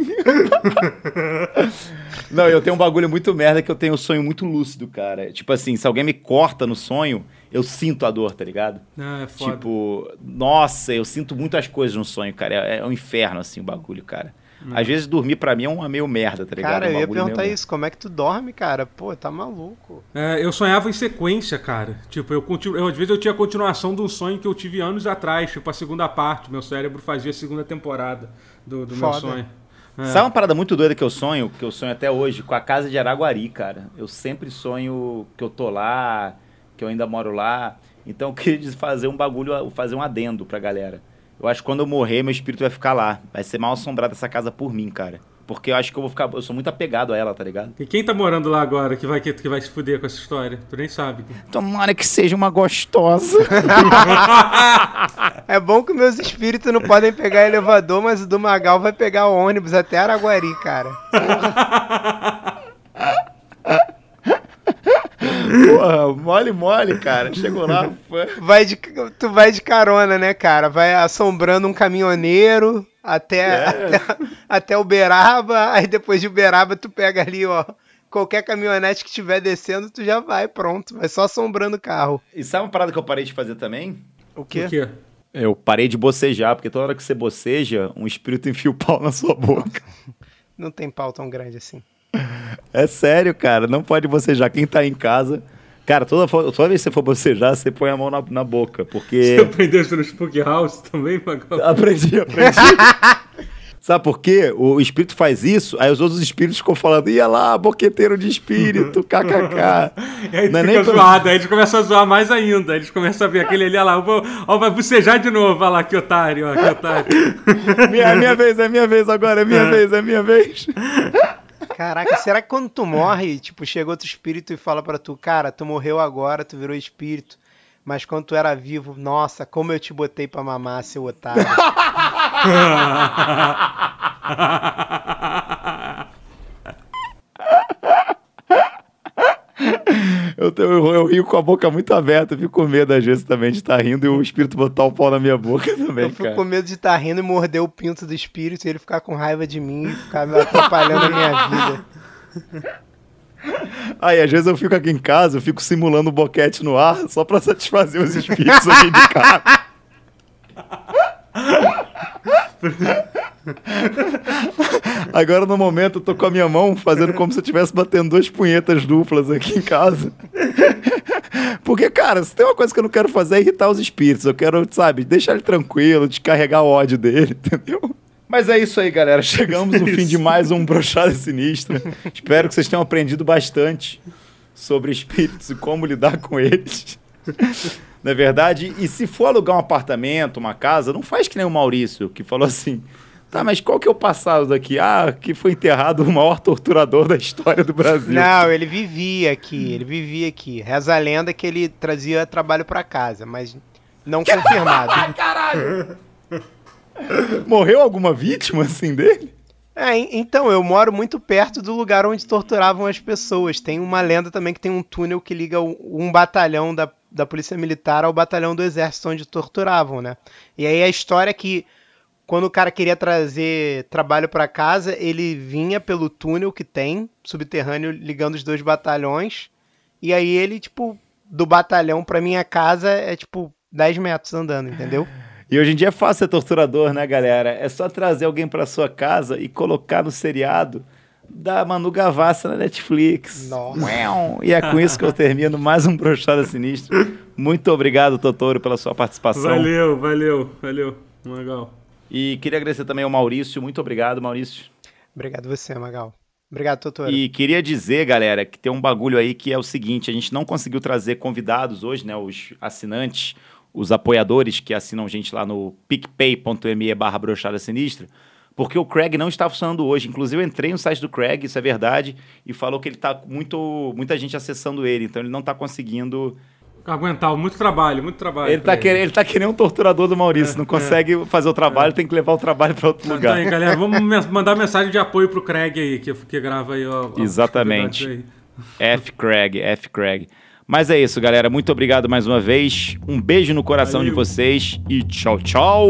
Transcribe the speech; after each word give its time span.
Não, 2.32 2.48
eu 2.48 2.62
tenho 2.62 2.74
um 2.74 2.78
bagulho 2.78 3.08
muito 3.08 3.34
merda 3.34 3.60
que 3.60 3.70
eu 3.70 3.74
tenho 3.74 3.94
um 3.94 3.96
sonho 3.96 4.22
muito 4.22 4.46
lúcido, 4.46 4.88
cara. 4.88 5.30
Tipo 5.32 5.52
assim, 5.52 5.76
se 5.76 5.86
alguém 5.86 6.02
me 6.02 6.14
corta 6.14 6.66
no 6.66 6.74
sonho, 6.74 7.24
eu 7.52 7.62
sinto 7.62 8.06
a 8.06 8.10
dor, 8.10 8.34
tá 8.34 8.44
ligado? 8.44 8.80
Ah, 8.98 9.22
é 9.22 9.26
foda. 9.26 9.52
Tipo, 9.52 10.10
nossa, 10.20 10.94
eu 10.94 11.04
sinto 11.04 11.36
muitas 11.36 11.68
coisas 11.68 11.96
no 11.96 12.04
sonho, 12.04 12.32
cara. 12.32 12.54
É, 12.54 12.78
é 12.78 12.84
um 12.84 12.90
inferno, 12.90 13.40
assim, 13.40 13.60
o 13.60 13.62
bagulho, 13.62 14.02
cara. 14.02 14.34
Hum. 14.66 14.72
Às 14.74 14.86
vezes 14.86 15.06
dormir 15.06 15.36
pra 15.36 15.54
mim 15.56 15.64
é 15.64 15.68
uma 15.68 15.88
meio 15.88 16.06
merda, 16.06 16.46
tá 16.46 16.54
ligado? 16.54 16.72
Cara, 16.72 16.86
um 16.86 16.92
eu 16.92 17.00
ia 17.00 17.08
perguntar 17.08 17.46
isso, 17.46 17.66
como 17.66 17.84
é 17.84 17.90
que 17.90 17.98
tu 17.98 18.08
dorme, 18.08 18.52
cara? 18.52 18.86
Pô, 18.86 19.14
tá 19.14 19.30
maluco. 19.30 20.02
É, 20.14 20.44
eu 20.44 20.52
sonhava 20.52 20.88
em 20.88 20.92
sequência, 20.92 21.58
cara. 21.58 22.00
Tipo, 22.08 22.32
eu, 22.32 22.40
continu... 22.40 22.76
eu 22.76 22.86
às 22.86 22.96
vezes 22.96 23.10
eu 23.10 23.18
tinha 23.18 23.32
a 23.32 23.36
continuação 23.36 23.94
de 23.94 24.02
um 24.02 24.08
sonho 24.08 24.38
que 24.38 24.46
eu 24.46 24.54
tive 24.54 24.80
anos 24.80 25.06
atrás, 25.06 25.50
tipo 25.50 25.68
a 25.68 25.72
segunda 25.72 26.08
parte. 26.08 26.50
Meu 26.50 26.62
cérebro 26.62 27.00
fazia 27.00 27.30
a 27.30 27.34
segunda 27.34 27.64
temporada 27.64 28.30
do, 28.66 28.86
do 28.86 28.96
meu 28.96 29.12
sonho. 29.14 29.46
É. 29.98 30.06
Sabe 30.06 30.24
uma 30.24 30.30
parada 30.30 30.54
muito 30.54 30.74
doida 30.76 30.94
que 30.94 31.04
eu 31.04 31.10
sonho, 31.10 31.50
que 31.58 31.64
eu 31.64 31.70
sonho 31.70 31.92
até 31.92 32.10
hoje, 32.10 32.42
com 32.42 32.54
a 32.54 32.60
casa 32.60 32.88
de 32.88 32.98
Araguari, 32.98 33.48
cara. 33.48 33.88
Eu 33.96 34.08
sempre 34.08 34.50
sonho 34.50 35.26
que 35.36 35.44
eu 35.44 35.50
tô 35.50 35.68
lá, 35.68 36.34
que 36.76 36.84
eu 36.84 36.88
ainda 36.88 37.06
moro 37.06 37.32
lá. 37.32 37.76
Então 38.06 38.30
eu 38.30 38.34
queria 38.34 38.72
fazer 38.72 39.08
um 39.08 39.16
bagulho, 39.16 39.70
fazer 39.70 39.94
um 39.94 40.02
adendo 40.02 40.46
pra 40.46 40.58
galera. 40.58 41.02
Eu 41.38 41.48
acho 41.48 41.60
que 41.60 41.66
quando 41.66 41.80
eu 41.80 41.86
morrer, 41.86 42.22
meu 42.22 42.30
espírito 42.30 42.60
vai 42.60 42.70
ficar 42.70 42.92
lá. 42.92 43.20
Vai 43.32 43.42
ser 43.42 43.58
mal 43.58 43.72
assombrado 43.72 44.12
essa 44.12 44.28
casa 44.28 44.50
por 44.50 44.72
mim, 44.72 44.88
cara. 44.90 45.20
Porque 45.54 45.70
eu 45.70 45.76
acho 45.76 45.92
que 45.92 45.98
eu 45.98 46.02
vou 46.02 46.10
ficar. 46.10 46.30
Eu 46.32 46.42
sou 46.42 46.54
muito 46.54 46.68
apegado 46.68 47.12
a 47.12 47.16
ela, 47.16 47.34
tá 47.34 47.44
ligado? 47.44 47.72
E 47.78 47.86
quem 47.86 48.04
tá 48.04 48.14
morando 48.14 48.48
lá 48.48 48.62
agora 48.62 48.96
que 48.96 49.06
vai, 49.06 49.20
que, 49.20 49.32
que 49.32 49.48
vai 49.48 49.60
se 49.60 49.70
fuder 49.70 50.00
com 50.00 50.06
essa 50.06 50.16
história? 50.16 50.58
Tu 50.68 50.76
nem 50.76 50.88
sabe. 50.88 51.24
Tomara 51.50 51.94
que 51.94 52.06
seja 52.06 52.36
uma 52.36 52.50
gostosa. 52.50 53.38
é 55.48 55.60
bom 55.60 55.82
que 55.82 55.92
meus 55.92 56.18
espíritos 56.18 56.72
não 56.72 56.80
podem 56.80 57.12
pegar 57.12 57.46
elevador, 57.46 58.02
mas 58.02 58.22
o 58.22 58.26
do 58.26 58.38
Magal 58.38 58.80
vai 58.80 58.92
pegar 58.92 59.28
o 59.28 59.36
ônibus 59.36 59.74
até 59.74 59.98
Araguari, 59.98 60.54
cara. 60.60 60.90
Porra, 65.66 66.14
mole, 66.14 66.52
mole, 66.52 66.98
cara. 66.98 67.32
Chegou 67.34 67.66
lá. 67.66 67.90
Vai 68.40 68.64
de, 68.64 68.76
tu 69.18 69.30
vai 69.30 69.52
de 69.52 69.60
carona, 69.60 70.18
né, 70.18 70.34
cara? 70.34 70.68
Vai 70.68 70.94
assombrando 70.94 71.68
um 71.68 71.74
caminhoneiro 71.74 72.86
até, 73.02 73.38
é. 73.38 73.66
até, 73.66 74.16
até 74.48 74.78
Uberaba. 74.78 75.72
Aí 75.72 75.86
depois 75.86 76.20
de 76.20 76.26
Uberaba, 76.26 76.76
tu 76.76 76.88
pega 76.88 77.22
ali, 77.22 77.44
ó. 77.44 77.64
Qualquer 78.10 78.42
caminhonete 78.42 79.02
que 79.02 79.08
estiver 79.08 79.40
descendo, 79.40 79.90
tu 79.90 80.04
já 80.04 80.20
vai, 80.20 80.46
pronto. 80.46 80.98
Vai 80.98 81.08
só 81.08 81.22
assombrando 81.22 81.76
o 81.76 81.80
carro. 81.80 82.20
E 82.34 82.44
sabe 82.44 82.64
uma 82.64 82.70
parada 82.70 82.92
que 82.92 82.98
eu 82.98 83.02
parei 83.02 83.24
de 83.24 83.32
fazer 83.32 83.54
também? 83.54 83.98
O 84.36 84.44
quê? 84.44 84.66
O 84.66 84.68
quê? 84.68 84.88
Eu 85.32 85.56
parei 85.56 85.88
de 85.88 85.96
bocejar, 85.96 86.54
porque 86.54 86.68
toda 86.68 86.84
hora 86.84 86.94
que 86.94 87.02
você 87.02 87.14
boceja, 87.14 87.90
um 87.96 88.06
espírito 88.06 88.50
enfia 88.50 88.70
o 88.70 88.74
pau 88.74 89.00
na 89.00 89.10
sua 89.10 89.34
boca. 89.34 89.82
Não 90.58 90.70
tem 90.70 90.90
pau 90.90 91.10
tão 91.10 91.30
grande 91.30 91.56
assim. 91.56 91.82
É 92.72 92.86
sério, 92.86 93.34
cara. 93.34 93.66
Não 93.66 93.82
pode 93.82 94.06
bocejar. 94.06 94.50
Quem 94.50 94.66
tá 94.66 94.84
em 94.84 94.92
casa. 94.92 95.42
Cara, 95.92 96.06
toda, 96.06 96.26
toda 96.26 96.68
vez 96.68 96.80
que 96.80 96.84
você 96.84 96.90
for 96.90 97.02
bocejar, 97.02 97.54
você 97.54 97.70
põe 97.70 97.90
a 97.90 97.96
mão 97.98 98.10
na, 98.10 98.24
na 98.30 98.42
boca, 98.42 98.82
porque. 98.82 99.36
Você 99.36 99.42
aprendeu 99.42 99.82
isso 99.82 99.94
no 99.94 100.02
Spook 100.02 100.40
House 100.40 100.78
também, 100.78 101.20
Magal? 101.22 101.62
Aprendi, 101.68 102.16
aprendi. 102.18 102.56
Sabe 103.78 104.04
por 104.04 104.20
quê? 104.20 104.54
O 104.56 104.80
espírito 104.80 105.16
faz 105.16 105.42
isso, 105.42 105.76
aí 105.80 105.90
os 105.90 106.00
outros 106.00 106.22
espíritos 106.22 106.56
ficam 106.56 106.72
falando, 106.72 107.10
ia 107.10 107.26
lá, 107.26 107.58
boqueteiro 107.58 108.16
de 108.16 108.28
espírito, 108.28 109.02
kkk. 109.02 109.92
e 110.32 110.36
aí 110.38 110.48
não 110.48 110.60
é 110.60 110.62
nem 110.62 110.84
zoado, 110.84 111.28
aí 111.28 111.34
eles 111.34 111.48
começam 111.48 111.80
a 111.80 111.82
zoar 111.82 112.06
mais 112.06 112.30
ainda. 112.30 112.76
Eles 112.76 112.90
começam 112.90 113.26
a 113.26 113.30
ver 113.30 113.40
aquele 113.40 113.64
ali, 113.64 113.76
olha 113.76 113.82
lá, 113.82 113.98
ó, 113.98 114.22
ó, 114.46 114.56
vai 114.56 114.70
bocejar 114.70 115.18
de 115.18 115.32
novo, 115.32 115.64
olha 115.64 115.70
lá, 115.70 115.82
que 115.82 115.96
otário, 115.96 116.46
ó, 116.46 116.54
que 116.54 116.64
otário. 116.64 117.06
minha, 117.90 118.04
é 118.04 118.14
minha 118.14 118.36
vez, 118.36 118.56
é 118.58 118.68
minha 118.68 118.86
vez 118.86 119.08
agora, 119.08 119.40
é 119.40 119.44
minha 119.44 119.62
é. 119.62 119.70
vez, 119.70 119.92
é 119.92 120.00
minha 120.00 120.22
vez. 120.22 120.68
Caraca, 121.76 122.16
será 122.16 122.42
que 122.42 122.48
quando 122.48 122.68
tu 122.68 122.86
morre, 122.86 123.38
tipo, 123.38 123.64
chega 123.64 123.90
outro 123.90 124.06
espírito 124.06 124.52
e 124.52 124.56
fala 124.56 124.82
para 124.82 124.98
tu, 124.98 125.16
cara, 125.16 125.52
tu 125.52 125.64
morreu 125.64 125.98
agora, 125.98 126.44
tu 126.44 126.56
virou 126.56 126.76
espírito, 126.76 127.38
mas 127.84 128.04
quando 128.04 128.26
tu 128.26 128.34
era 128.34 128.54
vivo, 128.54 128.94
nossa, 128.96 129.44
como 129.44 129.72
eu 129.72 129.80
te 129.80 129.92
botei 129.92 130.28
pra 130.28 130.42
mamar, 130.42 130.84
seu 130.84 131.04
otário. 131.04 131.44
Eu, 140.42 140.52
eu, 140.56 140.94
eu, 140.94 141.06
rio 141.06 141.24
com 141.24 141.36
a 141.36 141.42
boca 141.42 141.70
muito 141.70 141.94
aberta, 141.94 142.34
eu 142.34 142.38
fico 142.38 142.50
com 142.50 142.66
medo 142.66 142.92
às 142.92 143.04
vezes 143.04 143.22
também 143.22 143.52
de 143.52 143.58
estar 143.58 143.76
tá 143.76 143.82
rindo 143.82 144.04
e 144.04 144.08
o 144.08 144.20
espírito 144.20 144.56
botar 144.56 144.82
o 144.82 144.90
pau 144.90 145.08
na 145.08 145.20
minha 145.20 145.38
boca 145.38 145.64
também, 145.78 146.06
Eu 146.06 146.10
fico 146.10 146.24
cara. 146.24 146.34
com 146.34 146.42
medo 146.42 146.66
de 146.66 146.74
estar 146.74 146.90
tá 146.90 146.96
rindo 146.96 147.20
e 147.20 147.22
morder 147.22 147.62
o 147.62 147.68
pinto 147.68 148.04
do 148.04 148.12
espírito 148.12 148.66
e 148.66 148.70
ele 148.70 148.80
ficar 148.80 149.00
com 149.00 149.14
raiva 149.14 149.46
de 149.46 149.60
mim 149.60 149.84
e 149.84 149.94
ficar 149.94 150.26
me 150.26 150.36
atrapalhando 150.40 151.06
a 151.06 151.08
minha 151.08 151.48
vida. 151.48 151.84
Aí, 154.00 154.20
às 154.20 154.30
vezes 154.30 154.46
eu 154.46 154.56
fico 154.56 154.74
aqui 154.74 154.90
em 154.90 154.98
casa, 154.98 155.38
eu 155.38 155.42
fico 155.42 155.62
simulando 155.62 156.10
um 156.10 156.12
boquete 156.12 156.64
no 156.64 156.76
ar 156.76 157.08
só 157.08 157.24
pra 157.24 157.40
satisfazer 157.40 158.02
os 158.02 158.16
espíritos 158.16 158.66
aqui 158.68 158.90
de 158.90 159.08
casa. 159.08 159.42
Agora 165.12 165.46
no 165.46 165.56
momento 165.56 165.98
eu 165.98 166.02
tô 166.02 166.14
com 166.14 166.26
a 166.26 166.30
minha 166.30 166.48
mão 166.48 166.76
fazendo 166.76 167.12
como 167.12 167.32
se 167.32 167.38
eu 167.38 167.42
estivesse 167.42 167.74
batendo 167.74 168.10
duas 168.10 168.28
punhetas 168.28 168.86
duplas 168.86 169.30
aqui 169.30 169.58
em 169.58 169.62
casa. 169.62 170.12
Porque, 171.64 171.90
cara, 171.90 172.22
se 172.22 172.34
tem 172.34 172.44
uma 172.46 172.54
coisa 172.54 172.72
que 172.72 172.78
eu 172.78 172.84
não 172.84 172.90
quero 172.90 173.08
fazer 173.08 173.36
é 173.36 173.40
irritar 173.40 173.68
os 173.68 173.78
espíritos. 173.78 174.24
Eu 174.24 174.34
quero, 174.34 174.66
sabe, 174.70 175.04
deixar 175.04 175.32
ele 175.32 175.42
tranquilo, 175.42 176.08
descarregar 176.08 176.62
o 176.62 176.68
ódio 176.68 176.98
dele, 176.98 177.36
entendeu? 177.44 177.94
Mas 178.28 178.48
é 178.48 178.58
isso 178.58 178.80
aí, 178.80 178.90
galera. 178.90 179.20
Chegamos 179.22 179.78
no 179.78 179.86
fim 179.86 180.06
de 180.06 180.16
mais 180.16 180.50
um 180.50 180.64
Brochada 180.64 181.12
Sinistra. 181.12 181.82
Espero 182.12 182.48
que 182.48 182.54
vocês 182.54 182.66
tenham 182.66 182.82
aprendido 182.82 183.24
bastante 183.24 184.00
sobre 184.54 184.90
espíritos 184.90 185.50
e 185.50 185.54
como 185.54 185.84
lidar 185.84 186.18
com 186.18 186.40
eles. 186.40 186.98
Não 188.02 188.10
é 188.10 188.14
verdade? 188.14 188.74
E 188.78 188.88
se 188.88 189.06
for 189.06 189.26
alugar 189.26 189.56
um 189.56 189.60
apartamento, 189.60 190.38
uma 190.38 190.54
casa, 190.54 190.92
não 190.92 191.02
faz 191.02 191.28
que 191.28 191.36
nem 191.36 191.46
o 191.46 191.50
Maurício, 191.50 192.08
que 192.08 192.24
falou 192.24 192.46
assim: 192.48 192.82
Tá, 193.32 193.42
mas 193.42 193.62
qual 193.62 193.80
que 193.80 193.88
é 193.88 193.90
o 193.90 193.94
passado 193.94 194.44
daqui? 194.44 194.78
Ah, 194.78 195.10
que 195.18 195.32
foi 195.32 195.52
enterrado 195.52 196.02
o 196.02 196.12
maior 196.12 196.38
torturador 196.38 197.08
da 197.08 197.16
história 197.16 197.64
do 197.64 197.72
Brasil. 197.72 198.12
Não, 198.12 198.52
ele 198.52 198.66
vivia 198.66 199.32
aqui, 199.32 199.72
ele 199.72 199.86
vivia 199.86 200.28
aqui. 200.28 200.60
Reza 200.60 200.94
a 200.94 200.98
lenda 200.98 201.32
que 201.32 201.46
ele 201.46 201.66
trazia 201.66 202.26
trabalho 202.26 202.62
para 202.62 202.84
casa, 202.84 203.24
mas 203.24 203.56
não 204.04 204.22
confirmado. 204.22 204.92
Caralho! 205.16 205.96
Morreu 207.46 207.80
alguma 207.80 208.12
vítima 208.12 208.64
assim 208.64 208.94
dele? 208.94 209.32
É, 209.74 209.96
então, 209.96 210.52
eu 210.52 210.62
moro 210.62 210.92
muito 210.92 211.18
perto 211.18 211.62
do 211.62 211.74
lugar 211.74 212.04
onde 212.04 212.26
torturavam 212.26 212.84
as 212.84 212.98
pessoas. 212.98 213.60
Tem 213.60 213.80
uma 213.80 214.02
lenda 214.02 214.30
também 214.30 214.52
que 214.52 214.60
tem 214.60 214.70
um 214.70 214.82
túnel 214.82 215.22
que 215.22 215.32
liga 215.32 215.58
um 215.58 216.12
batalhão 216.12 216.74
da 216.74 216.86
da 217.12 217.26
polícia 217.26 217.56
militar 217.58 218.04
ao 218.04 218.12
batalhão 218.12 218.56
do 218.56 218.62
exército 218.62 219.10
onde 219.10 219.26
torturavam, 219.26 220.00
né? 220.00 220.16
E 220.56 220.66
aí 220.66 220.82
a 220.82 220.88
história 220.88 221.30
é 221.30 221.34
que 221.34 221.66
quando 222.32 222.44
o 222.44 222.50
cara 222.50 222.70
queria 222.70 222.96
trazer 222.96 223.84
trabalho 223.90 224.26
para 224.26 224.48
casa, 224.48 224.96
ele 224.98 225.34
vinha 225.34 225.78
pelo 225.78 226.08
túnel 226.08 226.50
que 226.50 226.64
tem 226.64 227.06
subterrâneo 227.22 227.90
ligando 227.90 228.36
os 228.36 228.42
dois 228.42 228.62
batalhões. 228.62 229.50
E 230.00 230.14
aí 230.14 230.30
ele, 230.30 230.58
tipo, 230.58 230.96
do 231.26 231.44
batalhão 231.44 232.02
pra 232.02 232.22
minha 232.22 232.42
casa 232.42 232.88
é 232.88 233.14
tipo 233.14 233.52
10 233.70 233.98
metros 233.98 234.32
andando, 234.32 234.70
entendeu? 234.70 235.06
E 235.50 235.58
hoje 235.58 235.72
em 235.72 235.74
dia 235.74 235.88
é 235.88 235.90
fácil 235.90 236.20
ser 236.20 236.28
torturador, 236.28 236.94
né, 236.94 237.06
galera? 237.06 237.50
É 237.50 237.68
só 237.68 237.86
trazer 237.86 238.24
alguém 238.24 238.48
para 238.48 238.64
sua 238.64 238.88
casa 238.88 239.38
e 239.38 239.46
colocar 239.46 240.02
no 240.02 240.10
seriado 240.10 240.82
da 241.28 241.66
Manu 241.66 241.90
Gavassa 241.90 242.48
na 242.48 242.56
Netflix. 242.56 243.50
Nossa. 243.50 243.78
E 244.42 244.54
é 244.54 244.60
com 244.62 244.80
isso 244.80 244.98
que 244.98 245.04
eu 245.04 245.12
termino 245.12 245.58
mais 245.58 245.86
um 245.86 245.94
Brochada 245.94 246.44
Sinistra. 246.44 246.96
Muito 247.36 247.70
obrigado, 247.70 248.16
Totoro, 248.18 248.58
pela 248.58 248.78
sua 248.78 248.94
participação. 248.94 249.50
Valeu, 249.50 249.98
valeu, 249.98 250.50
valeu. 250.62 250.96
Legal. 251.26 251.81
E 252.14 252.36
queria 252.42 252.58
agradecer 252.58 252.84
também 252.84 253.02
ao 253.02 253.10
Maurício. 253.10 253.62
Muito 253.62 253.80
obrigado, 253.80 254.20
Maurício. 254.20 254.66
Obrigado 255.14 255.48
você, 255.48 255.74
Magal. 255.74 256.12
Obrigado, 256.50 256.80
Totoro. 256.80 257.10
E 257.10 257.30
queria 257.30 257.62
dizer, 257.62 258.04
galera, 258.04 258.44
que 258.44 258.58
tem 258.58 258.70
um 258.70 258.82
bagulho 258.82 259.16
aí 259.16 259.32
que 259.32 259.50
é 259.50 259.56
o 259.56 259.62
seguinte: 259.62 260.10
a 260.10 260.12
gente 260.12 260.30
não 260.30 260.44
conseguiu 260.44 260.78
trazer 260.78 261.16
convidados 261.16 261.82
hoje, 261.82 262.06
né? 262.06 262.14
Os 262.14 262.52
assinantes, 262.60 263.34
os 263.72 263.90
apoiadores 263.90 264.60
que 264.60 264.74
assinam 264.74 265.06
a 265.06 265.08
gente 265.08 265.34
lá 265.34 265.46
no 265.46 265.74
picpay.me 265.88 266.94
barra 266.94 267.18
brochada 267.18 267.58
sinistra, 267.58 268.06
porque 268.54 268.78
o 268.78 268.84
Craig 268.84 269.16
não 269.16 269.28
está 269.28 269.48
funcionando 269.48 269.86
hoje. 269.86 270.06
Inclusive, 270.06 270.42
eu 270.42 270.46
entrei 270.46 270.70
no 270.70 270.76
site 270.76 271.00
do 271.00 271.08
Craig, 271.08 271.46
isso 271.46 271.56
é 271.56 271.62
verdade, 271.62 272.14
e 272.44 272.52
falou 272.52 272.78
que 272.78 272.90
ele 272.90 272.96
tá 272.96 273.22
muito. 273.26 273.94
muita 273.96 274.18
gente 274.18 274.36
acessando 274.36 274.86
ele, 274.86 275.06
então 275.06 275.22
ele 275.22 275.30
não 275.30 275.40
está 275.40 275.54
conseguindo. 275.54 276.36
Aguentar, 276.84 277.36
muito 277.36 277.56
trabalho, 277.56 278.02
muito 278.02 278.16
trabalho. 278.16 278.52
Ele 278.52 278.60
tá, 278.62 278.76
querendo, 278.76 279.02
ele 279.02 279.12
tá 279.12 279.24
que 279.24 279.38
nem 279.38 279.46
um 279.46 279.52
torturador 279.52 280.08
do 280.08 280.16
Maurício, 280.16 280.54
É, 280.54 280.58
não 280.58 280.64
consegue 280.64 281.24
fazer 281.26 281.48
o 281.48 281.52
trabalho, 281.52 281.92
tem 281.92 282.06
que 282.06 282.14
levar 282.14 282.32
o 282.32 282.38
trabalho 282.38 282.74
para 282.74 282.88
outro 282.88 283.04
Então 283.04 283.16
lugar. 283.16 283.36
aí, 283.36 283.44
galera, 283.44 283.76
vamos 283.76 284.26
mandar 284.26 284.56
mensagem 284.56 284.90
de 284.90 284.98
apoio 284.98 285.28
pro 285.28 285.42
Craig 285.42 285.78
aí, 285.78 285.98
que, 286.00 286.12
que 286.12 286.40
grava 286.40 286.74
aí, 286.74 286.84
ó. 286.86 287.10
Exatamente. 287.18 288.06
aí. 288.08 288.24
F. 288.78 289.12
Craig, 289.12 289.58
F. 289.60 289.88
Craig. 289.90 290.26
Mas 290.66 290.90
é 290.90 290.98
isso, 290.98 291.20
galera. 291.20 291.48
Muito 291.50 291.70
obrigado 291.70 292.08
mais 292.08 292.26
uma 292.26 292.40
vez. 292.40 292.96
Um 293.06 293.20
beijo 293.20 293.54
no 293.54 293.62
coração 293.62 294.00
Valeu. 294.00 294.10
de 294.10 294.14
vocês 294.16 294.80
e 294.88 295.02
tchau, 295.02 295.38
tchau! 295.38 295.88